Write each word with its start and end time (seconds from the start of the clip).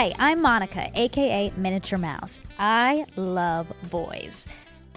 Hi, 0.00 0.14
I'm 0.18 0.40
Monica, 0.40 0.90
aka 0.94 1.52
Miniature 1.58 1.98
Mouse. 1.98 2.40
I 2.58 3.04
love 3.16 3.70
boys, 3.90 4.46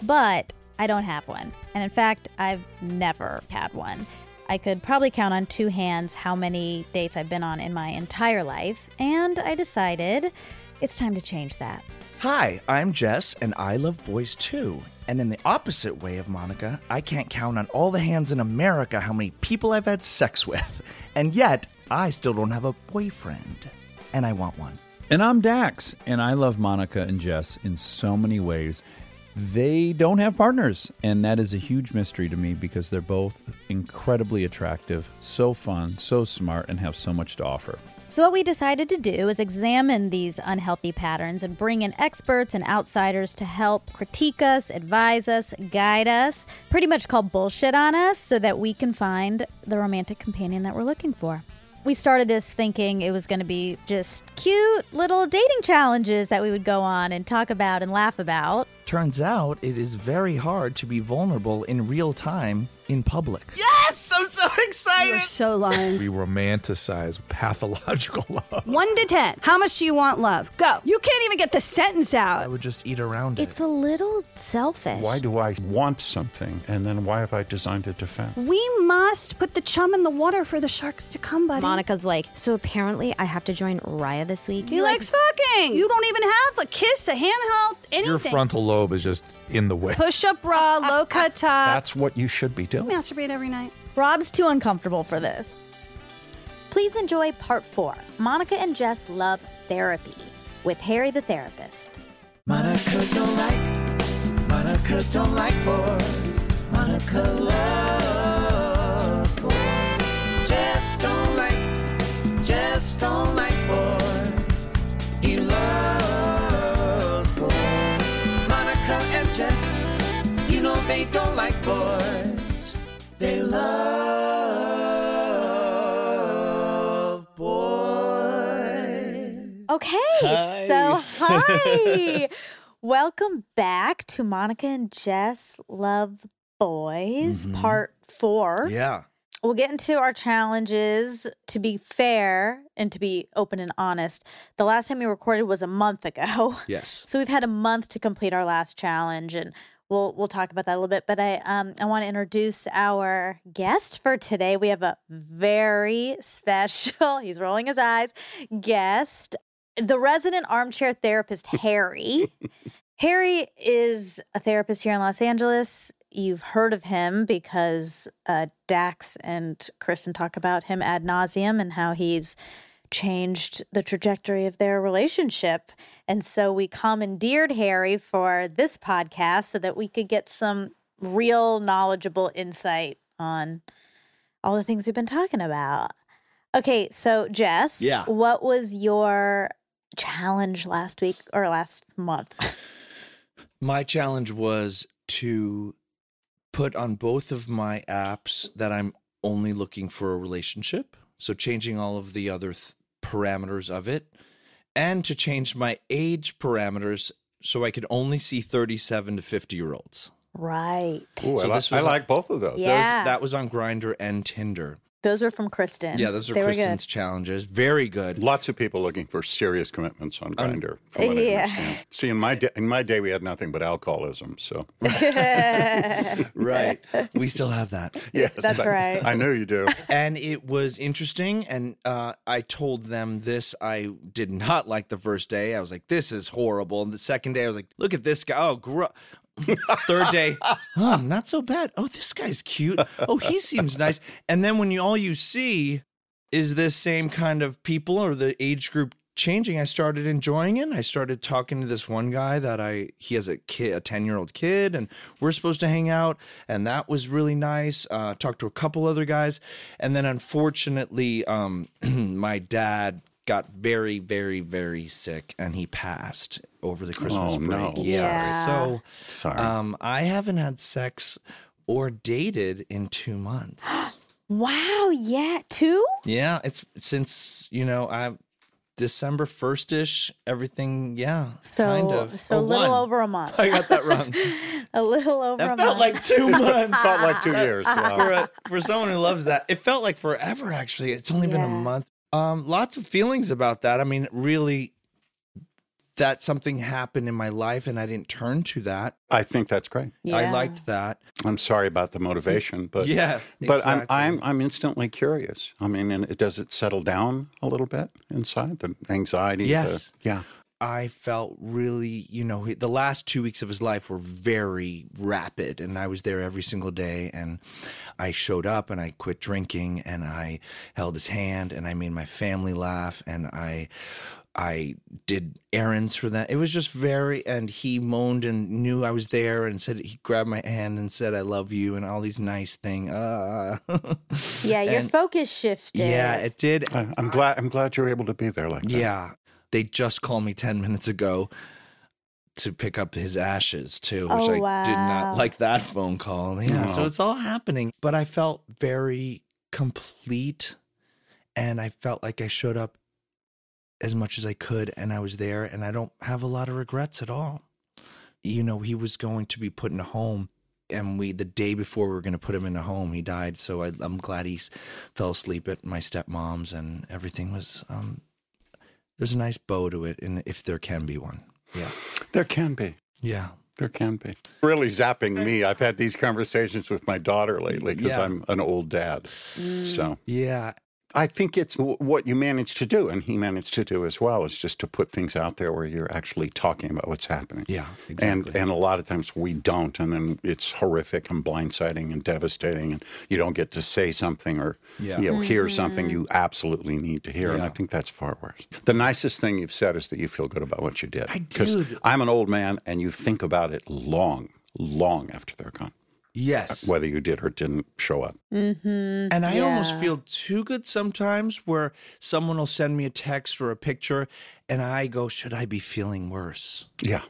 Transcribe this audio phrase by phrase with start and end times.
[0.03, 1.51] but I don't have one.
[1.73, 4.07] And in fact, I've never had one.
[4.47, 7.89] I could probably count on two hands how many dates I've been on in my
[7.89, 10.31] entire life, and I decided
[10.79, 11.83] it's time to change that.
[12.19, 14.81] Hi, I'm Jess, and I love boys too.
[15.09, 18.39] And in the opposite way of Monica, I can't count on all the hands in
[18.39, 20.81] America how many people I've had sex with.
[21.13, 23.69] And yet, I still don't have a boyfriend.
[24.13, 24.79] And I want one.
[25.13, 28.81] And I'm Dax, and I love Monica and Jess in so many ways.
[29.35, 33.43] They don't have partners, and that is a huge mystery to me because they're both
[33.69, 37.77] incredibly attractive, so fun, so smart, and have so much to offer.
[38.09, 42.55] So, what we decided to do is examine these unhealthy patterns and bring in experts
[42.55, 47.93] and outsiders to help critique us, advise us, guide us, pretty much call bullshit on
[47.93, 51.43] us so that we can find the romantic companion that we're looking for.
[51.85, 56.41] We started this thinking it was going to be just cute little dating challenges that
[56.41, 58.69] we would go on and talk about and laugh about.
[58.85, 63.43] Turns out it is very hard to be vulnerable in real time in public.
[63.55, 64.11] Yes!
[64.15, 65.09] I'm so excited!
[65.09, 65.99] You're so lying.
[65.99, 68.65] We romanticize pathological love.
[68.65, 69.35] One to ten.
[69.41, 70.55] How much do you want love?
[70.57, 70.79] Go.
[70.83, 72.41] You can't even get the sentence out.
[72.41, 72.51] I out.
[72.51, 73.43] would just eat around it.
[73.43, 75.01] It's a little selfish.
[75.01, 78.31] Why do I want something and then why have I designed it to fail?
[78.35, 81.61] We must put the chum in the water for the sharks to come, buddy.
[81.61, 84.69] Monica's like, so apparently I have to join Raya this week.
[84.69, 85.75] He likes fucking.
[85.75, 88.05] You don't even have a kiss, a handheld, anything.
[88.09, 89.93] Your frontal lobe is just in the way.
[89.95, 91.73] Push up bra, low cut top.
[91.73, 92.82] That's what you should be doing.
[92.83, 93.71] Masturbate every night.
[93.95, 95.55] Rob's too uncomfortable for this.
[96.69, 100.15] Please enjoy part four Monica and Jess Love Therapy
[100.63, 101.91] with Harry the Therapist.
[102.47, 103.59] Monica don't like,
[104.49, 106.41] Monica don't like boys.
[106.71, 110.49] Monica loves boys.
[110.49, 111.59] Jess don't like,
[112.43, 114.33] Jess don't like boys.
[115.21, 118.15] He loves boys.
[118.49, 119.79] Monica and Jess,
[120.51, 122.22] you know they don't like boys.
[123.23, 123.63] They love
[127.37, 129.39] boys.
[129.69, 132.27] Okay, so hi.
[132.81, 136.25] Welcome back to Monica and Jess Love
[136.59, 137.61] Boys, Mhm.
[137.61, 138.67] part four.
[138.69, 139.03] Yeah.
[139.41, 141.25] We'll get into our challenges.
[141.47, 144.25] To be fair and to be open and honest,
[144.57, 146.57] the last time we recorded was a month ago.
[146.67, 147.05] Yes.
[147.07, 149.53] So we've had a month to complete our last challenge, and
[149.93, 151.05] we'll we'll talk about that a little bit.
[151.07, 154.57] But I um I want to introduce our guest for today.
[154.57, 157.19] We have a very special.
[157.23, 158.13] He's rolling his eyes.
[158.59, 159.35] Guest,
[159.77, 162.33] the resident armchair therapist Harry.
[162.97, 165.91] Harry is a therapist here in Los Angeles.
[166.09, 171.73] You've heard of him because uh, Dax and Kristen talk about him ad nauseum and
[171.73, 172.35] how he's
[172.93, 175.71] changed the trajectory of their relationship.
[176.07, 180.69] And so we commandeered Harry for this podcast so that we could get some
[181.01, 183.61] real knowledgeable insight on
[184.43, 185.91] all the things we've been talking about.
[186.55, 188.05] Okay, so Jess, Yeah.
[188.05, 189.49] what was your
[189.97, 192.33] challenge last week or last month?
[193.61, 195.75] My challenge was to
[196.51, 198.93] put on both of my apps that I'm
[199.23, 200.95] only looking for a relationship.
[201.17, 202.73] So changing all of the other th-
[203.13, 204.07] parameters of it
[204.75, 209.73] and to change my age parameters so I could only see 37 to 50 year
[209.73, 210.11] olds.
[210.33, 211.01] Right.
[211.25, 212.57] Ooh, So I, this li- I was a- like both of those.
[212.59, 212.75] Yeah.
[213.01, 214.79] Those, that was on Grindr and Tinder.
[215.03, 215.97] Those were from Kristen.
[215.99, 217.43] Yeah, those are They Kristen's challenges.
[217.43, 218.23] Very good.
[218.23, 220.77] Lots of people looking for serious commitments on Um, Grindr.
[220.87, 221.75] from what I yeah.
[221.91, 224.37] See, in my day, in my day, we had nothing but alcoholism.
[224.39, 224.65] So.
[226.35, 226.79] Right.
[227.13, 227.95] We still have that.
[228.13, 229.05] yes, That's I- right.
[229.05, 229.67] I know you do.
[229.89, 234.97] and it was interesting and uh, i told them this i did not like the
[234.97, 237.67] first day i was like this is horrible and the second day i was like
[237.77, 238.91] look at this guy oh gro-.
[239.41, 240.37] Third day.
[240.77, 241.71] Not so bad.
[241.77, 242.79] Oh this guy's cute.
[242.99, 243.99] Oh he seems nice.
[244.29, 245.83] And then when you all you see
[246.31, 250.69] is this same kind of people or the age group changing i started enjoying it.
[250.69, 254.05] I started talking to this one guy that i he has a kid a 10
[254.05, 254.87] year old kid and
[255.19, 257.85] we're supposed to hang out and that was really nice.
[257.91, 259.39] Uh talked to a couple other guys.
[259.79, 266.85] And then unfortunately um my dad got very very very sick and he passed over
[266.85, 267.83] the christmas Oh, break no.
[267.83, 268.01] yeah.
[268.19, 268.45] Yeah.
[268.45, 269.37] so Sorry.
[269.37, 271.17] um i haven't had sex
[271.67, 273.65] or dated in two months
[274.29, 274.89] wow.
[274.93, 275.39] Yeah.
[275.49, 275.85] Two?
[276.05, 278.13] yeah it's since you know i
[278.75, 282.83] december 1st-ish everything yeah So, kind of so a Oh, little one.
[282.83, 283.39] over a month.
[283.39, 284.13] i got that wrong
[284.73, 285.93] a little over that a felt month.
[285.93, 287.65] like two months Felt like two years.
[287.71, 291.41] for, a, for someone who loves that it felt like forever actually it's only been
[291.41, 294.73] a month um lots of feelings about that i mean really
[295.97, 298.95] that something happened in my life and I didn't turn to that.
[299.11, 299.91] I think that's great.
[300.11, 300.99] I liked that.
[301.23, 303.85] I'm sorry about the motivation, but Yes, but exactly.
[303.89, 305.53] I'm I'm I'm instantly curious.
[305.59, 309.43] I mean, and it, does it settle down a little bit inside the anxiety?
[309.43, 309.91] the- Yes.
[310.01, 310.23] yeah.
[310.63, 315.59] I felt really, you know, the last two weeks of his life were very rapid,
[315.59, 317.11] and I was there every single day.
[317.13, 317.39] And
[317.99, 320.39] I showed up, and I quit drinking, and I
[320.75, 323.67] held his hand, and I made my family laugh, and I,
[324.35, 324.75] I
[325.05, 326.25] did errands for them.
[326.29, 329.99] It was just very, and he moaned and knew I was there, and said he
[330.01, 332.89] grabbed my hand and said, "I love you," and all these nice things.
[332.89, 333.57] Uh,
[334.43, 335.77] Yeah, your And- focus shifted.
[335.79, 336.73] yeah, it did.
[336.73, 338.71] I, I'm glad I'm glad you're able to be there like that.
[338.71, 339.11] Yeah.
[339.53, 341.29] They just called me 10 minutes ago
[342.37, 346.41] to pick up his ashes too, which Oh, I did not like that phone call.
[346.41, 346.65] Yeah.
[346.65, 346.85] So Oh.
[346.85, 347.71] it's all happening.
[347.79, 349.21] But I felt very
[349.51, 350.55] complete
[351.35, 352.79] and I felt like I showed up
[353.79, 356.49] as much as I could and I was there and I don't have a lot
[356.49, 357.43] of regrets at all.
[358.23, 360.29] You know, he was going to be put in a home
[360.71, 363.01] and we the day before we were going to put him in a home he
[363.01, 364.39] died so I, i'm glad he
[364.95, 367.99] fell asleep at my stepmom's and everything was um
[368.97, 371.23] there's a nice bow to it and if there can be one
[371.55, 371.69] yeah
[372.13, 372.75] There can be.
[373.01, 374.15] yeah There can be.
[374.41, 375.43] Really zapping me.
[375.43, 378.03] I've had these conversations with my daughter lately because Yeah.
[378.05, 379.03] I'm an old dad.
[379.03, 379.65] Mm.
[379.75, 380.53] So yeah
[380.95, 383.99] I think it's w- what you managed to do, and he managed to do as
[383.99, 387.45] well, is just to put things out there where you're actually talking about what's happening.
[387.47, 391.09] yeah And exactly and and a lot of times we don't, and then it's horrific
[391.09, 394.99] and blindsiding and devastating, and you don't get to say something or Yeah.
[394.99, 396.01] you know hear something mm-hmm.
[396.01, 398.43] you absolutely need to hear, and I think that's far worse.
[398.65, 401.05] The nicest thing you've said is that you feel good about what you did.
[401.09, 401.77] I 'Cause did.
[401.83, 404.29] I'm an old man, and you think about it long,
[404.59, 405.71] long after they're gone,
[406.13, 408.15] yes whether you did or didn't show up.
[408.31, 408.67] Mm-hmm.
[409.11, 413.51] And I almost feel too good sometimes where someone will send me a text or
[413.51, 414.07] a picture
[414.47, 416.69] and I go, should I be feeling worse?
[416.81, 417.01] Yeah.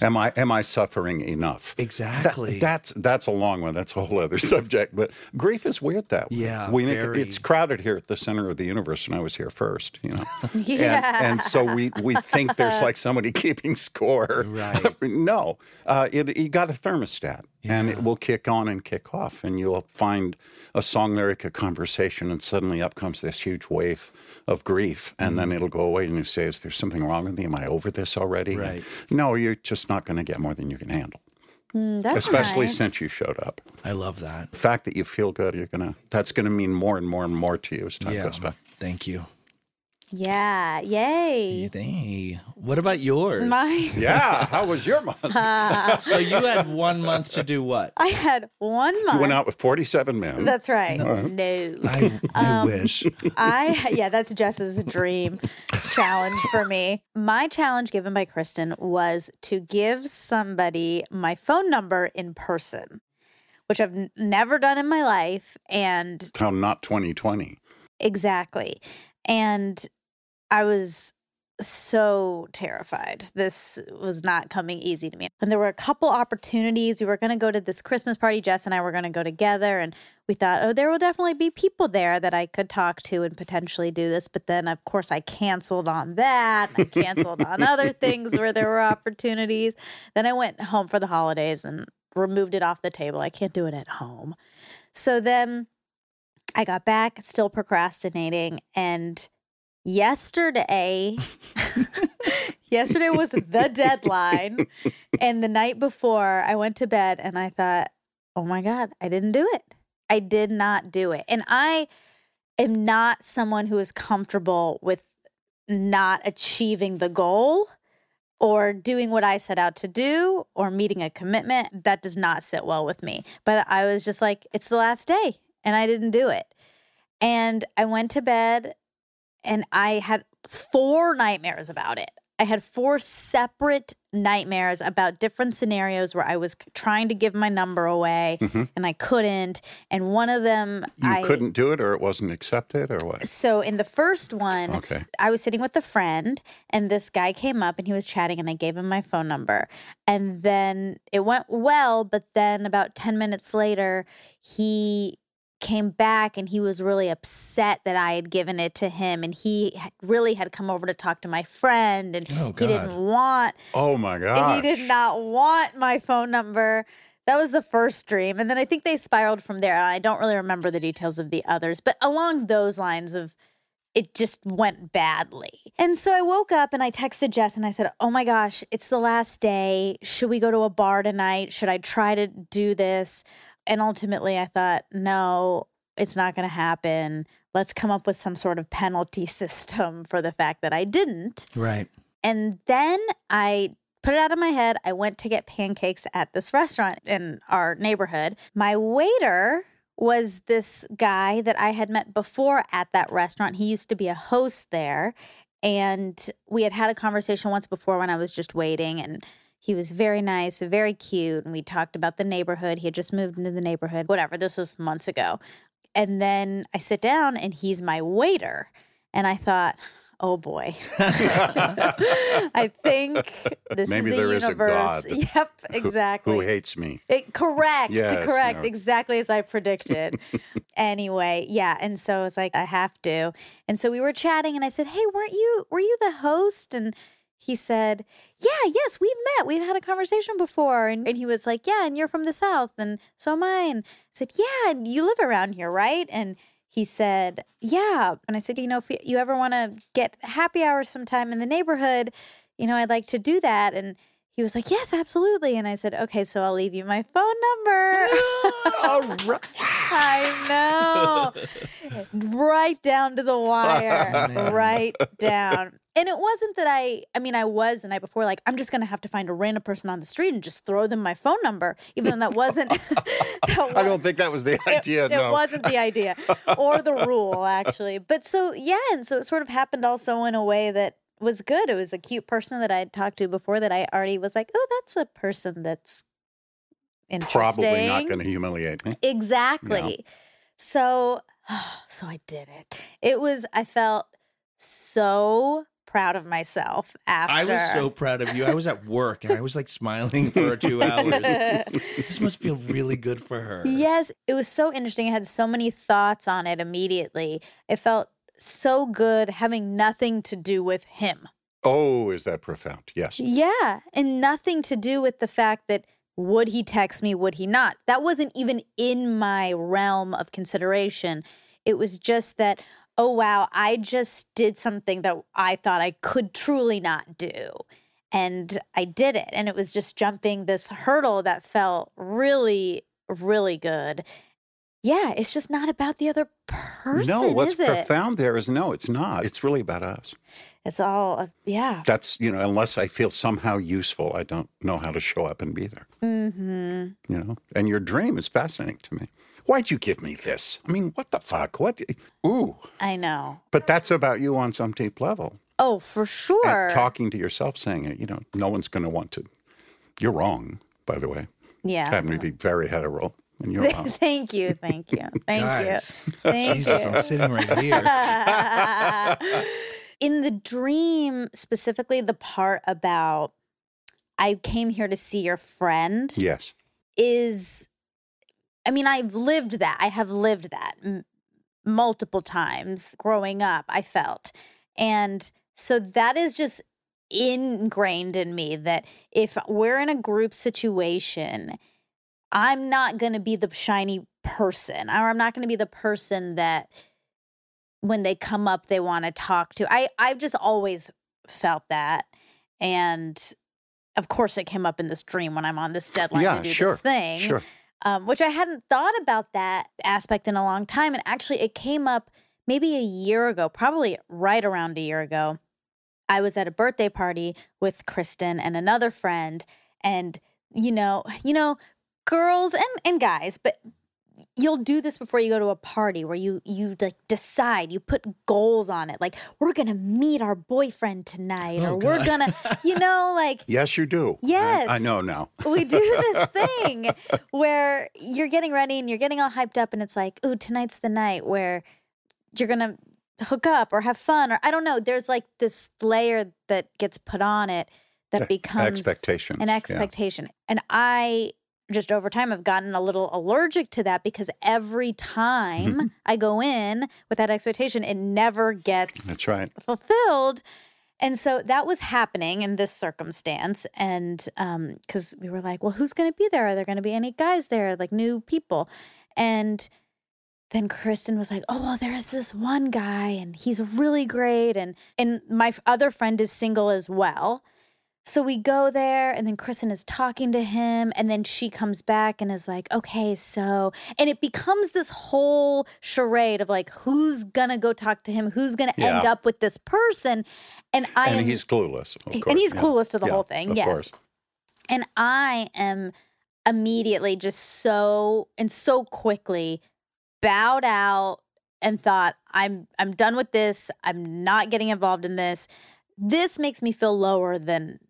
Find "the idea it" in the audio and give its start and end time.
274.44-275.10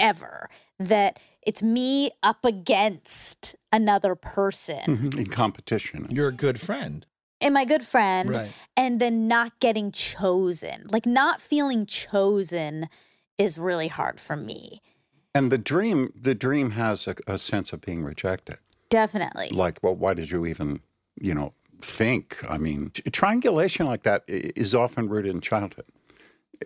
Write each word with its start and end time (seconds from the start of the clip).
ever 0.00 0.48
that 0.78 1.18
it's 1.42 1.62
me 1.62 2.10
up 2.22 2.44
against 2.44 3.54
another 3.72 4.14
person 4.14 4.80
Mhm, 4.86 5.16
In 5.18 5.26
competition. 5.26 6.06
You're 6.10 6.28
a 6.28 6.32
good 6.32 6.60
friend. 6.60 7.06
and 7.40 7.54
my 7.54 7.64
good 7.64 7.84
friend 7.84 8.28
Right. 8.30 8.50
and 8.76 9.00
then 9.00 9.28
not 9.28 9.58
getting 9.60 9.92
chosen. 9.92 10.86
Like 10.90 11.06
not 11.06 11.40
feeling 11.40 11.86
chosen 11.86 12.88
is 13.38 13.56
really 13.58 13.88
hard 13.88 14.20
for 14.20 14.36
me. 14.36 14.82
And 15.34 15.50
the 15.52 15.58
dream, 15.58 16.12
the 16.14 16.34
dream 16.34 16.70
has 16.72 17.06
a, 17.06 17.14
a 17.26 17.38
sense 17.38 17.72
of 17.72 17.80
being 17.80 18.02
rejected. 18.02 18.58
Definitely. 18.90 19.50
Like, 19.52 19.78
well, 19.82 19.94
why 19.94 20.12
did 20.14 20.30
you 20.30 20.44
even, 20.46 20.80
you 21.20 21.32
know, 21.34 21.54
think? 21.80 22.36
I 22.48 22.58
mean, 22.58 22.90
triangulation 23.12 23.86
like 23.86 24.02
that 24.02 24.24
is 24.26 24.74
often 24.74 25.08
rooted 25.08 25.32
in 25.34 25.40
childhood, 25.40 25.86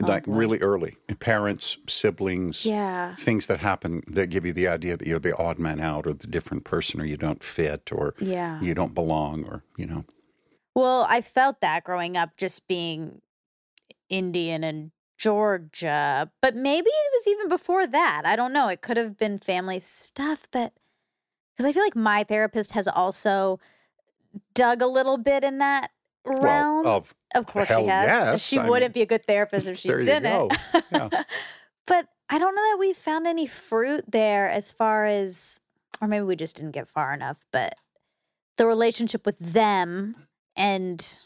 Oh, 0.02 0.06
like 0.06 0.24
really 0.26 0.58
early. 0.58 0.96
Parents, 1.20 1.76
siblings, 1.86 2.66
Yeah. 2.66 3.14
things 3.16 3.46
that 3.46 3.60
happen 3.60 4.02
that 4.08 4.28
give 4.28 4.44
you 4.44 4.52
the 4.52 4.66
idea 4.66 4.96
that 4.96 5.06
you're 5.06 5.20
the 5.20 5.36
odd 5.36 5.58
man 5.58 5.78
out 5.80 6.06
or 6.06 6.12
the 6.14 6.26
different 6.26 6.64
person 6.64 7.00
or 7.00 7.04
you 7.04 7.16
don't 7.16 7.44
fit 7.44 7.92
or 7.92 8.14
Yeah. 8.18 8.60
you 8.60 8.74
don't 8.74 8.92
belong 8.94 9.44
or, 9.44 9.62
you 9.76 9.86
know. 9.86 10.04
Well, 10.74 11.06
I 11.08 11.20
felt 11.20 11.60
that 11.60 11.84
growing 11.84 12.16
up 12.16 12.36
just 12.36 12.66
being 12.66 13.22
Indian 14.08 14.64
and 14.64 14.90
Georgia, 15.16 16.30
but 16.42 16.56
maybe 16.56 16.88
it 16.90 17.12
was 17.12 17.28
even 17.28 17.48
before 17.48 17.86
that. 17.86 18.22
I 18.24 18.34
don't 18.34 18.52
know. 18.52 18.66
It 18.68 18.82
could 18.82 18.96
have 18.96 19.16
been 19.16 19.38
family 19.38 19.78
stuff, 19.78 20.48
but 20.50 20.72
because 21.52 21.66
I 21.66 21.72
feel 21.72 21.84
like 21.84 21.94
my 21.94 22.24
therapist 22.24 22.72
has 22.72 22.88
also 22.88 23.60
dug 24.54 24.82
a 24.82 24.88
little 24.88 25.18
bit 25.18 25.44
in 25.44 25.58
that 25.58 25.92
realm. 26.24 26.82
Well, 26.84 26.96
of 26.96 27.14
of 27.34 27.46
course 27.46 27.68
hell 27.68 27.82
she 27.84 27.88
has. 27.88 28.06
yes, 28.06 28.46
she 28.46 28.58
I 28.58 28.68
wouldn't 28.68 28.94
mean, 28.94 29.00
be 29.00 29.02
a 29.02 29.06
good 29.06 29.26
therapist 29.26 29.68
if 29.68 29.78
she 29.78 29.88
there 29.88 30.04
didn't. 30.04 30.22
go. 30.24 30.50
Yeah. 30.92 31.08
but 31.86 32.08
I 32.28 32.38
don't 32.38 32.54
know 32.54 32.62
that 32.72 32.76
we 32.78 32.92
found 32.92 33.26
any 33.26 33.46
fruit 33.46 34.04
there 34.10 34.50
as 34.50 34.70
far 34.70 35.04
as, 35.06 35.60
or 36.00 36.08
maybe 36.08 36.24
we 36.24 36.36
just 36.36 36.56
didn't 36.56 36.72
get 36.72 36.88
far 36.88 37.12
enough, 37.12 37.44
but 37.52 37.74
the 38.56 38.66
relationship 38.66 39.26
with 39.26 39.38
them 39.38 40.14
and 40.56 41.18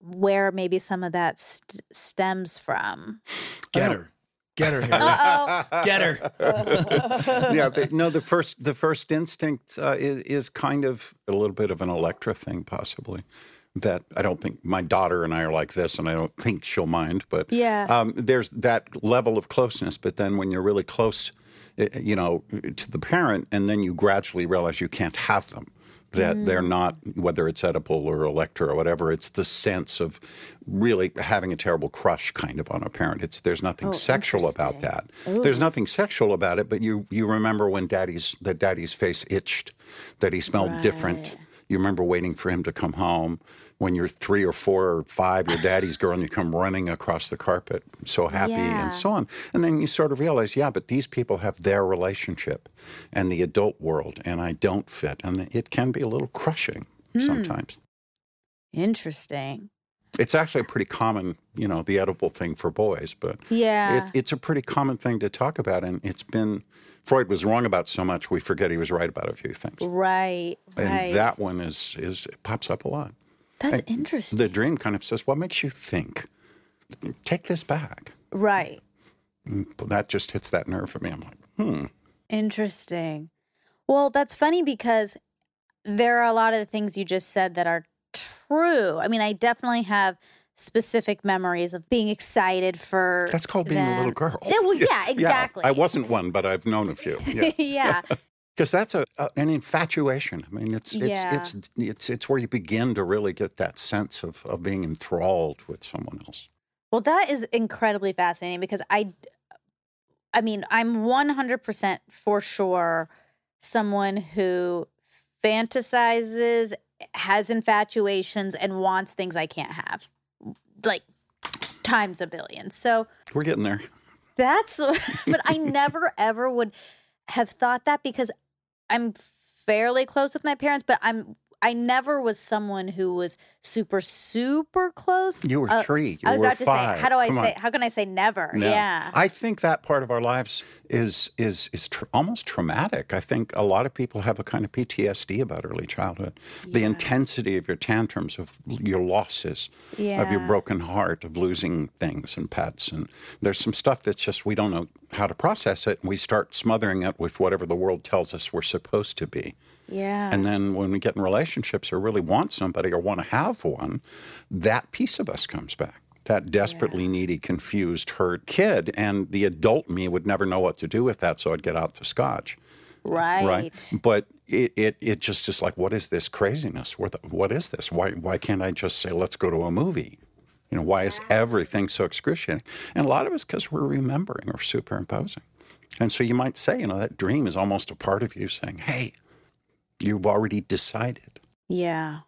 where 0.00 0.52
maybe 0.52 0.78
some 0.78 1.02
of 1.02 1.12
that 1.12 1.40
st- 1.40 1.80
stems 1.92 2.58
from. 2.58 3.20
Get 3.72 3.92
her. 3.92 4.12
Get 4.56 4.72
her, 4.74 4.80
Harry. 4.82 4.92
Uh-oh. 4.92 5.84
Get 5.84 6.00
her. 6.02 7.52
yeah, 7.54 7.68
they, 7.70 7.88
no. 7.90 8.10
The 8.10 8.20
first, 8.20 8.62
the 8.62 8.74
first 8.74 9.10
instinct 9.10 9.78
uh, 9.78 9.96
is, 9.98 10.18
is 10.18 10.48
kind 10.50 10.84
of 10.84 11.14
a 11.28 11.32
little 11.32 11.54
bit 11.54 11.70
of 11.70 11.80
an 11.80 11.88
Electra 11.88 12.34
thing, 12.34 12.64
possibly. 12.64 13.22
That 13.82 14.02
I 14.16 14.22
don't 14.22 14.40
think 14.40 14.64
my 14.64 14.82
daughter 14.82 15.24
and 15.24 15.32
I 15.34 15.42
are 15.42 15.52
like 15.52 15.74
this, 15.74 15.98
and 15.98 16.08
I 16.08 16.12
don't 16.14 16.34
think 16.44 16.64
she'll 16.64 16.86
mind. 16.86 17.24
But 17.28 17.52
Yeah. 17.52 17.86
um, 17.88 18.12
there's 18.16 18.50
that 18.50 19.02
level 19.04 19.38
of 19.38 19.48
closeness. 19.48 19.96
But 19.98 20.16
then 20.16 20.36
when 20.36 20.50
you're 20.50 20.62
really 20.62 20.82
close, 20.84 21.32
eh, 21.78 21.88
you 22.00 22.16
know, 22.16 22.42
to 22.76 22.90
the 22.90 22.98
parent, 22.98 23.48
and 23.52 23.68
then 23.68 23.82
you 23.82 23.94
gradually 23.94 24.46
realize 24.46 24.80
you 24.80 24.88
can't 24.88 25.16
have 25.16 25.48
them. 25.50 25.66
That 26.12 26.44
they're 26.44 26.60
not, 26.60 26.96
whether 27.14 27.46
it's 27.46 27.62
Oedipal 27.62 28.04
or 28.04 28.24
Electra 28.24 28.66
or 28.66 28.74
whatever, 28.74 29.12
it's 29.12 29.30
the 29.30 29.44
sense 29.44 30.00
of 30.00 30.18
really 30.66 31.12
having 31.18 31.52
a 31.52 31.56
terrible 31.56 31.88
crush 31.88 32.32
kind 32.32 32.58
of 32.58 32.68
on 32.72 32.82
a 32.82 32.90
parent. 32.90 33.22
It's 33.22 33.40
there's 33.42 33.62
nothing 33.62 33.90
Oh, 33.90 33.92
sexual 33.92 34.48
about 34.48 34.80
that. 34.80 35.04
There's 35.24 35.60
nothing 35.60 35.86
sexual 35.86 36.32
about 36.32 36.58
it, 36.58 36.68
but 36.68 36.82
you 36.82 37.06
you 37.10 37.28
remember 37.28 37.68
when 37.70 37.86
daddy's 37.86 38.34
that 38.42 38.58
daddy's 38.58 38.92
face 38.92 39.24
itched, 39.30 39.72
that 40.18 40.32
he 40.32 40.40
smelled 40.40 40.80
different. 40.80 41.36
You 41.68 41.78
remember 41.78 42.02
waiting 42.02 42.34
for 42.34 42.50
him 42.50 42.64
to 42.64 42.72
come 42.72 42.94
home. 42.94 43.38
When 43.80 43.94
you're 43.94 44.08
three 44.08 44.44
or 44.44 44.52
four 44.52 44.92
or 44.98 45.02
five, 45.04 45.48
your 45.48 45.56
daddy's 45.56 45.96
girl, 45.96 46.12
and 46.12 46.20
you 46.22 46.28
come 46.28 46.54
running 46.54 46.90
across 46.90 47.30
the 47.30 47.38
carpet, 47.38 47.82
so 48.04 48.28
happy 48.28 48.52
Yeah. 48.52 48.82
and 48.82 48.92
so 48.92 49.08
on. 49.08 49.26
And 49.54 49.64
then 49.64 49.80
you 49.80 49.86
sort 49.86 50.12
of 50.12 50.20
realize, 50.20 50.54
yeah, 50.54 50.68
but 50.68 50.88
these 50.88 51.06
people 51.06 51.38
have 51.38 51.62
their 51.62 51.82
relationship 51.86 52.68
and 53.10 53.32
the 53.32 53.40
adult 53.40 53.80
world, 53.80 54.20
and 54.22 54.38
I 54.42 54.52
don't 54.52 54.90
fit. 54.90 55.22
And 55.24 55.48
it 55.54 55.70
can 55.70 55.92
be 55.92 56.02
a 56.02 56.08
little 56.08 56.28
crushing 56.28 56.84
Hmm. 57.14 57.20
sometimes. 57.20 57.78
Interesting. 58.74 59.70
It's 60.18 60.34
actually 60.34 60.60
a 60.60 60.64
pretty 60.64 60.84
common, 60.84 61.38
you 61.54 61.66
know, 61.66 61.80
the 61.82 61.96
Oedipal 61.96 62.30
thing 62.30 62.54
for 62.56 62.70
boys, 62.70 63.14
but 63.18 63.38
Yeah. 63.48 63.96
it, 63.96 64.10
it's 64.12 64.30
a 64.30 64.36
pretty 64.36 64.60
common 64.60 64.98
thing 64.98 65.20
to 65.20 65.30
talk 65.30 65.58
about. 65.58 65.84
And 65.84 66.00
it's 66.04 66.22
been, 66.22 66.64
Freud 67.04 67.30
was 67.30 67.46
wrong 67.46 67.64
about 67.64 67.88
so 67.88 68.04
much, 68.04 68.30
we 68.30 68.40
forget 68.40 68.70
he 68.70 68.76
was 68.76 68.90
right 68.90 69.08
about 69.08 69.30
a 69.30 69.34
few 69.34 69.54
things. 69.54 69.78
right. 69.80 70.56
And 70.76 70.90
Right. 70.90 71.12
that 71.14 71.38
one 71.38 71.62
is, 71.62 71.96
is 71.98 72.26
it 72.26 72.42
pops 72.42 72.68
up 72.68 72.84
a 72.84 72.88
lot. 72.88 73.14
That's 73.60 73.74
and 73.74 73.88
interesting. 73.88 74.38
The 74.38 74.48
dream 74.48 74.76
kind 74.76 74.96
of 74.96 75.04
says, 75.04 75.26
what 75.26 75.38
makes 75.38 75.62
you 75.62 75.70
think? 75.70 76.26
Take 77.24 77.44
this 77.46 77.62
back. 77.62 78.12
right. 78.32 78.80
But 79.76 79.88
that 79.88 80.08
just 80.08 80.32
hits 80.32 80.50
that 80.50 80.68
nerve 80.68 80.90
for 80.90 80.98
me. 81.00 81.10
I'm 81.10 81.20
like, 81.20 81.38
hmm. 81.56 81.86
Interesting. 82.28 83.30
Well, 83.88 84.10
that's 84.10 84.34
funny 84.34 84.62
because 84.62 85.16
there 85.84 86.18
are 86.18 86.26
a 86.26 86.32
lot 86.32 86.52
of 86.52 86.60
the 86.60 86.66
things 86.66 86.96
you 86.96 87.04
just 87.04 87.30
said 87.30 87.54
that 87.54 87.66
are 87.66 87.84
true. 88.12 88.98
I 88.98 89.08
mean, 89.08 89.20
I 89.20 89.32
definitely 89.32 89.82
have 89.82 90.18
specific 90.56 91.24
memories 91.24 91.74
of 91.74 91.88
being 91.88 92.08
excited 92.08 92.78
for 92.78 93.26
That's 93.32 93.46
called 93.46 93.68
being 93.68 93.80
a 93.80 93.96
little 93.96 94.12
girl. 94.12 94.38
Yeah, 94.46 94.60
well, 94.60 94.74
yeah, 94.74 95.08
exactly. 95.08 95.64
I 95.64 95.70
wasn't 95.70 96.08
one, 96.08 96.30
but 96.30 96.44
I've 96.44 96.66
known 96.66 96.90
a 96.90 96.94
few. 96.94 97.18
Yeah. 97.26 97.50
yeah. 97.58 98.02
Because 98.60 98.72
that's 98.72 98.94
a, 98.94 99.06
a 99.16 99.30
an 99.36 99.48
infatuation. 99.48 100.44
I 100.46 100.54
mean, 100.54 100.74
it's 100.74 100.92
it's 100.92 101.24
Yeah. 101.24 101.34
it's 101.34 101.56
it's 101.78 102.10
it's 102.10 102.28
where 102.28 102.38
you 102.38 102.46
begin 102.46 102.92
to 102.92 103.02
really 103.02 103.32
get 103.32 103.56
that 103.56 103.78
sense 103.78 104.22
of 104.22 104.44
of 104.44 104.62
being 104.62 104.84
enthralled 104.84 105.62
with 105.66 105.82
someone 105.82 106.20
else. 106.26 106.46
Well, 106.92 107.00
that 107.00 107.30
is 107.30 107.44
incredibly 107.44 108.12
fascinating 108.12 108.60
because 108.60 108.82
I, 108.90 109.14
I 110.34 110.42
mean, 110.42 110.66
I'm 110.70 110.98
100% 110.98 112.00
for 112.10 112.42
sure 112.42 113.08
someone 113.60 114.18
who 114.18 114.88
fantasizes, 115.42 116.74
has 117.14 117.48
infatuations, 117.48 118.54
and 118.54 118.78
wants 118.78 119.14
things 119.14 119.36
I 119.36 119.46
can't 119.46 119.72
have, 119.72 120.10
like 120.84 121.04
times 121.82 122.20
a 122.20 122.26
billion. 122.26 122.70
So 122.70 123.06
We're 123.32 123.44
getting 123.44 123.64
there. 123.64 123.80
that's, 124.36 124.76
but 125.26 125.40
I 125.46 125.56
never 125.56 126.12
ever 126.18 126.50
would 126.50 126.72
have 127.28 127.48
thought 127.48 127.86
that 127.86 128.02
because 128.02 128.30
I'm 128.90 129.14
fairly 129.66 130.04
close 130.04 130.34
with 130.34 130.44
my 130.44 130.54
parents, 130.54 130.84
but 130.86 130.98
I'm. 131.02 131.36
I 131.62 131.74
never 131.74 132.22
was 132.22 132.38
someone 132.40 132.88
who 132.88 133.14
was 133.14 133.36
super, 133.60 134.00
super 134.00 134.92
close. 134.92 135.44
You 135.44 135.60
were 135.60 135.70
Uh, 135.70 135.82
three. 135.82 136.12
You 136.22 136.28
I 136.28 136.30
was 136.30 136.40
were 136.40 136.46
about 136.46 136.56
to 136.56 136.64
five. 136.64 136.96
say, 136.96 137.02
how 137.02 137.08
do 137.10 137.16
I 137.16 137.26
Come 137.28 137.36
say? 137.36 137.52
on. 137.54 137.60
How 137.60 137.70
can 137.70 137.82
I 137.82 137.88
say 137.88 138.06
never? 138.06 138.50
No. 138.54 138.66
Yeah. 138.66 139.10
I 139.12 139.28
think 139.28 139.60
that 139.60 139.82
part 139.82 140.02
of 140.02 140.10
our 140.10 140.22
lives 140.22 140.64
is 140.88 141.30
is 141.36 141.68
is 141.74 141.86
tr- 141.86 142.06
almost 142.14 142.46
traumatic. 142.46 143.12
I 143.12 143.20
think 143.20 143.52
a 143.54 143.62
lot 143.62 143.84
of 143.84 143.92
people 143.92 144.22
have 144.22 144.38
a 144.38 144.42
kind 144.42 144.64
of 144.64 144.72
PTSD 144.72 145.42
about 145.42 145.66
early 145.66 145.86
childhood. 145.86 146.40
The 146.66 146.82
intensity 146.82 147.58
of 147.58 147.68
your 147.68 147.76
tantrums, 147.76 148.38
of 148.38 148.56
your 148.66 149.00
losses, 149.02 149.68
of 149.98 150.30
your 150.32 150.40
broken 150.46 150.80
heart, 150.80 151.24
of 151.24 151.36
losing 151.36 151.88
things 152.00 152.38
and 152.38 152.50
pets, 152.50 152.88
and 152.90 153.06
there's 153.42 153.58
some 153.58 153.74
stuff 153.74 154.02
that's 154.02 154.22
just 154.24 154.46
we 154.46 154.54
don't 154.54 154.70
know 154.70 154.88
how 155.12 155.26
to 155.26 155.34
process 155.34 155.86
it, 155.86 156.00
and 156.00 156.08
we 156.08 156.16
start 156.16 156.54
smothering 156.54 157.02
it 157.02 157.18
with 157.18 157.40
whatever 157.40 157.66
the 157.66 157.74
world 157.74 158.04
tells 158.04 158.32
us 158.32 158.52
we're 158.52 158.62
supposed 158.62 159.18
to 159.18 159.26
be. 159.26 159.54
yeah. 159.88 160.30
And 160.32 160.44
then 160.44 160.74
when 160.74 160.90
we 160.90 160.98
get 160.98 161.16
in 161.16 161.22
relationships 161.22 161.92
or 161.92 161.98
really 161.98 162.20
want 162.20 162.52
somebody 162.52 162.92
or 162.92 162.98
want 163.00 163.20
to 163.20 163.26
have 163.26 163.64
one, 163.64 164.00
that 164.50 164.90
piece 164.92 165.18
of 165.18 165.28
us 165.28 165.46
comes 165.46 165.74
back. 165.74 166.00
That 166.24 166.50
desperately 166.50 167.08
needy, 167.08 167.38
confused, 167.38 168.10
hurt 168.10 168.46
kid. 168.46 168.92
And 168.94 169.32
the 169.32 169.44
adult 169.44 169.88
me 169.88 170.06
would 170.06 170.26
never 170.26 170.46
know 170.46 170.60
what 170.60 170.76
to 170.78 170.86
do 170.86 171.02
with 171.02 171.18
that, 171.18 171.40
so 171.40 171.52
I'd 171.52 171.62
get 171.62 171.74
out 171.76 171.94
the 171.94 172.04
scotch. 172.04 172.56
right. 173.02 173.44
Right. 173.44 173.90
But 174.00 174.26
it, 174.46 174.72
it, 174.76 174.96
it 175.00 175.20
just 175.20 175.48
is 175.48 175.60
like, 175.62 175.76
what 175.76 175.92
is 175.92 176.08
this 176.10 176.28
craziness? 176.28 176.98
What, 176.98 177.16
what 177.28 177.50
is 177.50 177.70
this? 177.70 177.90
Why, 177.90 178.10
why 178.12 178.38
can't 178.38 178.62
I 178.62 178.70
just 178.70 178.98
say, 178.98 179.10
let's 179.10 179.36
go 179.36 179.50
to 179.50 179.62
a 179.62 179.70
movie? 179.70 180.18
You 180.70 180.76
know, 180.76 180.82
why 180.82 181.04
is 181.04 181.20
everything 181.28 181.88
so 181.88 182.04
excruciating? 182.04 182.62
And 182.94 183.04
a 183.04 183.08
lot 183.08 183.26
of 183.26 183.32
it's 183.32 183.44
because 183.44 183.72
we're 183.72 183.86
remembering 183.86 184.50
or 184.52 184.60
superimposing. 184.60 185.42
And 185.98 186.12
so 186.12 186.22
you 186.22 186.34
might 186.34 186.56
say, 186.56 186.78
you 186.80 186.86
know, 186.86 186.98
that 186.98 187.16
dream 187.16 187.46
is 187.46 187.56
almost 187.56 187.90
a 187.90 187.96
part 187.96 188.22
of 188.22 188.36
you 188.36 188.46
saying, 188.46 188.78
hey, 188.78 189.12
you've 190.00 190.26
already 190.26 190.60
decided. 190.60 191.40
Yeah. 191.68 192.20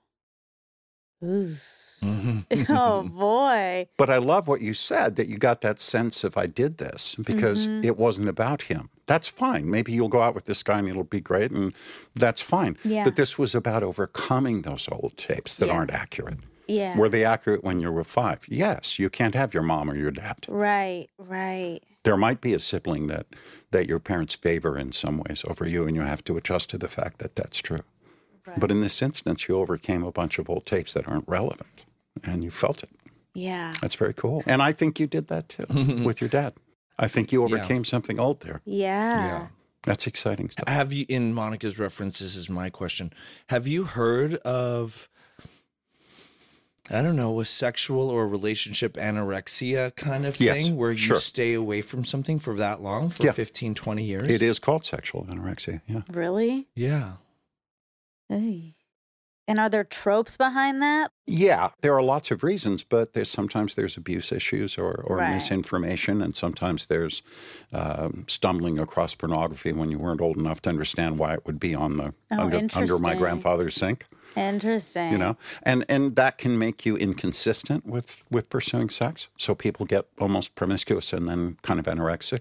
Ooh. 1.24 1.54
Mhm. 2.02 2.46
oh 2.68 3.02
boy. 3.08 3.86
But 3.96 4.10
I 4.10 4.16
love 4.16 4.48
what 4.48 4.60
you 4.60 4.74
said 4.74 5.14
that 5.16 5.28
you 5.28 5.38
got 5.38 5.60
that 5.60 5.80
sense 5.80 6.24
of 6.24 6.36
I 6.36 6.48
did 6.48 6.78
this 6.78 7.14
because 7.14 7.68
Mhm. 7.68 7.84
it 7.84 7.96
wasn't 7.96 8.28
about 8.28 8.62
him. 8.62 8.88
That's 9.06 9.28
fine. 9.28 9.70
Maybe 9.70 9.92
you'll 9.92 10.08
go 10.08 10.20
out 10.22 10.34
with 10.34 10.46
this 10.46 10.64
guy 10.64 10.80
and 10.80 10.88
it'll 10.88 11.04
be 11.04 11.20
great, 11.20 11.52
and 11.52 11.72
that's 12.14 12.40
fine. 12.40 12.76
Yeah. 12.84 13.04
But 13.04 13.14
this 13.14 13.38
was 13.38 13.54
about 13.54 13.84
overcoming 13.84 14.62
those 14.62 14.88
old 14.90 15.16
tapes 15.16 15.56
that 15.58 15.66
Yeah. 15.68 15.74
aren't 15.74 15.92
accurate. 15.92 16.38
Yeah. 16.66 16.96
Were 16.96 17.08
they 17.08 17.24
accurate 17.24 17.64
when 17.64 17.80
you 17.80 17.90
were 17.90 18.04
five? 18.04 18.40
Yes. 18.48 18.98
You 18.98 19.10
can't 19.10 19.34
have 19.34 19.52
your 19.52 19.62
mom 19.62 19.90
or 19.90 19.96
your 19.96 20.10
dad. 20.10 20.46
Right, 20.48 21.08
right. 21.18 21.80
There 22.04 22.16
might 22.16 22.40
be 22.40 22.52
a 22.54 22.60
sibling 22.60 23.06
that 23.08 23.26
that 23.70 23.88
your 23.88 23.98
parents 23.98 24.34
favor 24.34 24.76
in 24.76 24.92
some 24.92 25.18
ways 25.18 25.44
over 25.48 25.66
you, 25.66 25.86
and 25.86 25.96
you 25.96 26.02
have 26.02 26.22
to 26.24 26.36
adjust 26.36 26.70
to 26.70 26.78
the 26.78 26.88
fact 26.88 27.18
that 27.18 27.36
that's 27.36 27.58
true. 27.58 27.82
Right. 28.46 28.58
But 28.58 28.70
in 28.70 28.80
this 28.80 29.00
instance, 29.00 29.48
you 29.48 29.56
overcame 29.56 30.02
a 30.02 30.12
bunch 30.12 30.38
of 30.38 30.50
old 30.50 30.66
tapes 30.66 30.94
that 30.94 31.08
aren't 31.08 31.28
relevant, 31.28 31.84
and 32.24 32.42
you 32.44 32.50
felt 32.50 32.82
it. 32.82 32.90
Yeah. 33.34 33.72
That's 33.80 33.94
very 33.94 34.12
cool. 34.14 34.42
And 34.46 34.60
I 34.60 34.72
think 34.72 35.00
you 35.00 35.06
did 35.06 35.28
that 35.28 35.48
too 35.48 35.66
with 36.04 36.20
your 36.20 36.28
dad. 36.28 36.54
I 36.98 37.08
think 37.08 37.32
you 37.32 37.42
overcame 37.42 37.84
something 37.84 38.18
old 38.18 38.40
there. 38.40 38.60
Yeah. 38.64 39.26
Yeah. 39.26 39.46
That's 39.84 40.06
exciting 40.06 40.50
stuff. 40.50 40.68
Have 40.68 40.92
you, 40.92 41.06
in 41.08 41.34
Monica's 41.34 41.78
reference, 41.78 42.20
this 42.20 42.36
is 42.36 42.48
my 42.48 42.70
question. 42.70 43.12
Have 43.48 43.66
you 43.66 43.84
heard 43.84 44.34
of, 44.36 45.08
I 46.92 47.02
don't 47.02 47.16
know, 47.16 47.40
a 47.40 47.44
sexual 47.44 48.10
or 48.10 48.28
relationship 48.28 48.94
anorexia 48.94 49.96
kind 49.96 50.26
of 50.26 50.38
Yes, 50.38 50.62
thing 50.64 50.76
where 50.76 50.92
you 50.92 50.98
sure. 50.98 51.16
stay 51.20 51.54
away 51.54 51.80
from 51.82 52.04
something 52.04 52.38
for 52.38 52.54
that 52.56 52.82
long, 52.82 53.08
for 53.10 53.24
Yeah. 53.24 53.32
15, 53.32 53.74
20 53.74 54.04
years? 54.04 54.30
It 54.30 54.42
is 54.42 54.58
called 54.58 54.84
sexual 54.84 55.24
anorexia. 55.24 55.80
Yeah. 55.86 56.02
Really? 56.10 56.68
Yeah. 56.74 57.14
Hey. 58.28 58.74
And 59.48 59.58
are 59.58 59.68
there 59.68 59.82
tropes 59.84 60.36
behind 60.36 60.80
that? 60.82 61.10
Yeah, 61.26 61.70
there 61.80 61.94
are 61.96 62.02
lots 62.02 62.30
of 62.30 62.44
reasons, 62.44 62.84
but 62.84 63.12
there's 63.12 63.28
sometimes 63.28 63.74
there's 63.74 63.96
abuse 63.96 64.30
issues 64.30 64.78
or, 64.78 65.02
or 65.04 65.16
Right. 65.16 65.34
misinformation, 65.34 66.22
and 66.22 66.34
sometimes 66.36 66.86
there's 66.86 67.22
um, 67.72 68.24
stumbling 68.28 68.78
across 68.78 69.14
pornography 69.16 69.72
when 69.72 69.90
you 69.90 69.98
weren't 69.98 70.20
old 70.20 70.36
enough 70.36 70.62
to 70.62 70.70
understand 70.70 71.18
why 71.18 71.34
it 71.34 71.44
would 71.44 71.58
be 71.58 71.74
on 71.74 71.96
the 71.96 72.14
Oh, 72.30 72.38
under, 72.44 72.68
under 72.74 72.98
my 73.00 73.16
grandfather's 73.16 73.74
sink. 73.74 74.06
Interesting. 74.36 75.12
you 75.12 75.18
know? 75.18 75.36
And 75.62 75.84
and 75.88 76.16
that 76.16 76.38
can 76.38 76.58
make 76.58 76.86
you 76.86 76.96
inconsistent 76.96 77.86
with 77.86 78.24
with 78.30 78.48
pursuing 78.50 78.90
sex. 78.90 79.28
So 79.36 79.54
people 79.54 79.86
get 79.86 80.06
almost 80.18 80.54
promiscuous 80.54 81.12
and 81.12 81.28
then 81.28 81.56
kind 81.62 81.78
of 81.80 81.86
anorexic 81.86 82.40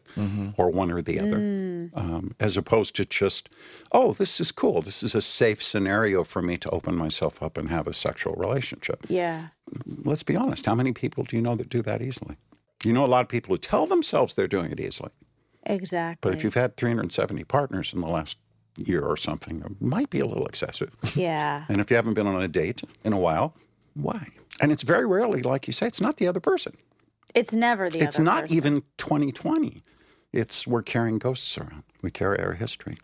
or 0.57 0.69
one 0.69 0.91
or 0.91 1.01
the 1.01 1.19
other. 1.19 1.39
Mm. 1.39 1.97
um, 1.97 2.35
as 2.39 2.57
opposed 2.57 2.95
to 2.95 3.05
just 3.05 3.49
oh 3.91 4.13
this 4.13 4.39
is 4.39 4.51
cool. 4.51 4.81
This 4.81 5.03
is 5.03 5.15
a 5.15 5.21
safe 5.21 5.61
scenario 5.61 6.23
for 6.23 6.41
me 6.41 6.57
to 6.57 6.69
open 6.69 6.95
myself 6.95 7.41
up 7.41 7.57
and 7.57 7.69
have 7.69 7.87
a 7.87 7.93
sexual 7.93 8.33
relationship. 8.35 9.05
Yeah. 9.09 9.47
let's 9.85 10.23
be 10.23 10.35
honest. 10.35 10.65
How 10.65 10.75
many 10.75 10.93
people 10.93 11.23
do 11.23 11.35
you 11.35 11.41
know 11.41 11.55
that 11.55 11.69
do 11.69 11.81
that 11.81 12.01
easily? 12.01 12.37
You 12.83 12.93
know 12.93 13.05
a 13.05 13.07
lot 13.07 13.21
of 13.21 13.27
people 13.27 13.53
who 13.53 13.59
tell 13.59 13.85
themselves 13.85 14.33
they're 14.33 14.47
doing 14.47 14.71
it 14.71 14.79
easily. 14.79 15.11
Exactly. 15.63 16.17
but 16.21 16.35
if 16.35 16.43
you've 16.43 16.55
had 16.55 16.75
370 16.75 17.43
partners 17.43 17.93
in 17.93 18.01
the 18.01 18.07
last 18.07 18.37
year 18.77 19.01
or 19.01 19.17
something 19.17 19.61
it 19.61 19.81
might 19.81 20.09
be 20.09 20.19
a 20.19 20.25
little 20.25 20.45
excessive 20.47 20.91
Yeah. 21.15 21.65
and 21.69 21.81
if 21.81 21.89
you 21.89 21.95
haven't 21.95 22.13
been 22.13 22.27
on 22.27 22.41
a 22.41 22.47
date 22.47 22.81
in 23.03 23.13
a 23.13 23.19
while, 23.19 23.53
why? 23.93 24.27
And 24.61 24.71
it's 24.71 24.83
very 24.83 25.05
rarely, 25.05 25.41
like 25.41 25.67
you 25.67 25.73
say, 25.73 25.87
it's 25.87 25.99
not 26.01 26.17
the 26.17 26.27
other 26.27 26.39
person. 26.39 26.73
It's 27.35 27.53
never 27.53 27.89
the 27.89 27.97
other 27.97 28.05
person. 28.05 28.07
it's 28.07 28.19
not 28.19 28.41
person. 28.43 28.57
even 28.57 28.83
2020. 28.97 29.81
It's 30.33 30.65
we're 30.65 30.81
carrying 30.83 31.17
ghosts 31.17 31.57
around. 31.57 31.83
We 32.01 32.11
carry 32.11 32.39
our 32.39 32.53
history. 32.53 32.97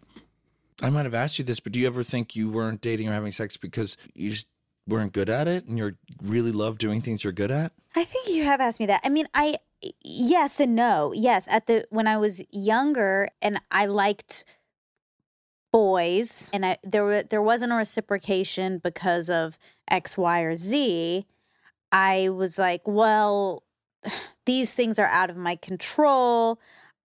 I 0.81 0.89
might 0.89 1.05
have 1.05 1.13
asked 1.15 1.39
you 1.39 1.45
this, 1.45 1.59
but 1.59 1.71
do 1.73 1.79
you 1.79 1.87
ever 1.87 2.03
think 2.03 2.35
you 2.35 2.49
weren't 2.49 2.81
dating 2.81 3.09
or 3.09 3.11
having 3.13 3.31
sex 3.31 3.57
because 3.57 3.97
you 4.13 4.29
just 4.29 4.45
weren't 4.87 5.11
good 5.11 5.29
at 5.29 5.47
it 5.47 5.65
and 5.65 5.77
you 5.77 5.95
really 6.23 6.51
love 6.51 6.77
doing 6.77 7.01
things 7.01 7.23
you're 7.23 7.33
good 7.33 7.51
at? 7.51 7.71
I 7.95 8.03
think 8.03 8.29
you 8.29 8.43
have 8.43 8.61
asked 8.61 8.79
me 8.79 8.85
that. 8.85 9.01
I 9.03 9.09
mean, 9.09 9.27
I 9.33 9.55
yes 10.03 10.59
and 10.59 10.75
no. 10.75 11.11
Yes, 11.13 11.47
at 11.49 11.65
the 11.65 11.85
when 11.89 12.07
I 12.07 12.17
was 12.17 12.43
younger 12.51 13.29
and 13.41 13.59
I 13.71 13.85
liked 13.87 14.43
boys 15.71 16.49
and 16.53 16.65
I 16.65 16.77
there 16.83 17.23
there 17.23 17.41
wasn't 17.41 17.71
a 17.71 17.75
reciprocation 17.75 18.79
because 18.79 19.29
of 19.29 19.57
X, 19.89 20.17
Y, 20.17 20.41
or 20.41 20.55
Z. 20.55 21.25
I 21.91 22.29
was 22.29 22.59
like, 22.59 22.81
well, 22.85 23.63
these 24.45 24.73
things 24.73 24.99
are 24.99 25.07
out 25.07 25.29
of 25.29 25.37
my 25.37 25.55
control. 25.55 26.59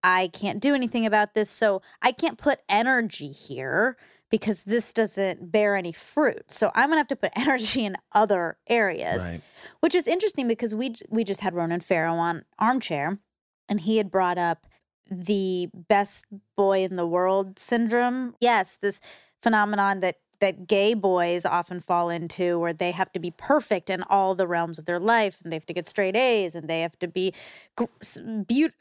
I 0.04 0.28
can't 0.32 0.60
do 0.60 0.74
anything 0.74 1.06
about 1.06 1.34
this. 1.34 1.48
So 1.50 1.80
I 2.00 2.10
can't 2.12 2.38
put 2.38 2.58
energy 2.68 3.28
here 3.28 3.96
because 4.30 4.62
this 4.64 4.92
doesn't 4.92 5.52
bear 5.52 5.76
any 5.76 5.92
fruit. 5.92 6.50
So 6.52 6.72
I'm 6.74 6.88
gonna 6.88 6.98
have 6.98 7.08
to 7.08 7.16
put 7.16 7.32
energy 7.36 7.84
in 7.84 7.96
other 8.12 8.56
areas 8.66 9.24
Right. 9.24 9.40
which 9.80 9.94
is 9.94 10.08
interesting 10.08 10.48
because 10.48 10.74
we 10.74 10.94
we 11.08 11.22
just 11.24 11.40
had 11.42 11.54
Ronan 11.54 11.80
Farrow 11.80 12.14
on 12.14 12.44
Armchair, 12.58 13.18
and 13.68 13.80
he 13.80 13.98
had 13.98 14.10
brought 14.10 14.38
up 14.38 14.66
the 15.10 15.68
best 15.74 16.26
boy 16.56 16.84
in 16.84 16.96
the 16.96 17.06
world 17.06 17.58
syndrome. 17.58 18.34
Yes, 18.40 18.76
this 18.80 19.00
phenomenon 19.42 20.00
that 20.00 20.16
that 20.42 20.66
gay 20.66 20.92
boys 20.92 21.46
often 21.46 21.80
fall 21.80 22.10
into, 22.10 22.58
where 22.58 22.72
they 22.72 22.90
have 22.90 23.12
to 23.12 23.20
be 23.20 23.30
perfect 23.30 23.88
in 23.88 24.02
all 24.02 24.34
the 24.34 24.46
realms 24.46 24.76
of 24.76 24.86
their 24.86 24.98
life, 24.98 25.40
and 25.40 25.52
they 25.52 25.56
have 25.56 25.66
to 25.66 25.72
get 25.72 25.86
straight 25.86 26.16
A's, 26.16 26.56
and 26.56 26.68
they 26.68 26.80
have 26.80 26.98
to 26.98 27.06
be 27.06 27.32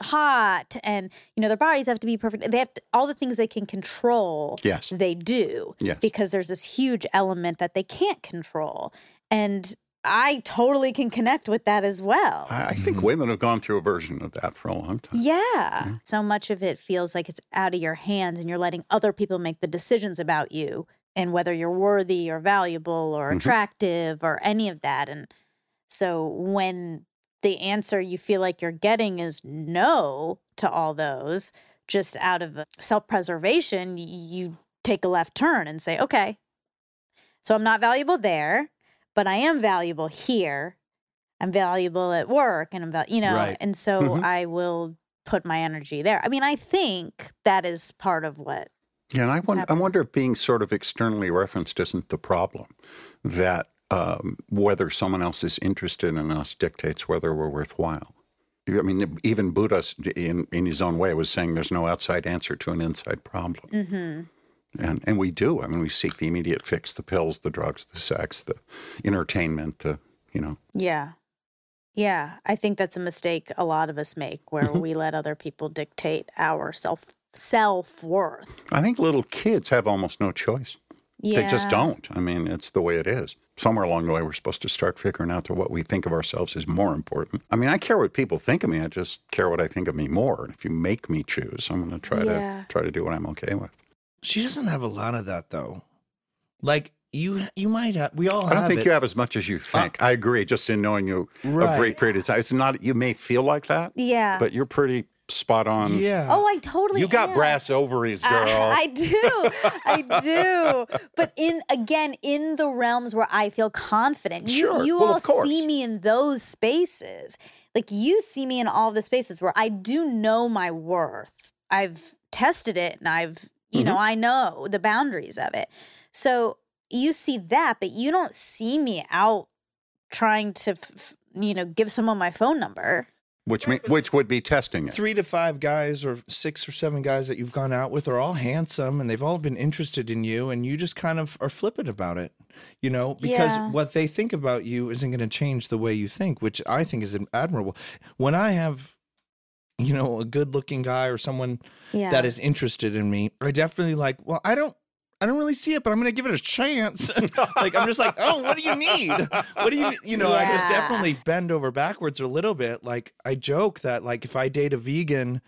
hot, 0.02 0.76
and 0.84 1.14
you 1.36 1.42
know 1.42 1.48
their 1.48 1.56
bodies 1.56 1.86
have 1.86 2.00
to 2.00 2.08
be 2.08 2.18
perfect. 2.18 2.50
They 2.50 2.58
have 2.58 2.74
to, 2.74 2.82
all 2.92 3.06
the 3.06 3.14
things 3.14 3.38
they 3.38 3.46
can 3.46 3.68
control. 3.68 4.58
Yes. 4.64 4.90
they 4.90 5.14
do. 5.14 5.76
Yes. 5.80 6.00
because 6.02 6.32
there's 6.32 6.48
this 6.48 6.64
huge 6.78 7.06
element 7.14 7.60
that 7.60 7.76
they 7.76 7.84
can't 7.84 8.24
control, 8.24 8.92
and 9.30 9.76
I 10.04 10.42
totally 10.46 10.92
can 10.94 11.10
connect 11.10 11.48
with 11.48 11.66
that 11.66 11.84
as 11.84 12.02
well. 12.02 12.48
I, 12.50 12.68
I 12.70 12.74
think 12.74 13.02
women 13.02 13.30
have 13.30 13.40
gone 13.40 13.62
through 13.62 13.78
a 13.78 13.82
version 13.82 14.22
of 14.22 14.32
that 14.34 14.56
for 14.56 14.68
a 14.70 14.74
long 14.74 15.00
time. 15.00 15.20
Yeah. 15.22 15.98
So 16.04 16.24
much 16.24 16.50
of 16.50 16.64
it 16.64 16.80
feels 16.80 17.14
like 17.14 17.30
it's 17.30 17.40
out 17.54 17.76
of 17.76 17.82
your 17.82 17.94
hands 17.96 18.40
and 18.40 18.50
you're 18.50 18.58
letting 18.58 18.84
other 18.90 19.14
people 19.14 19.38
make 19.38 19.60
the 19.60 19.68
decisions 19.68 20.20
about 20.20 20.52
you 20.52 20.88
and 21.16 21.32
whether 21.34 21.54
you're 21.54 21.70
worthy 21.72 22.32
or 22.32 22.40
valuable 22.40 23.14
or 23.14 23.32
Mhm. 23.32 23.38
attractive 23.38 24.24
or 24.24 24.40
any 24.44 24.70
of 24.70 24.82
that. 24.82 25.08
And 25.08 25.32
so 25.88 26.26
when 26.26 27.06
the 27.44 27.60
answer 27.60 28.00
you 28.02 28.18
feel 28.18 28.42
like 28.42 28.62
you're 28.62 28.72
getting 28.72 29.20
is 29.20 29.42
no 29.44 30.40
to 30.56 30.70
all 30.70 30.94
those, 30.94 31.52
just 31.88 32.16
out 32.18 32.42
of 32.42 32.60
self 32.80 33.08
preservation, 33.08 33.98
you 33.98 34.58
take 34.84 35.04
a 35.06 35.08
left 35.10 35.36
turn 35.36 35.68
and 35.68 35.82
say, 35.82 36.00
okay, 36.00 36.38
so 37.44 37.54
I'm 37.56 37.64
not 37.64 37.82
valuable 37.82 38.18
there, 38.18 38.70
but 39.16 39.28
I 39.28 39.36
am 39.36 39.60
valuable 39.60 40.08
here. 40.08 40.78
I'm 41.40 41.52
valuable 41.52 42.14
at 42.14 42.28
work 42.30 42.70
and 42.74 42.84
I'm, 42.84 42.92
val- 42.92 43.06
you 43.08 43.22
know, 43.22 43.36
Right. 43.36 43.58
and 43.60 43.76
so 43.76 44.02
Mhm. 44.02 44.24
I 44.24 44.46
will 44.46 44.96
put 45.26 45.46
my 45.46 45.60
energy 45.60 46.02
there. 46.02 46.22
I 46.24 46.30
mean, 46.30 46.44
I 46.44 46.56
think 46.56 47.32
that 47.46 47.66
is 47.66 47.92
part 47.94 48.24
of 48.26 48.38
what 48.38 48.70
Yeah, 49.14 49.24
and 49.24 49.32
I 49.32 49.40
wonder, 49.42 49.66
I 49.68 49.74
wonder 49.74 50.02
if 50.02 50.12
being 50.12 50.36
sort 50.36 50.62
of 50.62 50.72
externally 50.72 51.30
referenced 51.32 51.80
isn't 51.80 52.10
the 52.10 52.18
problem. 52.18 52.68
That 53.24 53.68
um, 53.90 54.38
whether 54.50 54.90
someone 54.90 55.22
else 55.22 55.44
is 55.44 55.60
interested 55.62 56.16
in 56.16 56.32
us 56.32 56.56
dictates 56.56 57.10
whether 57.10 57.34
we're 57.36 57.50
worthwhile. 57.50 58.16
I 58.70 58.82
mean, 58.84 59.18
even 59.24 59.52
Buddha, 59.52 59.84
in, 60.16 60.48
in 60.54 60.66
his 60.66 60.82
own 60.82 60.98
way, 60.98 61.14
was 61.14 61.30
saying 61.30 61.56
there's 61.56 61.72
no 61.74 61.88
outside 61.88 62.26
answer 62.26 62.56
to 62.56 62.72
an 62.72 62.80
inside 62.80 63.26
problem. 63.26 63.70
hmm 63.88 64.22
And, 64.80 65.04
and 65.06 65.18
we 65.18 65.32
do. 65.32 65.62
I 65.62 65.68
mean, 65.68 65.80
we 65.80 65.90
seek 65.90 66.18
the 66.18 66.28
immediate 66.28 66.66
fix 66.66 66.94
the 66.94 67.04
pills, 67.04 67.40
the 67.40 67.50
drugs, 67.50 67.86
the 67.86 68.00
sex, 68.00 68.44
the 68.44 68.56
entertainment, 69.04 69.80
the, 69.80 70.00
you 70.34 70.42
know. 70.42 70.58
Yeah. 70.74 71.14
Yeah. 71.94 72.38
I 72.46 72.56
think 72.56 72.78
that's 72.78 72.96
a 72.96 73.02
mistake 73.02 73.52
a 73.58 73.66
lot 73.66 73.90
of 73.90 73.98
us 73.98 74.16
make 74.16 74.52
where 74.52 74.64
Mm-hmm. 74.64 74.80
we 74.80 74.94
let 74.94 75.14
other 75.14 75.36
people 75.36 75.68
dictate 75.70 76.30
our 76.38 76.72
self 76.72 77.06
self 77.34 78.04
worth. 78.04 78.62
I 78.72 78.82
think 78.82 79.00
little 79.00 79.24
kids 79.24 79.70
have 79.70 79.88
almost 79.88 80.20
no 80.20 80.32
choice. 80.32 80.78
Yeah. 81.24 81.42
They 81.42 81.48
just 81.48 81.70
don't. 81.70 82.08
I 82.12 82.20
mean, 82.20 82.48
it's 82.48 82.72
the 82.72 82.82
way 82.82 82.96
it 82.96 83.08
is. 83.08 83.36
Somewhere 83.58 83.84
along 83.86 84.06
the 84.08 84.12
way, 84.14 84.22
we're 84.24 84.32
supposed 84.34 84.62
to 84.64 84.70
start 84.70 84.98
figuring 84.98 85.30
out 85.32 85.44
that 85.46 85.54
what 85.54 85.70
we 85.70 85.84
think 85.84 86.06
of 86.06 86.14
ourselves 86.14 86.56
is 86.56 86.68
more 86.68 86.94
important. 86.96 87.44
I 87.52 87.56
mean, 87.58 87.70
I 87.70 87.78
care 87.78 87.98
what 87.98 88.14
people 88.14 88.38
think 88.40 88.64
of 88.64 88.70
me. 88.72 88.80
I 88.82 88.88
just 88.88 89.20
care 89.32 89.48
what 89.50 89.62
I 89.62 89.68
think 89.68 89.88
of 89.88 89.94
me 89.96 90.08
more. 90.08 90.46
And 90.46 90.54
if 90.54 90.66
you 90.66 90.72
make 90.72 91.10
me 91.10 91.22
choose, 91.24 91.68
I'm 91.70 91.80
going 91.88 91.92
to 91.92 92.00
try 92.00 92.24
Yeah. 92.24 92.62
to 92.62 92.66
try 92.70 92.82
to 92.82 92.90
do 92.92 93.04
what 93.06 93.14
I'm 93.14 93.28
okay 93.28 93.54
with. 93.54 93.70
She 94.24 94.42
doesn't 94.44 94.68
have 94.68 94.82
a 94.84 94.88
lot 94.88 95.16
of 95.16 95.26
that 95.26 95.50
though. 95.50 95.84
Like 96.62 96.92
you, 97.12 97.42
you 97.56 97.68
might 97.68 97.96
have. 97.96 98.12
We 98.16 98.30
all. 98.30 98.46
I 98.46 98.54
don't 98.54 98.68
think 98.68 98.82
it. 98.82 98.86
you 98.86 98.92
have 98.92 99.04
as 99.04 99.16
much 99.16 99.36
as 99.36 99.50
you 99.50 99.58
uh, 99.58 99.60
think. 99.60 100.02
I 100.02 100.12
agree. 100.12 100.46
Just 100.46 100.70
in 100.70 100.82
knowing 100.82 101.08
you 101.08 101.28
a 101.44 101.48
Right. 101.50 101.78
brief 101.78 101.98
period 101.98 102.18
of 102.18 102.26
time, 102.26 102.40
it's 102.40 102.54
not. 102.54 102.82
You 102.84 102.94
may 102.94 103.14
feel 103.14 103.44
like 103.44 103.68
that, 103.68 103.92
Yeah. 103.96 104.38
but 104.38 104.54
you're 104.54 104.66
pretty 104.68 105.06
spot 105.28 105.66
on. 105.66 105.98
Yeah. 105.98 106.28
oh, 106.30 106.46
I 106.46 106.58
totally 106.58 107.00
you 107.02 107.08
got 107.08 107.30
am. 107.30 107.36
brass 107.36 107.70
ovaries, 107.70 108.22
girl. 108.30 108.32
I, 108.48 108.82
I 108.82 108.88
do. 108.88 109.50
I 109.86 110.22
do. 110.22 111.00
But 111.16 111.34
in 111.38 111.62
again, 111.70 112.16
in 112.22 112.58
the 112.58 112.68
realms 112.70 113.16
where 113.16 113.28
I 113.32 113.50
feel 113.50 113.70
confident. 113.70 114.50
You 114.50 114.56
Sure. 114.68 114.84
you 114.86 115.00
Well, 115.00 115.10
all 115.10 115.16
of 115.16 115.24
see 115.24 115.66
me 115.66 115.82
in 115.84 116.02
those 116.02 116.44
spaces. 116.44 117.38
Like 117.74 117.90
you 117.92 118.22
see 118.22 118.46
me 118.46 118.60
in 118.60 118.68
all 118.68 118.92
the 118.92 119.02
spaces 119.02 119.42
where 119.42 119.54
I 119.56 119.70
do 119.70 120.06
know 120.06 120.48
my 120.50 120.70
worth. 120.70 121.54
I've 121.70 122.14
tested 122.32 122.76
it 122.78 122.98
and 123.00 123.08
I've, 123.08 123.50
you 123.72 123.84
know, 123.84 123.94
Mm-hmm. 123.94 124.02
I 124.02 124.16
know 124.16 124.68
the 124.70 124.80
boundaries 124.80 125.38
of 125.38 125.54
it. 125.54 125.70
So 126.12 126.58
you 126.90 127.14
see 127.14 127.38
that, 127.38 127.78
but 127.80 127.92
you 127.92 128.12
don't 128.12 128.36
see 128.36 128.78
me 128.78 129.06
out 129.10 129.48
trying 130.12 130.54
to, 130.54 130.72
f- 130.72 130.92
f- 130.96 131.14
you 131.34 131.54
know, 131.54 131.66
give 131.66 131.92
someone 131.92 132.18
my 132.18 132.32
phone 132.32 132.60
number. 132.60 133.08
which 133.46 133.68
me, 133.68 133.80
which 133.88 134.12
would 134.12 134.28
be 134.28 134.42
testing 134.42 134.88
it. 134.88 134.94
Three 134.94 135.14
to 135.14 135.24
five 135.24 135.60
guys, 135.62 136.04
or 136.06 136.20
six 136.28 136.68
or 136.68 136.72
seven 136.74 137.02
guys 137.02 137.28
that 137.30 137.38
you've 137.38 137.54
gone 137.54 137.72
out 137.74 137.92
with, 137.92 138.08
are 138.10 138.20
all 138.20 138.34
handsome, 138.34 139.00
and 139.00 139.10
they've 139.10 139.24
all 139.24 139.40
been 139.40 139.56
interested 139.58 140.10
in 140.10 140.24
you, 140.26 140.50
and 140.50 140.66
you 140.66 140.76
just 140.78 140.96
kind 140.98 141.18
of 141.20 141.38
are 141.40 141.50
flippant 141.50 141.88
about 141.88 142.18
it, 142.18 142.34
you 142.82 142.90
know, 142.90 143.16
because 143.16 143.56
Yeah. 143.56 143.72
what 143.72 143.94
they 143.94 144.06
think 144.06 144.34
about 144.34 144.66
you 144.66 144.90
isn't 144.90 145.10
going 145.12 145.20
to 145.22 145.28
change 145.28 145.70
the 145.70 145.78
way 145.78 145.94
you 145.94 146.08
think, 146.10 146.42
which 146.42 146.62
I 146.68 146.84
think 146.84 147.04
is 147.04 147.18
admirable. 147.34 147.76
When 148.18 148.36
I 148.36 148.52
have, 148.52 148.96
you 149.82 149.94
know, 149.94 150.20
a 150.20 150.26
good-looking 150.26 150.82
guy 150.84 151.08
or 151.08 151.18
someone 151.18 151.60
Yeah. 151.94 152.10
that 152.12 152.26
is 152.26 152.40
interested 152.40 152.96
in 152.96 153.10
me, 153.10 153.32
I 153.42 153.52
definitely 153.52 153.96
like. 153.96 154.18
Well, 154.24 154.42
I 154.44 154.56
don't. 154.56 154.76
I 155.24 155.28
don't 155.28 155.38
really 155.38 155.54
see 155.54 155.76
it, 155.76 155.84
but 155.84 155.92
I'm 155.92 155.98
going 156.00 156.08
to 156.08 156.12
give 156.12 156.26
it 156.26 156.34
a 156.34 156.40
chance. 156.40 157.12
like 157.56 157.76
I'm 157.76 157.86
just 157.88 158.00
like, 158.00 158.16
oh, 158.18 158.42
what 158.42 158.58
do 158.58 158.64
you 158.64 158.76
need? 158.76 159.12
What 159.54 159.70
do 159.70 159.76
you, 159.76 159.96
you 160.04 160.18
know? 160.18 160.34
I 160.34 160.46
just 160.46 160.68
definitely 160.68 161.14
bend 161.26 161.52
over 161.52 161.70
backwards 161.70 162.20
a 162.20 162.26
little 162.26 162.56
bit. 162.56 162.84
Like 162.84 163.14
I 163.24 163.36
joke 163.36 163.82
that 163.82 164.04
like 164.04 164.26
if 164.26 164.36
I 164.36 164.50
date 164.50 164.74
a 164.74 164.78
vegan, 164.78 165.42